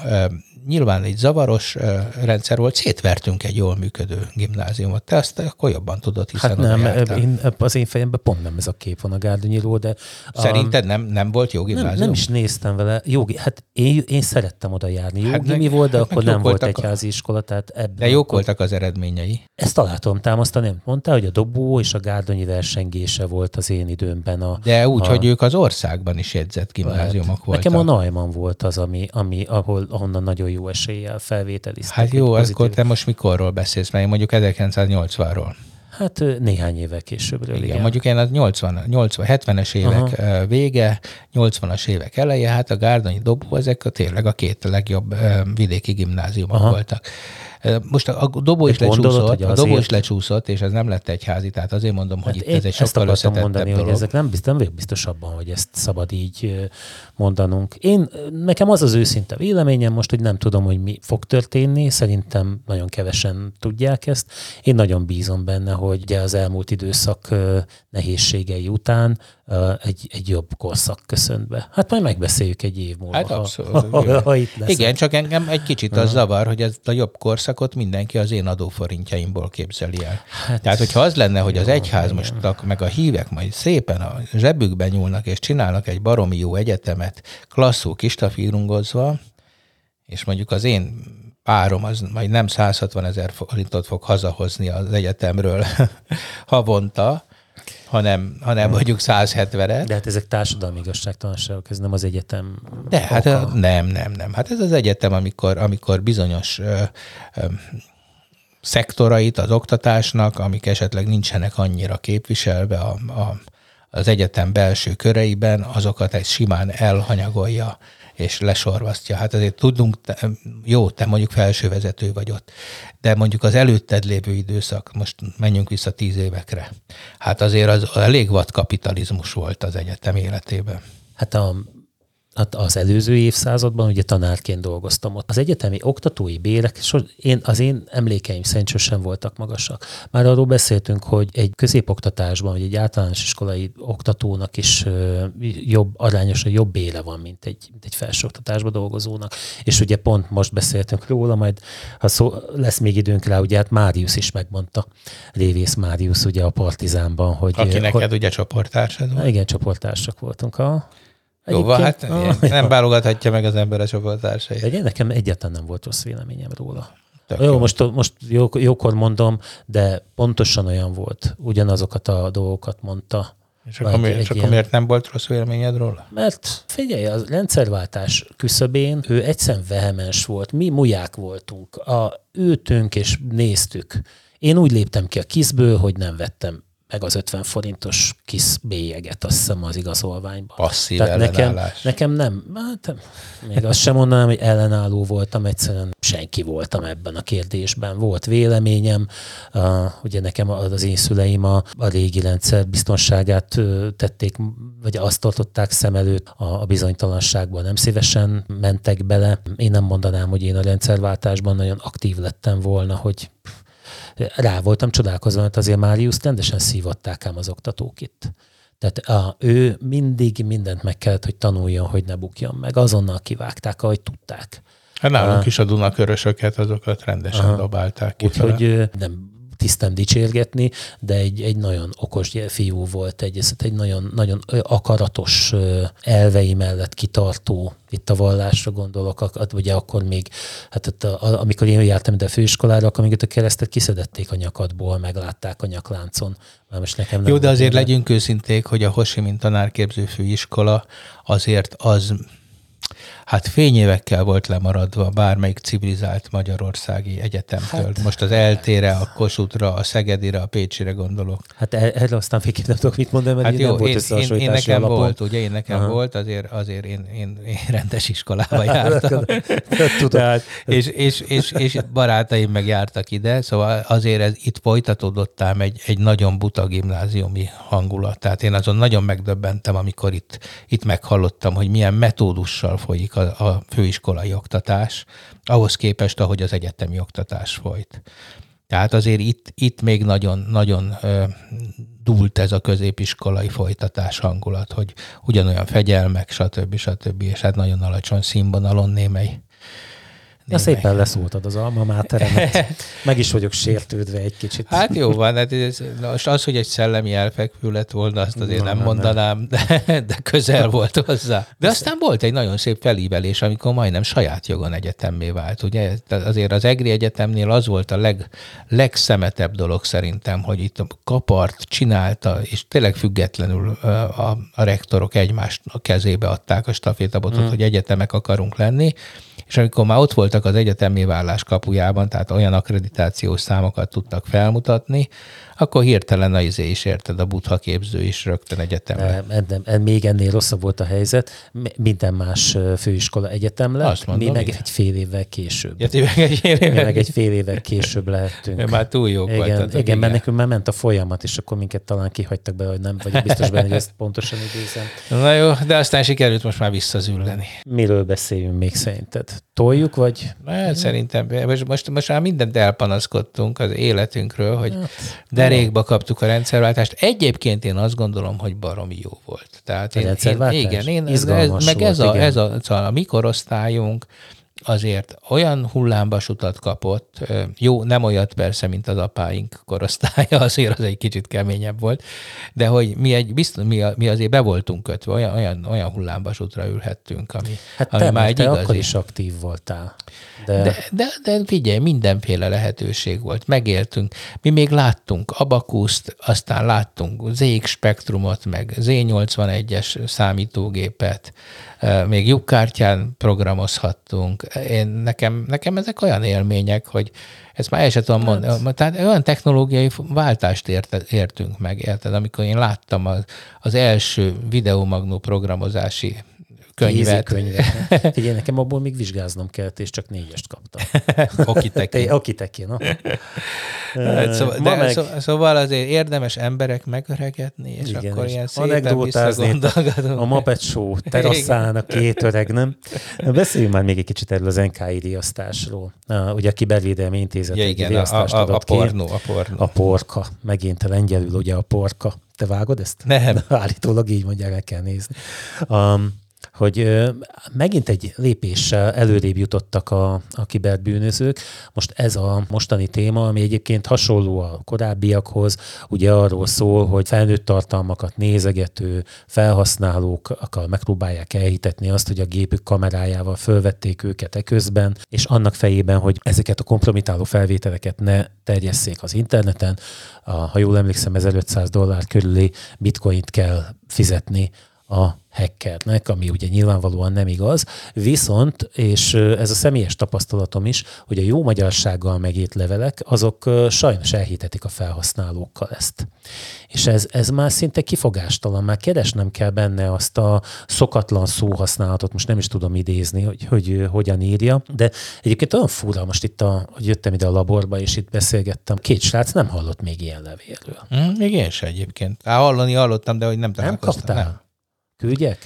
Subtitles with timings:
[0.66, 1.76] nyilván egy zavaros
[2.24, 5.02] rendszer volt, szétvertünk egy jól működő gimnáziumot.
[5.02, 8.66] Te azt akkor jobban tudod, hiszen Hát nem, én, az én fejemben pont nem ez
[8.66, 9.94] a kép van a Gárdonyiról, de...
[10.34, 11.92] Szerinted nem, nem volt jó gimnázium?
[11.92, 13.02] Nem, nem is néztem vele.
[13.04, 15.20] Jogi, hát én, én szerettem oda járni.
[15.20, 18.22] Jó hát gimi volt, de hát akkor nem volt egyházi iskola, tehát ebben De jók
[18.22, 18.34] akkor...
[18.34, 19.40] voltak az eredményei.
[19.54, 23.88] Ezt alá tudom támasztani, mondta, hogy a dobó és a Gárdonyi versengése volt az én
[23.88, 24.42] időmben.
[24.42, 25.08] A, de úgy, a...
[25.08, 27.64] hogy ők az országban is jegyzett gimnáziumok hát, voltak.
[27.64, 31.96] Nekem a Neumann volt az, ami, ami ahol, ahonnan nagyon jó eséllyel felvételiztek.
[31.96, 35.54] Hát jó, akkor te most mikorról beszélsz, mert én mondjuk 1980-ról.
[35.90, 37.56] Hát néhány évvel későbbről.
[37.56, 37.80] Igen, igen.
[37.80, 40.46] mondjuk én az 80, 80 70-es évek Aha.
[40.46, 41.00] vége,
[41.34, 45.14] 80-as évek eleje, hát a Gárdonyi dobó, ezek a tényleg a két legjobb
[45.54, 46.70] vidéki gimnáziumok Aha.
[46.70, 47.06] voltak.
[47.82, 51.72] Most a dobó is lecsúszott, a dobó is lecsúszott, és ez nem lett egyházi, tehát
[51.72, 53.84] azért mondom, hogy hát itt ez egy sokkal ezt mondani, dolog.
[53.84, 56.68] hogy ezek nem, nem vagyok biztos abban, hogy ezt szabad így
[57.16, 57.74] mondanunk.
[57.74, 62.60] Én, nekem az az őszinte véleményem most, hogy nem tudom, hogy mi fog történni, szerintem
[62.66, 64.32] nagyon kevesen tudják ezt.
[64.62, 67.28] Én nagyon bízom benne, hogy ugye az elmúlt időszak
[67.90, 69.18] nehézségei után
[69.82, 71.68] egy, egy jobb korszak köszönt be.
[71.72, 73.16] Hát majd megbeszéljük egy év múlva.
[73.16, 73.72] Hát abszolút.
[73.72, 77.18] Ha, ha, ha itt Igen, csak engem egy kicsit az zavar, hogy ez a jobb
[77.18, 80.20] korszakot mindenki az én adóforintjaimból képzeli el.
[80.46, 82.34] Hát, Tehát, hogyha az lenne, hogy az egyház most
[82.64, 87.94] meg a hívek majd szépen a zsebükben nyúlnak és csinálnak egy baromi jó egyetemet, klasszul
[87.94, 89.18] kistafírungozva,
[90.06, 91.04] és mondjuk az én
[91.42, 95.64] párom az majd nem 160 ezer forintot fog hazahozni az egyetemről
[96.46, 97.24] havonta,
[97.92, 99.84] hanem, hanem mondjuk 170-et.
[99.86, 103.24] De hát ezek társadalmi igazságtalanságok, ez nem az egyetem De hát
[103.54, 104.32] nem, nem, nem.
[104.32, 106.82] Hát ez az egyetem, amikor, amikor bizonyos ö,
[107.34, 107.44] ö,
[108.60, 112.90] szektorait az oktatásnak, amik esetleg nincsenek annyira képviselve a,
[113.20, 113.40] a,
[113.90, 117.78] az egyetem belső köreiben, azokat egy simán elhanyagolja
[118.22, 119.16] és lesorvasztja.
[119.16, 119.96] Hát azért tudunk,
[120.64, 122.50] jó, te mondjuk felsővezető vagy ott,
[123.00, 126.70] de mondjuk az előtted lévő időszak, most menjünk vissza tíz évekre,
[127.18, 130.80] hát azért az elég vad kapitalizmus volt az egyetem életében.
[131.14, 131.56] Hát a
[132.34, 135.30] Hát az előző évszázadban ugye tanárként dolgoztam ott.
[135.30, 136.78] Az egyetemi oktatói bérek,
[137.16, 139.86] én, az én emlékeim szerint sosem voltak magasak.
[140.10, 144.84] Már arról beszéltünk, hogy egy középoktatásban, vagy egy általános iskolai oktatónak is
[145.66, 149.32] jobb, arányosan jobb bére van, mint egy, mint egy felsőoktatásban dolgozónak.
[149.64, 151.58] És ugye pont most beszéltünk róla, majd
[151.98, 154.86] ha szó, lesz még időnk rá, ugye hát Máriusz is megmondta,
[155.32, 157.54] Révész Máriusz ugye a Partizánban, hogy...
[157.56, 159.26] Aki neked hogy, ugye csoporttársad volt?
[159.26, 160.58] Igen, csoporttársak voltunk.
[160.58, 160.88] A,
[161.46, 164.62] jó, hát ah, nem válogathatja meg az ember a csoporttársait.
[164.62, 166.92] Egy, nekem egyáltalán nem volt rossz véleményem róla.
[167.26, 171.34] Tök jó, jó, most, most jó, jókor mondom, de pontosan olyan volt.
[171.38, 173.36] Ugyanazokat a dolgokat mondta.
[173.64, 176.06] És akkor, miért, és akkor miért nem volt rossz véleményed róla?
[176.10, 180.52] Mert figyelj, a rendszerváltás küszöbén ő egyszerűen vehemens volt.
[180.52, 181.76] Mi muják voltunk.
[181.76, 184.00] A, ültünk és néztük.
[184.38, 186.62] Én úgy léptem ki a kiszből, hogy nem vettem
[186.92, 190.56] meg az 50 forintos kis bélyeget, azt hiszem az igazolványban.
[190.56, 192.94] Passzív Tehát nekem, nekem nem, hát
[193.48, 197.98] még azt sem mondanám, hogy ellenálló voltam, egyszerűen senki voltam ebben a kérdésben.
[197.98, 199.06] Volt véleményem,
[199.54, 199.62] uh,
[200.04, 203.58] ugye nekem az én szüleim a, a régi rendszer biztonságát
[203.96, 204.36] tették,
[204.82, 209.40] vagy azt tartották szem előtt a, a bizonytalanságban, nem szívesen mentek bele.
[209.56, 213.30] Én nem mondanám, hogy én a rendszerváltásban nagyon aktív lettem volna, hogy
[214.36, 218.32] rá voltam csodálkozva, mert azért Máriusz rendesen szívották ám az oktatók itt.
[218.78, 222.76] Tehát a, ő mindig mindent meg kellett, hogy tanuljon, hogy ne bukjon meg.
[222.76, 224.62] Azonnal kivágták, ahogy tudták.
[225.00, 228.26] Hát nálunk a, is a Dunakörösöket, azokat rendesen aha, dobálták ki.
[228.26, 229.31] Úgyhogy nem
[229.62, 235.54] tisztem dicsérgetni, de egy, egy nagyon okos fiú volt, egy, egy nagyon, nagyon akaratos
[236.00, 240.28] elvei mellett kitartó, itt a vallásra gondolok, ugye akkor még,
[240.70, 244.36] hát a, amikor én jártam ide a főiskolára, akkor még itt a keresztet kiszedették a
[244.36, 246.36] nyakadból, meglátták a nyakláncon.
[246.70, 250.84] Már most nekem nem Jó, de azért legyünk őszinték, hogy a Hosi, mint tanárképző főiskola
[251.24, 252.14] azért az
[253.24, 257.84] hát fényévekkel volt lemaradva bármelyik civilizált magyarországi egyetemtől.
[257.84, 261.40] Hát, Most az eltére, a Kossuthra, a Szegedire, a Pécsire gondolok.
[261.56, 264.18] Hát e- erre aztán végképp nem tudok mit mondani, mert hát jó, nem volt én,
[264.18, 264.96] én, én nekem alapon.
[264.96, 265.88] volt, ugye én nekem Aha.
[265.88, 269.24] volt, azért, azért én, én, én rendes iskolába jártam.
[270.08, 275.60] Tehát, és, és, és, és, barátaim meg jártak ide, szóval azért ez, itt folytatódott ám
[275.60, 278.18] egy, egy nagyon buta gimnáziumi hangulat.
[278.18, 283.48] Tehát én azon nagyon megdöbbentem, amikor itt, itt meghallottam, hogy milyen metódussal folyik a a,
[283.48, 285.04] a főiskolai oktatás,
[285.44, 288.02] ahhoz képest, ahogy az egyetemi oktatás folyt.
[288.66, 291.24] Tehát azért itt, itt még nagyon, nagyon ö,
[292.02, 296.76] dúlt ez a középiskolai folytatás hangulat, hogy ugyanolyan fegyelmek, stb.
[296.76, 297.22] stb.
[297.22, 299.40] És hát nagyon alacsony színvonalon némely
[300.44, 302.66] Na szépen leszóltad az alma máteremet.
[303.04, 304.66] Meg is vagyok sértődve egy kicsit.
[304.68, 308.64] Hát jó van, hát ez, most az, hogy egy szellemi elfekvő lett volna, azt azért
[308.64, 311.46] Na, nem mondanám, de, de közel volt hozzá.
[311.58, 315.62] De aztán volt egy nagyon szép felívelés, amikor majdnem saját jogon egyetemmé vált.
[315.62, 318.28] Ugye azért az EGRI Egyetemnél az volt a leg,
[318.68, 326.28] legszemetebb dolog szerintem, hogy itt kapart csinálta, és tényleg függetlenül a, a rektorok egymást kezébe
[326.28, 327.48] adták a stafétabotot, hmm.
[327.48, 328.92] hogy egyetemek akarunk lenni,
[329.52, 335.08] és amikor már ott voltak az egyetemi vállás kapujában, tehát olyan akkreditációs számokat tudtak felmutatni,
[335.62, 339.24] akkor hirtelen a izé is érted, a butha képző is rögtön egyetemre.
[339.64, 341.50] Nem, még ennél rosszabb volt a helyzet.
[341.76, 344.60] Minden más főiskola egyetem lett, Azt mondom, mi meg igen.
[344.60, 345.80] egy fél évvel később.
[345.80, 346.70] Ja, meg egy fél évvel.
[346.70, 348.56] Mi meg egy fél évvel később lehetünk.
[348.56, 351.38] Mi már túl jók igen, voltatok, igen, igen, mert nekünk már ment a folyamat, és
[351.38, 354.84] akkor minket talán kihagytak be, hogy nem vagyok biztos benne, hogy ezt pontosan idézem.
[355.22, 357.46] Na jó, de aztán sikerült most már visszazülleni.
[357.68, 359.30] Miről beszéljünk még szerinted?
[359.54, 360.30] Toljuk, vagy?
[360.46, 364.90] Hát, szerintem most, most, most már mindent elpanaszkodtunk az életünkről, hogy hát,
[365.30, 366.92] de derékba kaptuk a rendszerváltást.
[366.92, 369.62] Egyébként én azt gondolom, hogy baromi jó volt.
[369.64, 372.20] Tehát én, én, igen, én, ez, meg volt, ez, a, igen.
[372.20, 374.06] ez a, a, a mi korosztályunk,
[374.64, 377.18] azért olyan hullámvasutat kapott,
[377.58, 382.02] jó, nem olyat persze, mint az apáink korosztálya, azért az egy kicsit keményebb volt,
[382.52, 386.66] de hogy mi, egy, biztos, mi, mi azért be voltunk kötve, olyan, olyan, olyan hullámvasutra
[386.66, 388.62] ülhettünk, ami, hát ami te, már egy te igazi.
[388.62, 389.94] akkor is aktív voltál.
[390.46, 390.62] De...
[390.62, 393.46] De, de, de figyelj, mindenféle lehetőség volt.
[393.46, 394.14] Megéltünk.
[394.42, 401.32] Mi még láttunk Abakuszt, aztán láttunk ZX Spektrumot, meg Z81-es számítógépet,
[402.08, 404.42] még lyukkártyán programozhattunk.
[404.68, 407.10] Én, nekem, nekem ezek olyan élmények, hogy
[407.54, 408.30] ezt már el sem tudom hát.
[408.30, 408.74] mondani.
[408.74, 412.14] Tehát olyan technológiai váltást ért, értünk meg, érted?
[412.14, 413.24] Amikor én láttam az,
[413.60, 416.16] az első videomagnó programozási
[416.74, 417.24] könyvet.
[417.24, 417.64] könyvet.
[418.14, 420.82] Figyelj, nekem abból még vizsgáznom kellett, és csak négyest kaptam.
[421.54, 422.10] Okiteki.
[422.10, 422.76] Okiteki, no.
[423.94, 424.90] Hát szóval, de, meg...
[424.90, 430.20] Szó, szóval azért érdemes emberek megöregedni, és Igen, akkor és ilyen szépen visszagondolgatunk.
[430.20, 432.76] A Muppet Show teraszán a két öreg, nem?
[433.32, 435.92] Beszéljünk már még egy kicsit erről az NKI riasztásról.
[436.34, 439.56] Ugye a Kibervédelmi Intézet ja, igen, a, a, a, a, pornó, a pornó.
[439.58, 442.14] A porka, megint a lengyelül ugye a porka.
[442.36, 443.02] Te vágod ezt?
[443.04, 443.36] Nem.
[443.48, 445.14] Állítólag így mondják, el kell nézni.
[445.68, 446.20] Um,
[446.52, 447.02] hogy
[447.52, 451.38] megint egy lépéssel előrébb jutottak a, a kiberbűnözők.
[451.72, 455.56] Most ez a mostani téma, ami egyébként hasonló a korábbiakhoz,
[455.88, 463.36] ugye arról szól, hogy felnőtt tartalmakat nézegető felhasználókkal megpróbálják elhitetni azt, hogy a gépük kamerájával
[463.36, 469.78] fölvették őket eközben, és annak fejében, hogy ezeket a kompromitáló felvételeket ne terjesszék az interneten,
[470.24, 474.50] a, ha jól emlékszem, 1500 dollár körüli bitcoint kell fizetni
[474.92, 481.18] a hackernek, ami ugye nyilvánvalóan nem igaz, viszont, és ez a személyes tapasztalatom is, hogy
[481.18, 486.08] a jó magyarsággal megírt levelek, azok sajnos elhitetik a felhasználókkal ezt.
[486.68, 492.28] És ez, ez már szinte kifogástalan, már keresnem kell benne azt a szokatlan szóhasználatot, most
[492.28, 494.90] nem is tudom idézni, hogy, hogy hogyan írja, de
[495.22, 499.00] egyébként olyan fura, most itt, a, hogy jöttem ide a laborba, és itt beszélgettem, két
[499.00, 500.86] srác nem hallott még ilyen levélről.
[500.94, 502.20] Mm, még én sem egyébként.
[502.24, 504.04] Á, hallani hallottam, de hogy nem találkoztam.
[504.06, 504.24] Nem kaptál?
[504.24, 504.50] Nem.
[505.02, 505.38] Küldjek?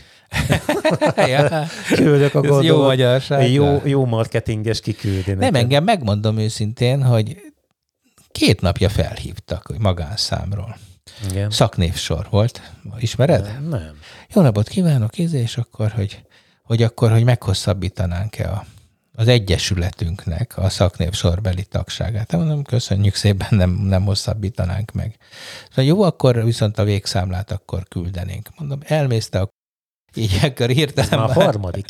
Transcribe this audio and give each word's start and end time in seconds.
ja. 1.17 1.67
Küldök 1.95 2.35
a 2.35 2.41
gondolat. 2.41 2.65
Jó 2.65 2.83
magyarság. 2.83 3.51
Jó, 3.51 3.81
jó 3.85 4.05
marketinges 4.05 4.81
kiküldi. 4.81 5.33
Nem, 5.33 5.55
engem 5.55 5.85
megmondom 5.85 6.39
őszintén, 6.39 7.03
hogy 7.03 7.41
két 8.33 8.61
napja 8.61 8.89
felhívtak 8.89 9.67
hogy 9.67 9.79
magánszámról. 9.79 10.77
Igen. 11.31 11.51
Szaknévsor 11.51 12.27
volt. 12.31 12.61
Ismered? 12.99 13.43
Nem. 13.43 13.69
nem. 13.69 13.99
Jó 14.35 14.43
napot 14.43 14.69
kívánok, 14.69 15.19
íze, 15.19 15.39
és 15.39 15.57
akkor, 15.57 15.91
hogy, 15.91 16.23
hogy 16.63 16.83
akkor, 16.83 17.11
hogy 17.11 17.25
meghosszabbítanánk-e 17.25 18.51
a, 18.51 18.65
az 19.17 19.29
egyesületünknek 19.29 20.59
a 20.59 20.69
szaknév 20.69 21.13
sorbeli 21.13 21.65
tagságát. 21.65 22.33
Mondom, 22.33 22.63
köszönjük 22.63 23.15
szépen, 23.15 23.49
nem, 23.51 23.71
nem 23.71 24.05
hosszabbítanánk 24.05 24.93
meg. 24.93 25.17
Szóval 25.69 25.85
jó, 25.85 26.03
akkor 26.03 26.45
viszont 26.45 26.79
a 26.79 26.85
végszámlát 26.85 27.51
akkor 27.51 27.89
küldenénk. 27.89 28.49
Mondom, 28.59 28.79
elmészte 28.85 29.41
a 29.41 29.49
így 30.17 30.39
akkor 30.43 30.69
hirtelen. 30.69 31.19
A 31.19 31.33
harmadik. 31.33 31.87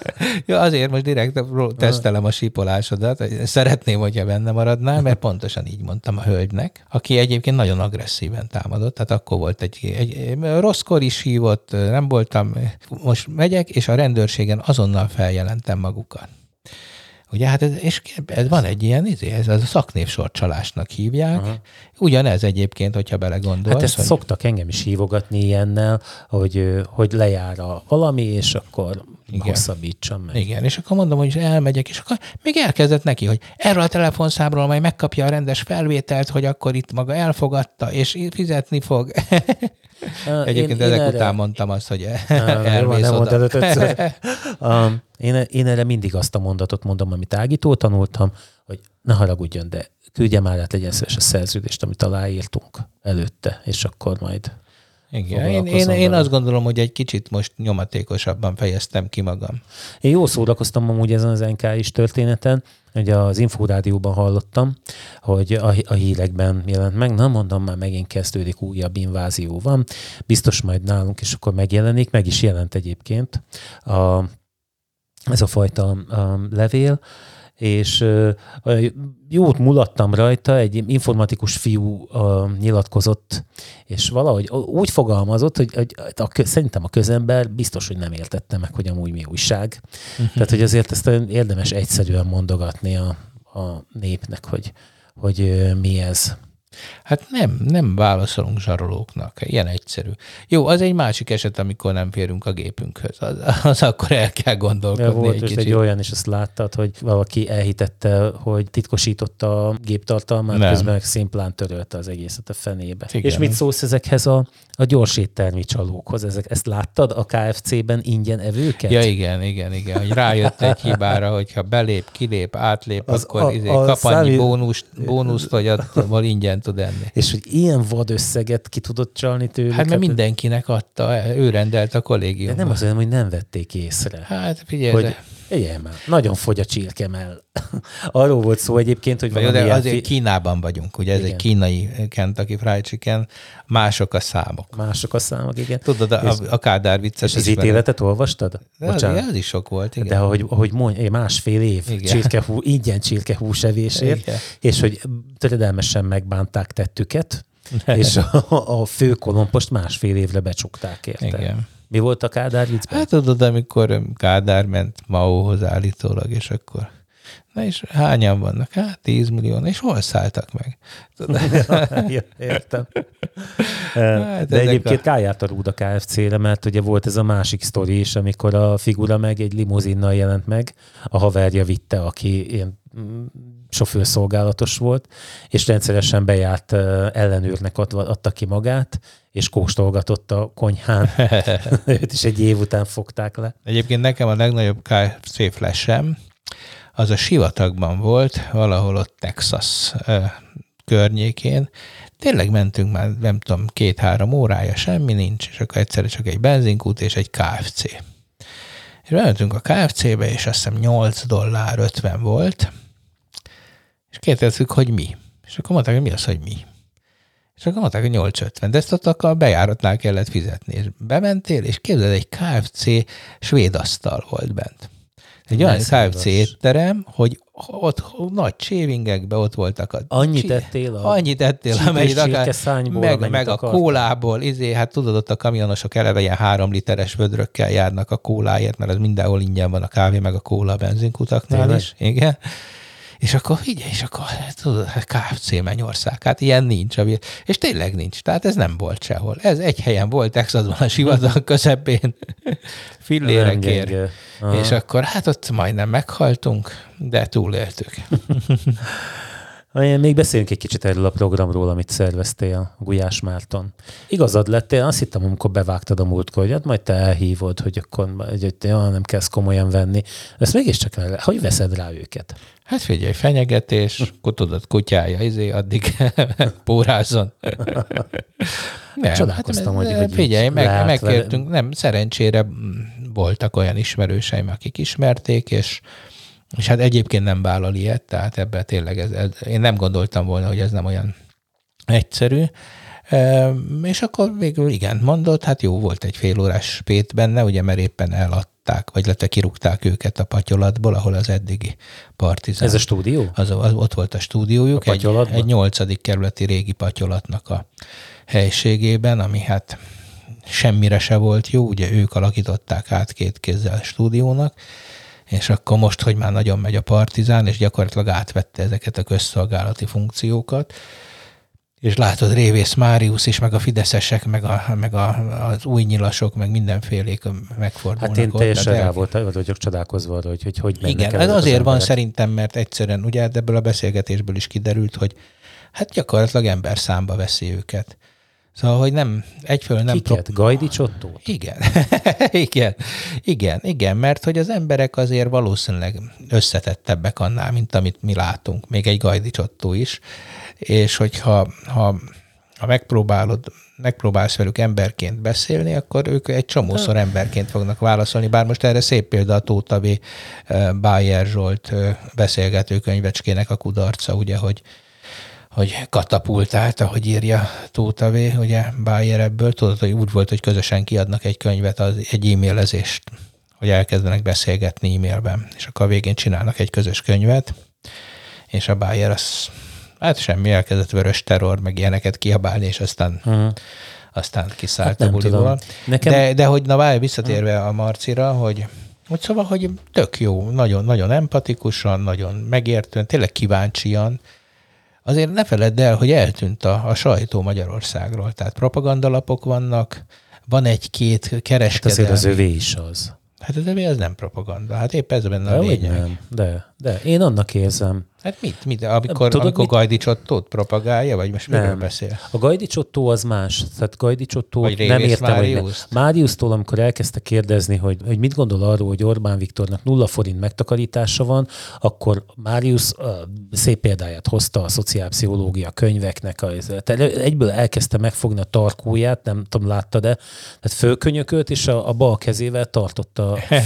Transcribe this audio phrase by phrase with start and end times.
[0.46, 1.40] ja, azért most direkt
[1.76, 3.24] tesztelem a sípolásodat.
[3.44, 8.94] Szeretném, hogyha benne maradnál, mert pontosan így mondtam a hölgynek, aki egyébként nagyon agresszíven támadott.
[8.94, 12.54] Tehát akkor volt egy, egy rosszkor is hívott, nem voltam,
[13.02, 16.28] most megyek, és a rendőrségen azonnal feljelentem magukat.
[17.32, 21.40] Ugye, hát ez, és ez van egy ilyen, ez, ez a szaknévsorcsalásnak hívják.
[21.40, 21.54] Aha.
[21.98, 23.74] Ugyanez egyébként, hogyha belegondolsz.
[23.74, 24.04] Hát ezt hogy...
[24.04, 29.46] szoktak engem is hívogatni ilyennel, hogy, hogy lejár a valami, és akkor igen.
[29.46, 30.36] hosszabbítsam meg.
[30.36, 34.66] Igen, és akkor mondom, hogy elmegyek, és akkor még elkezdett neki, hogy erről a telefonszámról
[34.66, 39.10] majd megkapja a rendes felvételt, hogy akkor itt maga elfogadta, és fizetni fog.
[40.44, 41.16] Egyébként én, ezek én erre...
[41.16, 43.48] után mondtam azt, hogy elmész nem oda.
[44.60, 48.32] um, én, én erre mindig azt a mondatot mondom, amit Ágitól tanultam,
[48.66, 53.84] hogy ne haragudjon, de küldje már át legyen szíves a szerződést, amit aláírtunk előtte, és
[53.84, 54.52] akkor majd
[55.14, 59.60] Igen, én, én, én azt gondolom, hogy egy kicsit most nyomatékosabban fejeztem ki magam.
[60.00, 62.62] Én jól szórakoztam amúgy ezen az NK is történeten,
[62.94, 64.76] ugye az Inforádióban hallottam,
[65.20, 69.84] hogy a, a hírekben jelent meg, na mondom, már megint kezdődik újabb invázió van,
[70.26, 73.42] biztos majd nálunk is akkor megjelenik, meg is jelent egyébként
[73.80, 74.24] a,
[75.24, 77.00] ez a fajta a levél,
[77.62, 78.04] és
[79.28, 82.08] jót mulattam rajta, egy informatikus fiú
[82.60, 83.44] nyilatkozott,
[83.86, 88.74] és valahogy úgy fogalmazott, hogy, hogy a, szerintem a közember biztos, hogy nem értette meg,
[88.74, 89.80] hogy amúgy mi újság.
[90.32, 93.16] Tehát, hogy azért ezt érdemes egyszerűen mondogatni a,
[93.54, 94.72] a népnek, hogy,
[95.14, 96.36] hogy mi ez.
[97.02, 99.38] Hát nem, nem válaszolunk zsarolóknak.
[99.40, 100.10] Ilyen egyszerű.
[100.48, 103.16] Jó, az egy másik eset, amikor nem férünk a gépünkhöz.
[103.18, 105.58] Az, az akkor el kell gondolkodni volt egy kicsit.
[105.58, 110.72] egy olyan, és azt láttad, hogy valaki elhitette, hogy titkosította a géptartalmát, Nem.
[110.72, 113.06] közben meg szimplán törölte az egészet a fenébe.
[113.12, 113.30] Igen.
[113.30, 114.46] És mit szólsz ezekhez a,
[114.82, 116.24] a gyors éttermi csalókhoz?
[116.24, 118.90] Ezek, ezt láttad a KFC-ben ingyen evőket?
[118.90, 123.50] Ja, igen, igen, igen, hogy rájött egy hibára, hogyha belép, kilép, átlép, Az akkor a-
[123.52, 127.04] izé, a kap annyi számít- bónuszt, hogy abból ingyen tud enni.
[127.12, 129.72] És hogy ilyen vad összeget ki tudott csalni tőlük?
[129.72, 132.56] Hát mert mindenkinek adta, ő rendelt a De kollégiumban.
[132.56, 134.24] nem az olyan, hogy nem vették észre.
[134.28, 135.14] Hát figyelj, hogy hogy...
[135.52, 137.42] igen, már nagyon fogy a csirkemell.
[138.10, 141.30] Arról volt szó egyébként, hogy de valamilyen azért fi- Kínában vagyunk, ugye ez Igen.
[141.30, 143.28] egy kínai Kentucky Fried Chicken,
[143.66, 144.76] mások a számok.
[144.76, 145.80] mások a számok, igen.
[145.80, 148.50] Tudod, a, a Kádár viccet És az ítéletet olvastad?
[148.78, 149.28] De az, Bocsánat.
[149.28, 150.08] az is sok volt, igen.
[150.08, 152.12] De ahogy, ahogy mondj, másfél év Igen.
[152.12, 154.36] csirkehú, ingyen csirkehús evésért, Igen.
[154.60, 155.00] és hogy
[155.38, 157.44] töredelmesen megbánták tettüket,
[157.86, 161.26] és a, a fő kolompost másfél évre becsukták érte.
[161.26, 161.66] Igen.
[161.92, 162.98] Mi volt a Kádár viccben?
[162.98, 166.88] Hát tudod, amikor Kádár ment Maóhoz állítólag, és akkor
[167.52, 168.72] na és hányan vannak?
[168.72, 170.78] Hát 10 millió, és hol szálltak meg?
[172.12, 172.86] Ja, értem.
[173.94, 177.62] Hát De egyébként a- káját a rúd a KFC-re, mert ugye volt ez a másik
[177.62, 180.74] sztori is, amikor a figura meg egy limuzinnal jelent meg,
[181.04, 182.80] a haverja vitte, aki ilyen
[183.68, 185.08] sofőrszolgálatos volt,
[185.48, 186.72] és rendszeresen bejárt
[187.12, 191.10] ellenőrnek adta ki magát, és kóstolgatott a konyhán.
[191.84, 193.54] Őt is egy év után fogták le.
[193.64, 196.16] Egyébként nekem a legnagyobb KFC flashem,
[196.92, 199.94] az a sivatagban volt, valahol ott Texas
[200.84, 201.68] környékén.
[202.18, 207.00] Tényleg mentünk már, nem tudom, két-három órája, semmi nincs, és akkor egyszerre csak egy benzinkút
[207.00, 207.84] és egy KFC.
[209.12, 212.72] És bementünk a KFC-be, és azt hiszem 8 dollár 50 volt,
[214.10, 215.16] és kérdeztük, hogy mi.
[215.46, 216.56] És akkor mondták, hogy mi az, hogy mi.
[217.54, 220.74] És akkor mondták, hogy 850, de ezt ott akkor a bejáratnál kellett fizetni.
[220.74, 222.84] És bementél, és képzeld, egy KFC
[223.40, 224.90] svéd asztal volt bent.
[225.44, 229.98] Egy olyan KFC étterem, hogy ott nagy csévingekben ott voltak a...
[230.08, 232.54] Annyit csi- ettél a Annyit ettél, amennyit akár,
[232.90, 237.70] meg, meg a kólából, izé, hát tudod, ott a kamionosok eleve ilyen három literes vödrökkel
[237.70, 241.60] járnak a kóláért, mert az mindenhol ingyen van a kávé, meg a kóla a benzinkutaknál
[241.60, 241.78] Tényleg?
[241.78, 241.94] is.
[241.98, 242.38] Igen.
[243.22, 244.24] És akkor figyelj, és akkor
[244.62, 246.96] tudod, hát KFC Mennyország, hát ilyen nincs.
[247.44, 249.36] És tényleg nincs, tehát ez nem volt sehol.
[249.42, 252.14] Ez egy helyen volt, Texasban a sivatag közepén,
[252.98, 254.10] fillérekért.
[254.60, 257.94] És akkor hát ott majdnem meghaltunk, de túléltük.
[259.72, 263.72] Még beszéljünk egy kicsit erről a programról, amit szerveztél, Gulyás Márton.
[264.08, 267.78] Igazad lett, én azt hittem, amikor bevágtad a múltkor, hogy hát majd te elhívod, hogy
[267.84, 270.02] akkor hogy, hogy ja, nem kezd komolyan venni.
[270.38, 272.34] Ezt mégiscsak el, hogy veszed rá őket?
[272.64, 275.96] Hát figyelj, fenyegetés, akkor tudod, kutyája, izé, addig
[276.64, 277.32] pórázzon.
[278.94, 282.46] Nem, Csodálkoztam, hogy- hogy Figyelj, meg, megkértünk, nem, szerencsére
[283.14, 285.80] voltak olyan ismerőseim, akik ismerték, és
[286.56, 290.46] és hát egyébként nem vállal ilyet, tehát ebben tényleg ez, ez, én nem gondoltam volna,
[290.46, 291.14] hogy ez nem olyan
[291.86, 292.44] egyszerű.
[293.08, 297.62] Ehm, És akkor végül igen, mondott, hát jó, volt egy fél órás spét benne, ugye,
[297.62, 301.76] mert éppen eladták, vagy illetve kirúgták őket a patyolatból, ahol az eddigi
[302.16, 302.68] partizán.
[302.68, 303.30] Ez a stúdió?
[303.34, 307.66] Az, az, ott volt a stúdiójuk, A egy, egy nyolcadik kerületi régi patyolatnak a
[308.26, 309.78] helységében, ami hát
[310.44, 314.54] semmire se volt jó, ugye ők alakították át két kézzel a stúdiónak,
[315.32, 319.86] és akkor most, hogy már nagyon megy a partizán, és gyakorlatilag átvette ezeket a közszolgálati
[319.86, 320.72] funkciókat,
[321.80, 325.08] és látod, Révész Máriusz is, meg a fideszesek, meg, a, meg a,
[325.46, 327.22] az új nyilasok, meg mindenfélék
[327.58, 328.16] megfordulnak.
[328.16, 331.28] Hát én ott, teljesen rá volt, vagyok csodálkozva arra, hogy hogy, hogy igen, ez ezek
[331.28, 335.14] az azért van szerintem, mert egyszerűen, ugye ebből a beszélgetésből is kiderült, hogy
[335.72, 337.96] hát gyakorlatilag ember számba veszi őket.
[338.54, 339.94] Szóval, hogy nem, egyfelől nem...
[339.94, 340.32] Kiket?
[340.32, 341.20] Gajdi Csottót?
[341.24, 341.56] Igen.
[342.30, 342.76] igen,
[343.20, 348.86] igen, igen, mert hogy az emberek azért valószínűleg összetettebbek annál, mint amit mi látunk, még
[348.86, 350.00] egy Gajdi Csottó is,
[350.58, 351.96] és hogyha ha,
[352.58, 353.44] ha megpróbálod,
[353.76, 359.08] megpróbálsz velük emberként beszélni, akkor ők egy csomószor emberként fognak válaszolni, bár most erre szép
[359.08, 359.86] példa a Tóta V.
[360.80, 361.72] Bájer Zsolt
[362.14, 364.62] beszélgető könyvecskének a kudarca, ugye, hogy
[365.52, 370.84] hogy katapultált, ahogy írja Tóta V, ugye Bayer ebből, tudod, hogy úgy volt, hogy közösen
[370.84, 373.02] kiadnak egy könyvet, az, egy e-mailezést,
[373.58, 377.54] hogy elkezdenek beszélgetni e-mailben, és akkor a végén csinálnak egy közös könyvet,
[378.46, 379.48] és a Bayer az,
[380.00, 383.52] hát semmi, elkezdett vörös terror, meg ilyeneket kiabálni, és aztán uh-huh.
[384.12, 385.60] aztán kiszállt hát a buliból.
[385.86, 386.12] Nekem...
[386.12, 387.68] De, de hogy na várj, visszatérve uh-huh.
[387.68, 388.66] a Marcira, hogy
[389.08, 394.20] hogy szóval, hogy tök jó, nagyon, nagyon empatikusan, nagyon megértően, tényleg kíváncsian,
[395.02, 398.32] azért ne feledd el, hogy eltűnt a, a sajtó Magyarországról.
[398.32, 400.04] Tehát propagandalapok vannak,
[400.48, 402.02] van egy-két kereskedelmi...
[402.02, 403.14] Hát azért az övé is az.
[403.38, 404.74] Hát az övé az nem propaganda.
[404.74, 405.90] Hát épp ez benne de a lényeg.
[405.90, 406.18] Nem.
[406.30, 408.06] De, de én annak érzem.
[408.22, 408.64] Hát mit?
[408.64, 408.84] mit?
[408.84, 409.68] Amikor, Tudod, amikor mit?
[409.68, 412.18] Gajdi Csottót propagálja, vagy most miről beszél?
[412.30, 413.64] A Gajdi Csottó az más.
[413.78, 415.60] Tehát Gajdi Csottót nem értem, Máriusz?
[415.60, 416.00] hogy ne.
[416.00, 421.24] Máriusztól, amikor elkezdte kérdezni, hogy, hogy mit gondol arról, hogy Orbán Viktornak nulla forint megtakarítása
[421.24, 421.48] van,
[421.80, 423.06] akkor Máriusz uh,
[423.52, 426.42] szép példáját hozta a szociálpszichológia könyveknek.
[426.42, 426.48] A,
[426.82, 430.14] tehát egyből elkezdte megfogni a tarkóját, nem tudom, látta, de
[430.60, 433.38] tehát fölkönyökölt, és a, a bal kezével tartotta a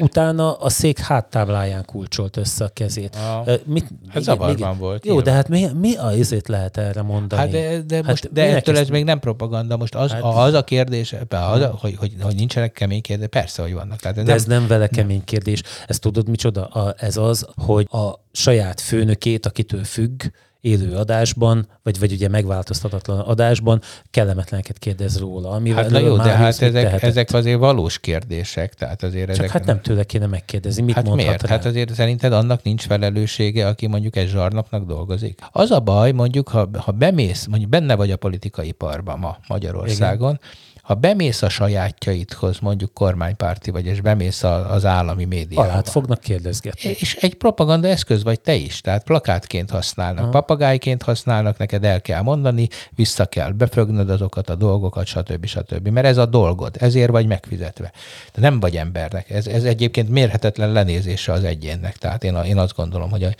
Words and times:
Utána 0.00 0.52
a 0.52 0.68
szék 0.68 0.98
háttábláján 0.98 1.84
kulcsolt 1.84 2.36
össze 2.36 2.64
a 2.64 2.68
kezét. 2.68 3.16
Ah 3.16 3.60
mit, 3.66 3.88
hát 4.08 4.22
zavarban 4.22 4.70
még, 4.70 4.78
volt. 4.78 5.04
Jó, 5.04 5.12
nyilván. 5.14 5.32
de 5.32 5.38
hát 5.38 5.48
mi, 5.48 5.66
mi 5.80 5.96
a 5.96 6.12
izét 6.12 6.48
lehet 6.48 6.76
erre 6.76 7.02
mondani? 7.02 7.42
Hát 7.42 7.50
de, 7.50 7.82
de, 7.86 7.96
hát 7.96 8.06
most, 8.06 8.32
de 8.32 8.56
ettől 8.56 8.76
ez 8.76 8.88
még 8.88 9.04
nem 9.04 9.18
propaganda. 9.18 9.76
Most 9.76 9.94
az, 9.94 10.10
hát, 10.10 10.22
az 10.22 10.54
a 10.54 10.64
kérdés, 10.64 11.14
az, 11.28 11.68
hogy, 11.78 11.96
hogy, 11.96 12.12
hogy 12.20 12.34
nincsenek 12.34 12.72
kemény 12.72 13.00
kérdés, 13.00 13.28
persze, 13.30 13.62
hogy 13.62 13.72
vannak. 13.72 14.00
Tehát 14.00 14.16
de 14.16 14.22
nem, 14.22 14.34
ez 14.34 14.44
nem 14.44 14.66
vele 14.66 14.86
kemény 14.86 15.24
kérdés. 15.24 15.62
Ezt 15.86 16.00
tudod 16.00 16.28
micsoda? 16.28 16.64
A, 16.66 16.94
ez 16.98 17.16
az, 17.16 17.46
hogy 17.54 17.86
a 17.90 18.24
saját 18.32 18.80
főnökét, 18.80 19.46
akitől 19.46 19.84
függ, 19.84 20.22
élő 20.62 20.96
adásban, 20.96 21.66
vagy, 21.82 21.98
vagy 21.98 22.12
ugye 22.12 22.28
megváltoztatatlan 22.28 23.18
adásban 23.18 23.80
kellemetleneket 24.10 24.78
kérdez 24.78 25.18
róla. 25.18 25.50
Amivel 25.50 25.82
hát 25.82 25.92
na 25.92 25.98
jó, 25.98 26.16
de 26.16 26.22
hát 26.22 26.62
ezek, 26.62 27.02
ezek 27.02 27.32
azért 27.32 27.58
valós 27.58 27.98
kérdések. 27.98 28.74
Tehát 28.74 29.02
azért 29.02 29.26
Csak 29.26 29.38
ezek 29.38 29.50
hát 29.50 29.64
nem 29.64 29.80
tőle 29.80 30.04
kéne 30.04 30.26
megkérdezni. 30.26 30.82
Mit 30.82 30.94
hát 30.94 31.14
miért? 31.14 31.46
Hát 31.46 31.64
azért 31.64 31.94
szerinted 31.94 32.32
annak 32.32 32.62
nincs 32.62 32.82
felelőssége, 32.82 33.66
aki 33.66 33.86
mondjuk 33.86 34.16
egy 34.16 34.28
zsarnoknak 34.28 34.86
dolgozik. 34.86 35.40
Az 35.52 35.70
a 35.70 35.80
baj, 35.80 36.12
mondjuk, 36.12 36.48
ha, 36.48 36.68
ha 36.78 36.92
bemész, 36.92 37.46
mondjuk 37.46 37.70
benne 37.70 37.94
vagy 37.94 38.10
a 38.10 38.16
politikai 38.16 38.72
parban 38.72 39.18
ma 39.18 39.36
Magyarországon, 39.48 40.30
Igen 40.30 40.70
ha 40.82 40.94
bemész 40.94 41.42
a 41.42 41.48
sajátjaidhoz, 41.48 42.58
mondjuk 42.58 42.94
kormánypárti 42.94 43.70
vagy, 43.70 43.86
és 43.86 44.00
bemész 44.00 44.42
az 44.42 44.84
állami 44.84 45.24
médiába. 45.24 45.68
Alát 45.68 45.88
fognak 45.88 46.20
kérdezgetni. 46.20 46.90
És 46.90 47.14
egy 47.14 47.34
propaganda 47.34 47.88
eszköz 47.88 48.22
vagy 48.22 48.40
te 48.40 48.54
is, 48.54 48.80
tehát 48.80 49.04
plakátként 49.04 49.70
használnak, 49.70 50.24
ha. 50.24 50.30
papagájként 50.30 51.02
használnak, 51.02 51.58
neked 51.58 51.84
el 51.84 52.00
kell 52.00 52.22
mondani, 52.22 52.68
vissza 52.90 53.26
kell 53.26 53.50
befögnöd 53.50 54.10
azokat 54.10 54.50
a 54.50 54.54
dolgokat, 54.54 55.06
stb. 55.06 55.46
stb. 55.46 55.88
Mert 55.88 56.06
ez 56.06 56.16
a 56.16 56.26
dolgod, 56.26 56.76
ezért 56.80 57.10
vagy 57.10 57.26
megfizetve. 57.26 57.92
De 58.34 58.40
nem 58.40 58.60
vagy 58.60 58.76
embernek. 58.76 59.30
Ez, 59.30 59.46
ez 59.46 59.64
egyébként 59.64 60.08
mérhetetlen 60.08 60.72
lenézése 60.72 61.32
az 61.32 61.44
egyénnek. 61.44 61.96
Tehát 61.96 62.24
én, 62.24 62.34
én 62.34 62.58
azt 62.58 62.76
gondolom, 62.76 63.10
hogy 63.10 63.22
a, 63.22 63.30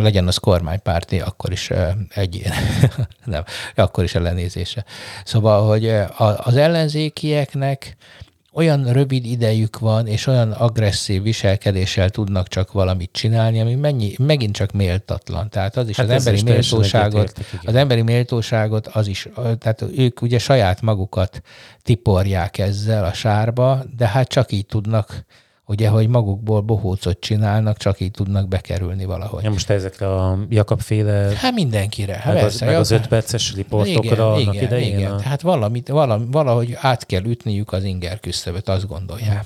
legyen 0.00 0.26
az 0.26 0.36
kormánypárti, 0.36 1.20
akkor 1.20 1.52
is 1.52 1.70
egyén. 2.14 2.52
nem, 3.24 3.44
akkor 3.74 4.04
is 4.04 4.14
ellenézése. 4.14 4.84
Szóval, 5.24 5.68
hogy 5.68 5.94
az 6.36 6.56
ellenzékieknek 6.82 7.96
olyan 8.52 8.92
rövid 8.92 9.24
idejük 9.24 9.78
van, 9.78 10.06
és 10.06 10.26
olyan 10.26 10.52
agresszív 10.52 11.22
viselkedéssel 11.22 12.10
tudnak 12.10 12.48
csak 12.48 12.72
valamit 12.72 13.12
csinálni, 13.12 13.60
ami 13.60 13.74
mennyi, 13.74 14.14
megint 14.18 14.54
csak 14.54 14.72
méltatlan. 14.72 15.50
Tehát 15.50 15.76
az 15.76 15.88
is 15.88 15.96
hát 15.96 16.06
az 16.06 16.12
emberi 16.12 16.36
is 16.36 16.42
méltóságot, 16.42 17.32
az 17.62 17.74
emberi 17.74 18.02
méltóságot, 18.02 18.86
az 18.86 19.06
is, 19.06 19.28
tehát 19.58 19.84
ők 19.96 20.22
ugye 20.22 20.38
saját 20.38 20.80
magukat 20.80 21.42
tiporják 21.82 22.58
ezzel 22.58 23.04
a 23.04 23.12
sárba, 23.12 23.82
de 23.96 24.06
hát 24.06 24.28
csak 24.28 24.52
így 24.52 24.66
tudnak 24.66 25.24
ugye, 25.66 25.88
hogy 25.88 26.08
magukból 26.08 26.60
bohócot 26.60 27.20
csinálnak, 27.20 27.76
csak 27.76 28.00
így 28.00 28.10
tudnak 28.10 28.48
bekerülni 28.48 29.04
valahogy. 29.04 29.44
Ja, 29.44 29.50
most 29.50 29.70
ezekre 29.70 30.14
a 30.14 30.38
Jakab 30.48 30.80
féle... 30.80 31.32
Hát 31.36 31.52
mindenkire. 31.52 32.14
Hát 32.14 32.32
meg, 32.32 32.42
persze, 32.42 32.64
az, 32.64 32.70
meg 32.70 32.80
az 32.80 32.90
öt 32.90 33.06
perces 33.06 33.54
riportokra 33.54 34.12
igen, 34.12 34.20
annak 34.20 34.54
igen, 34.54 34.64
idején. 34.66 34.98
Igen. 34.98 35.12
A... 35.12 35.16
Tehát 35.16 35.40
valamit, 35.40 35.88
valam, 35.88 36.30
valahogy 36.30 36.76
át 36.80 37.06
kell 37.06 37.24
ütniük 37.24 37.72
az 37.72 37.84
inger 37.84 38.20
küszöböt, 38.20 38.68
azt 38.68 38.86
gondolják. 38.86 39.44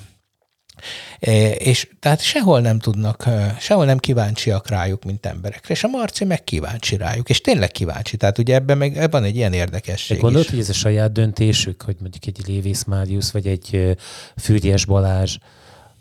E, 1.19 1.51
és 1.51 1.89
tehát 1.99 2.21
sehol 2.21 2.61
nem 2.61 2.79
tudnak, 2.79 3.25
e, 3.25 3.55
sehol 3.59 3.85
nem 3.85 3.97
kíváncsiak 3.97 4.69
rájuk, 4.69 5.03
mint 5.03 5.25
emberekre, 5.25 5.73
és 5.73 5.83
a 5.83 5.87
Marci 5.87 6.25
meg 6.25 6.43
kíváncsi 6.43 6.97
rájuk, 6.97 7.29
és 7.29 7.41
tényleg 7.41 7.71
kíváncsi. 7.71 8.17
Tehát 8.17 8.37
ugye 8.37 8.55
ebben 8.55 8.77
meg 8.77 9.11
van 9.11 9.23
egy 9.23 9.35
ilyen 9.35 9.53
érdekesség 9.53 10.19
Gondolod, 10.19 10.47
hogy 10.47 10.59
ez 10.59 10.69
a 10.69 10.73
saját 10.73 11.11
döntésük, 11.11 11.81
hogy 11.81 11.95
mondjuk 11.99 12.25
egy 12.25 12.47
Lévész 12.47 12.83
Máriusz, 12.83 13.31
vagy 13.31 13.47
egy 13.47 13.75
e, 13.75 13.95
Fűrjes 14.41 14.85
Balázs, 14.85 15.37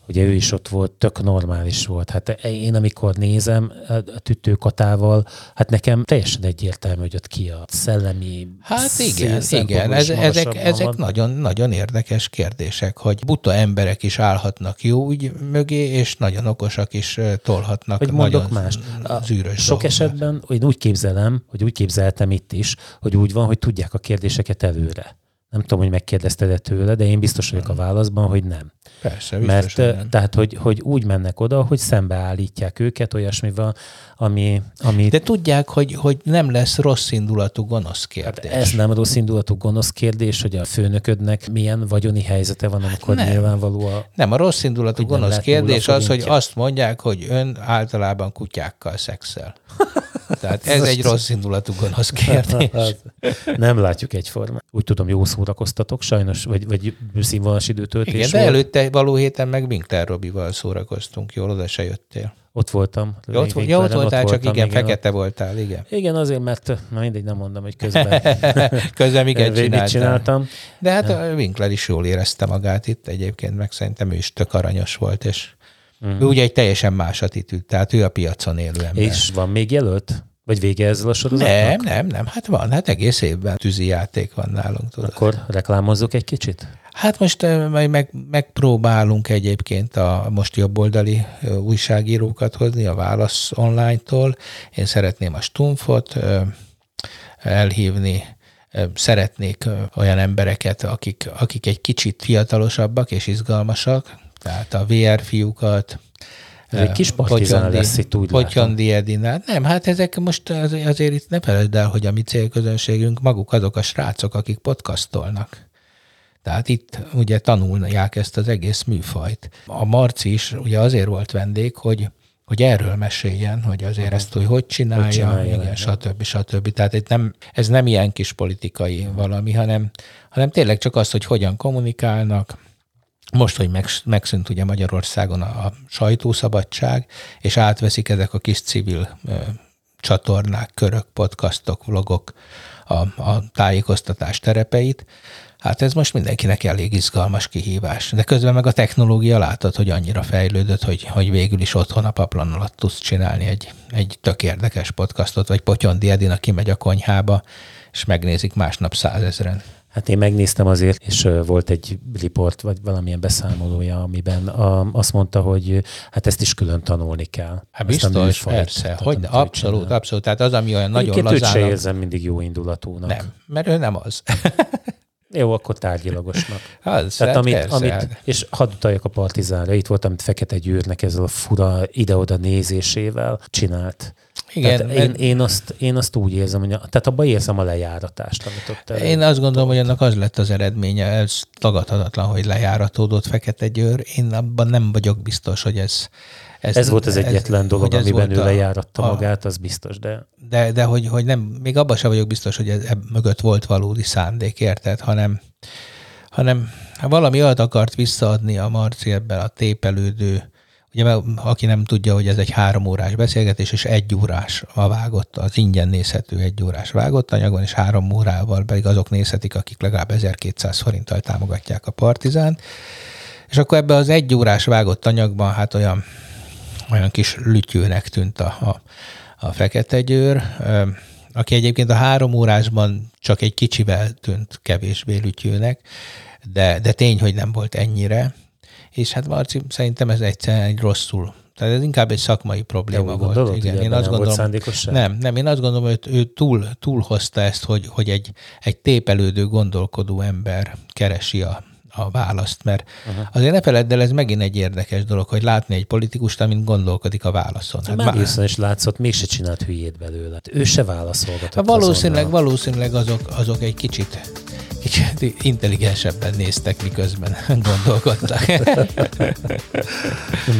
ugye 0.09 0.23
ő 0.23 0.33
is 0.33 0.53
ott 0.53 0.69
volt, 0.69 0.93
tök 0.93 1.23
normális 1.23 1.87
volt. 1.87 2.11
Hát 2.11 2.29
én 2.45 2.75
amikor 2.75 3.15
nézem 3.15 3.73
a 3.89 4.19
tüttőkatával, 4.19 5.25
hát 5.55 5.71
nekem 5.71 6.05
teljesen 6.05 6.45
egyértelmű, 6.45 7.01
hogy 7.01 7.15
ott 7.15 7.27
ki 7.27 7.49
a 7.49 7.65
szellemi 7.69 8.49
Hát 8.61 8.91
igen, 8.99 9.43
igen. 9.51 9.93
Ez, 9.93 10.11
ezek, 10.11 10.55
ezek 10.55 10.97
nagyon, 10.97 11.31
nagyon 11.31 11.73
érdekes 11.73 12.29
kérdések, 12.29 12.99
hogy 12.99 13.25
buta 13.27 13.55
emberek 13.55 14.03
is 14.03 14.19
állhatnak 14.19 14.83
jó 14.83 15.11
ügy 15.11 15.33
mögé, 15.51 15.89
és 15.89 16.17
nagyon 16.17 16.47
okosak 16.47 16.95
is 16.95 17.21
tolhatnak 17.43 17.99
hogy 17.99 18.13
mondok 18.13 18.51
más. 18.51 18.79
zűrös 19.25 19.59
Sok 19.59 19.67
dolgokat. 19.67 19.85
esetben 19.85 20.43
én 20.49 20.65
úgy 20.65 20.79
képzelem, 20.79 21.43
hogy 21.47 21.65
úgy 21.65 21.73
képzeltem 21.73 22.31
itt 22.31 22.53
is, 22.53 22.77
hogy 23.01 23.17
úgy 23.17 23.33
van, 23.33 23.47
hogy 23.47 23.59
tudják 23.59 23.95
a 23.95 23.99
kérdéseket 23.99 24.63
előre. 24.63 25.17
Nem 25.51 25.61
tudom, 25.61 25.79
hogy 25.79 25.91
megkérdezted-e 25.91 26.59
tőle, 26.59 26.95
de 26.95 27.07
én 27.07 27.21
biztos 27.21 27.51
vagyok 27.51 27.69
a 27.69 27.75
válaszban, 27.75 28.29
hogy 28.29 28.45
nem. 28.45 28.73
Persze, 29.01 29.39
biztos, 29.39 29.75
Mert 29.77 29.97
nem. 29.97 30.09
tehát, 30.11 30.35
hogy, 30.35 30.57
hogy 30.61 30.81
úgy 30.81 31.05
mennek 31.05 31.41
oda, 31.41 31.63
hogy 31.63 31.79
szembeállítják 31.79 32.79
őket 32.79 33.15
olyasmivel, 33.15 33.75
ami... 34.17 34.63
ami... 34.79 35.09
De 35.09 35.19
tudják, 35.19 35.69
hogy, 35.69 35.95
hogy 35.95 36.17
nem 36.25 36.51
lesz 36.51 36.79
rossz 36.79 37.11
indulatú 37.11 37.67
gonosz 37.67 38.05
kérdés. 38.05 38.51
Hát 38.51 38.61
ez 38.61 38.71
nem 38.71 38.93
rossz 38.93 39.15
indulatú 39.15 39.57
gonosz 39.57 39.91
kérdés, 39.91 40.43
hogy 40.43 40.57
a 40.57 40.65
főnöködnek 40.65 41.51
milyen 41.51 41.87
vagyoni 41.87 42.23
helyzete 42.23 42.69
van, 42.69 42.83
amikor 42.83 43.17
hát 43.17 43.29
nyilvánvaló 43.29 43.87
a... 43.87 44.07
Nem, 44.15 44.33
a 44.33 44.37
rossz 44.37 44.63
indulatú 44.63 45.07
gonosz 45.07 45.39
kérdés 45.39 45.89
az, 45.89 46.07
hogy 46.07 46.25
azt 46.27 46.55
mondják, 46.55 47.01
hogy 47.01 47.27
ön 47.29 47.57
általában 47.61 48.33
kutyákkal 48.33 48.97
szexel. 48.97 49.55
Tehát 50.41 50.67
ez 50.67 50.83
egy 50.83 51.03
rossz 51.03 51.29
indulatú 51.29 51.73
gonosz 51.81 52.11
kérdés. 52.11 52.97
Nem 53.57 53.79
látjuk 53.79 54.13
egyformán. 54.13 54.63
Úgy 54.71 54.85
tudom, 54.85 55.09
jó 55.09 55.25
szórakoztatok 55.25 56.03
sajnos, 56.03 56.45
vagy, 56.45 56.67
vagy 56.67 56.95
színvonalas 57.21 57.69
időtöltés 57.69 58.15
Igen, 58.15 58.31
de 58.31 58.39
előtte 58.39 58.91
való 58.91 59.15
héten 59.15 59.49
meg 59.49 59.67
Winkler 59.67 60.09
Robival 60.09 60.53
szórakoztunk, 60.53 61.33
jól 61.33 61.51
oda 61.51 61.67
se 61.67 61.83
jöttél. 61.83 62.35
Ott 62.53 62.71
voltam. 62.71 63.17
Ja, 63.27 63.41
ott, 63.41 63.67
ja, 63.67 63.79
ott 63.79 63.93
voltál, 63.93 64.25
ott 64.25 64.31
csak 64.31 64.43
voltam, 64.43 64.53
igen, 64.55 64.69
igen, 64.69 64.83
fekete 64.83 65.11
voltál, 65.11 65.59
igen. 65.59 65.87
Igen, 65.89 66.15
azért, 66.17 66.43
mert 66.43 66.79
na 66.89 67.01
mindegy, 67.01 67.25
nem 67.25 67.37
mondom, 67.37 67.63
hogy 67.63 67.77
közben. 67.77 68.23
közben 68.95 69.27
igen 69.27 69.55
csináltam. 69.55 69.87
csináltam. 69.87 70.49
De 70.79 70.91
hát 70.91 71.35
Winkler 71.35 71.71
is 71.71 71.89
jól 71.89 72.07
érezte 72.07 72.47
magát 72.47 72.87
itt 72.87 73.09
egyébként, 73.09 73.57
meg 73.57 73.73
szerintem 73.73 74.11
ő 74.11 74.15
is 74.15 74.33
tök 74.33 74.55
aranyos 74.55 74.97
volt, 74.97 75.25
és 75.25 75.49
Uh-huh. 76.01 76.21
Ő 76.21 76.25
ugye 76.25 76.43
egy 76.43 76.53
teljesen 76.53 76.93
más 76.93 77.23
attitűd, 77.23 77.65
tehát 77.65 77.93
ő 77.93 78.05
a 78.05 78.09
piacon 78.09 78.59
élő 78.59 78.85
ember. 78.85 79.03
És 79.05 79.31
van 79.35 79.49
még 79.49 79.71
jelölt? 79.71 80.25
Vagy 80.45 80.61
vége 80.61 80.87
ezzel 80.87 81.09
a 81.09 81.13
sorozatnak? 81.13 81.59
Nem, 81.59 81.81
nem, 81.81 82.07
nem, 82.07 82.27
hát 82.27 82.47
van, 82.47 82.71
hát 82.71 82.89
egész 82.89 83.21
évben 83.21 83.57
tűzi 83.57 83.87
játék 83.87 84.35
van 84.35 84.51
nálunk. 84.53 84.91
Tudod. 84.91 85.11
Akkor 85.15 85.45
reklámozzuk 85.49 86.15
egy 86.15 86.25
kicsit? 86.25 86.69
Hát 86.93 87.19
most 87.19 87.43
majd 87.71 87.91
meg, 87.91 88.11
megpróbálunk 88.31 89.29
egyébként 89.29 89.97
a 89.97 90.27
most 90.31 90.57
jobboldali 90.57 91.27
újságírókat 91.59 92.55
hozni 92.55 92.87
a 92.87 92.95
Válasz 92.95 93.51
online-tól. 93.55 94.37
Én 94.75 94.87
szeretném 94.87 95.35
a 95.35 95.41
Stumfot 95.41 96.17
elhívni, 97.39 98.25
szeretnék 98.95 99.65
olyan 99.95 100.19
embereket, 100.19 100.85
akik, 100.85 101.31
akik 101.39 101.67
egy 101.67 101.81
kicsit 101.81 102.23
fiatalosabbak 102.23 103.11
és 103.11 103.27
izgalmasak, 103.27 104.25
tehát 104.39 104.75
a 104.75 104.85
VR 104.87 105.21
fiúkat, 105.23 105.99
ez 106.69 106.79
egy 106.79 106.93
kis 106.93 107.11
partizán 107.11 107.61
Potyondi, 107.61 107.77
lesz 107.77 107.99
itt, 107.99 108.15
úgy 108.15 108.29
Potyondi 108.29 108.93
Edinál. 108.93 109.43
Nem, 109.47 109.65
hát 109.65 109.87
ezek 109.87 110.19
most 110.19 110.51
azért 110.87 111.13
itt 111.13 111.29
ne 111.29 111.41
feled 111.41 111.75
el, 111.75 111.89
hogy 111.89 112.07
a 112.07 112.13
mi 112.13 112.23
célközönségünk 112.23 113.21
maguk 113.21 113.53
azok 113.53 113.77
a 113.77 113.83
srácok, 113.83 114.35
akik 114.35 114.59
podcastolnak. 114.59 115.67
Tehát 116.43 116.69
itt 116.69 116.99
ugye 117.13 117.39
tanulják 117.39 118.17
ezt 118.17 118.37
az 118.37 118.49
egész 118.49 118.83
műfajt. 118.83 119.51
A 119.67 119.85
Marci 119.85 120.33
is 120.33 120.53
ugye 120.53 120.79
azért 120.81 121.07
volt 121.07 121.31
vendég, 121.31 121.77
hogy 121.77 122.09
hogy 122.45 122.63
erről 122.63 122.95
meséljen, 122.95 123.63
hogy 123.63 123.85
azért 123.85 124.07
Aha. 124.07 124.17
ezt 124.17 124.33
hogy, 124.33 124.45
hogy 124.45 124.67
csinálja, 124.67 125.05
hogy 125.05 125.13
csinálja 125.13 125.55
igen, 125.55 125.75
stb. 125.75 126.23
stb. 126.23 126.69
Tehát 126.69 126.93
itt 126.93 127.09
nem, 127.09 127.35
ez 127.53 127.69
nem 127.69 127.87
ilyen 127.87 128.13
kis 128.13 128.33
politikai 128.33 129.09
valami, 129.15 129.53
hanem, 129.53 129.91
hanem 130.29 130.51
tényleg 130.51 130.79
csak 130.79 130.97
az, 130.97 131.11
hogy 131.11 131.25
hogyan 131.25 131.57
kommunikálnak, 131.57 132.59
most, 133.33 133.57
hogy 133.57 133.71
megszűnt 134.05 134.49
ugye 134.49 134.65
Magyarországon 134.65 135.43
a, 135.43 135.73
sajtószabadság, 135.89 137.07
és 137.41 137.57
átveszik 137.57 138.09
ezek 138.09 138.35
a 138.35 138.39
kis 138.39 138.61
civil 138.61 139.19
ö, 139.29 139.35
csatornák, 140.01 140.71
körök, 140.75 141.07
podcastok, 141.13 141.85
vlogok 141.85 142.33
a, 142.85 142.95
a 143.23 143.45
tájékoztatás 143.55 144.39
terepeit, 144.39 145.07
Hát 145.59 145.83
ez 145.83 145.93
most 145.93 146.13
mindenkinek 146.13 146.65
elég 146.65 146.93
izgalmas 146.93 147.49
kihívás. 147.49 148.11
De 148.11 148.23
közben 148.23 148.55
meg 148.55 148.67
a 148.67 148.73
technológia 148.73 149.39
látod, 149.39 149.75
hogy 149.75 149.91
annyira 149.91 150.23
fejlődött, 150.23 150.83
hogy, 150.83 151.03
hogy 151.03 151.31
végül 151.31 151.61
is 151.61 151.75
otthon 151.75 152.05
a 152.05 152.11
paplan 152.11 152.53
alatt 152.53 152.77
tudsz 152.77 152.99
csinálni 152.99 153.47
egy, 153.47 153.73
egy 153.91 154.19
tök 154.21 154.43
érdekes 154.43 154.91
podcastot, 154.91 155.49
vagy 155.49 155.61
Potyondi 155.61 156.11
Edina 156.11 156.37
kimegy 156.37 156.71
a 156.71 156.77
konyhába, 156.77 157.43
és 157.93 158.05
megnézik 158.05 158.55
másnap 158.55 158.95
százezren. 158.95 159.63
Hát 159.97 160.09
én 160.09 160.19
megnéztem 160.19 160.67
azért, 160.67 161.03
és 161.03 161.29
volt 161.47 161.71
egy 161.71 161.99
riport, 162.21 162.61
vagy 162.61 162.79
valamilyen 162.83 163.21
beszámolója, 163.21 164.03
amiben 164.03 164.49
azt 164.93 165.13
mondta, 165.13 165.41
hogy 165.41 165.85
hát 166.11 166.27
ezt 166.27 166.41
is 166.41 166.55
külön 166.55 166.83
tanulni 166.83 167.25
kell. 167.25 167.63
Hát 167.71 167.87
biztos, 167.87 168.43
persze. 168.43 168.99
Hogy, 169.03 169.19
abszolút, 169.31 169.81
csinál. 169.81 169.97
abszolút. 169.97 170.25
Tehát 170.25 170.41
az, 170.41 170.53
ami 170.53 170.75
olyan 170.75 170.91
nagyon 170.91 171.23
lazán... 171.23 171.57
Őt 171.57 171.69
érzem 171.69 171.97
mindig 171.97 172.23
jó 172.23 172.41
indulatúnak. 172.41 173.09
Nem, 173.09 173.33
mert 173.47 173.67
ő 173.67 173.77
nem 173.77 173.97
az. 173.97 174.23
Jó, 175.31 175.53
akkor 175.53 175.79
tárgyilagosnak. 175.79 176.59
Az, 176.83 177.17
Tehát 177.17 177.35
hát 177.35 177.45
amit, 177.45 177.55
persze, 177.55 177.75
amit, 177.75 178.21
és 178.25 178.47
hadd 178.51 178.71
utaljak 178.73 179.05
a 179.05 179.09
partizánra, 179.09 179.75
itt 179.75 179.87
volt, 179.87 180.05
amit 180.05 180.23
Fekete 180.23 180.59
Győrnek 180.59 181.03
ezzel 181.03 181.23
a 181.23 181.29
fura 181.29 181.83
ide-oda 181.91 182.37
nézésével 182.37 183.41
csinált. 183.47 184.15
Igen, 184.55 184.77
tehát 184.77 184.93
én, 184.93 185.13
én, 185.13 185.41
azt, 185.41 185.75
én 185.79 185.97
azt 185.97 186.17
úgy 186.17 186.33
érzem, 186.33 186.61
hogy 186.61 186.73
a, 186.73 186.77
tehát 186.77 187.07
abban 187.07 187.27
érzem 187.27 187.59
a 187.59 187.63
lejáratást, 187.63 188.47
amit 188.47 188.69
ott 188.69 188.91
el, 188.91 189.07
Én 189.07 189.23
azt 189.23 189.41
gondolom, 189.41 189.69
hogy 189.69 189.79
annak 189.79 190.01
az 190.01 190.17
lett 190.17 190.39
az 190.39 190.51
eredménye, 190.51 191.07
ez 191.07 191.41
tagadhatatlan, 191.61 192.27
hogy 192.27 192.45
lejáratódott 192.45 193.27
Fekete 193.27 193.69
Győr. 193.69 194.05
Én 194.17 194.33
abban 194.33 194.67
nem 194.67 194.93
vagyok 194.93 195.23
biztos, 195.23 195.63
hogy 195.63 195.79
ez, 195.79 196.09
ez, 196.61 196.77
ez 196.77 196.89
volt 196.89 197.07
az 197.07 197.17
egyetlen 197.17 197.63
ez, 197.63 197.67
dolog, 197.67 197.95
amiben 197.95 198.31
ő 198.31 198.37
lejáratta 198.37 199.03
a, 199.03 199.07
magát, 199.07 199.45
az 199.45 199.57
biztos, 199.57 199.99
de... 199.99 200.27
De, 200.49 200.73
de 200.73 200.85
hogy, 200.85 201.09
hogy 201.09 201.25
nem, 201.25 201.39
még 201.39 201.77
abban 201.77 201.97
sem 201.97 202.11
vagyok 202.11 202.27
biztos, 202.27 202.57
hogy 202.57 202.69
ez 202.69 202.85
mögött 203.13 203.41
volt 203.41 203.67
valódi 203.67 204.03
szándék, 204.03 204.61
érted, 204.61 205.01
hanem, 205.01 205.41
hanem 206.31 206.71
valami 207.03 207.43
olyat 207.43 207.61
akart 207.61 207.95
visszaadni 207.95 208.59
a 208.59 208.69
Marci 208.69 209.13
ebben 209.13 209.41
a 209.41 209.47
tépelődő, 209.47 210.51
ugye 210.97 211.17
aki 211.37 211.67
nem 211.67 211.85
tudja, 211.85 212.15
hogy 212.15 212.29
ez 212.29 212.39
egy 212.39 212.51
három 212.51 212.87
órás 212.87 213.15
beszélgetés, 213.15 213.73
és 213.73 213.85
egy 213.85 214.15
órás 214.15 214.65
a 214.75 214.89
vágott, 214.89 215.37
az 215.37 215.57
ingyen 215.57 215.89
nézhető 215.89 216.39
egy 216.39 216.63
órás 216.63 216.91
vágott 216.91 217.33
anyagban, 217.33 217.63
és 217.63 217.73
három 217.73 218.13
órával 218.13 218.65
pedig 218.65 218.87
azok 218.87 219.11
nézhetik, 219.11 219.55
akik 219.55 219.83
legalább 219.83 220.11
1200 220.11 220.81
forinttal 220.81 221.21
támogatják 221.21 221.87
a 221.87 221.91
Partizán. 221.91 222.59
És 223.49 223.57
akkor 223.59 223.79
ebbe 223.79 223.95
az 223.95 224.09
egy 224.09 224.35
órás 224.35 224.65
vágott 224.65 225.07
anyagban 225.07 225.53
hát 225.53 225.75
olyan 225.75 226.05
olyan 226.91 227.11
kis 227.11 227.37
lütyőnek 227.37 228.09
tűnt 228.09 228.41
a, 228.41 228.57
a, 228.61 228.81
a 229.47 229.53
fekete 229.53 230.01
győr, 230.01 230.43
aki 231.33 231.55
egyébként 231.55 231.91
a 231.91 231.95
három 231.95 232.33
órásban 232.33 233.11
csak 233.21 233.43
egy 233.43 233.55
kicsivel 233.55 234.11
tűnt 234.11 234.61
kevésbé 234.63 235.17
lütyőnek, 235.17 235.81
de, 236.53 236.79
de 236.79 236.93
tény, 236.93 237.21
hogy 237.21 237.35
nem 237.35 237.53
volt 237.53 237.75
ennyire. 237.75 238.35
És 238.97 239.13
hát 239.13 239.29
Marci, 239.29 239.61
szerintem 239.69 240.11
ez 240.11 240.21
egyszerűen 240.21 240.63
egy 240.63 240.81
rosszul 240.81 241.35
tehát 241.57 241.75
ez 241.75 241.83
inkább 241.83 242.11
egy 242.11 242.19
szakmai 242.19 242.63
probléma 242.63 243.11
Jó, 243.11 243.17
volt. 243.17 243.35
Gondolod, 243.35 243.57
Igen, 243.57 243.77
én 243.77 243.93
azt 243.93 244.09
gondolom, 244.09 244.51
nem, 244.91 245.17
nem, 245.21 245.37
én 245.37 245.47
azt 245.47 245.61
gondolom, 245.61 245.85
hogy 245.85 245.99
ő 246.07 246.25
túl, 246.25 246.69
túl 246.81 247.05
hozta 247.07 247.41
ezt, 247.41 247.65
hogy, 247.65 247.87
hogy 247.89 248.09
egy, 248.09 248.31
egy 248.61 248.77
tépelődő, 248.77 249.47
gondolkodó 249.47 250.21
ember 250.21 250.77
keresi 250.93 251.43
a, 251.43 251.63
a 251.97 252.11
választ, 252.11 252.65
mert 252.65 252.89
uh-huh. 253.09 253.27
azért 253.33 253.53
ne 253.53 253.61
feledd 253.61 253.93
el, 253.93 254.01
ez 254.01 254.11
megint 254.11 254.43
egy 254.43 254.57
érdekes 254.57 255.05
dolog, 255.05 255.29
hogy 255.29 255.43
látni 255.43 255.75
egy 255.75 255.85
politikust, 255.85 256.41
amint 256.41 256.65
gondolkodik 256.65 257.25
a 257.25 257.31
válaszon. 257.31 257.81
Hát 257.85 257.97
már 257.97 258.19
viszont 258.19 258.49
is 258.49 258.57
látszott, 258.57 258.99
mégse 258.99 259.27
csinált 259.27 259.63
hülyét 259.63 259.99
belőle. 259.99 260.41
Ő 260.53 260.65
se 260.65 260.85
válaszolgatott. 260.85 261.55
Hát 261.55 261.67
valószínűleg, 261.67 262.31
valószínűleg 262.31 262.95
azok, 262.95 263.21
azok 263.37 263.63
egy 263.63 263.75
kicsit, 263.75 264.21
így 264.87 265.35
intelligensebben 265.41 266.35
néztek, 266.37 266.83
miközben 266.83 267.37
gondolkodtak. 267.63 268.47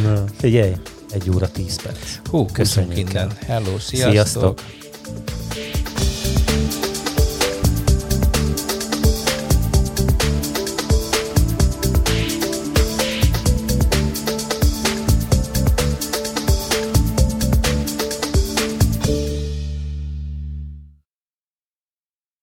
Na, 0.03 0.23
figyelj, 0.39 0.73
egy 1.11 1.29
óra 1.29 1.51
tíz 1.51 1.81
perc. 1.81 1.97
Hú, 2.29 2.45
köszönjük. 2.45 2.97
Innen. 2.97 3.31
Hello, 3.47 3.79
sziasztok! 3.79 4.11
sziasztok. 4.11 4.59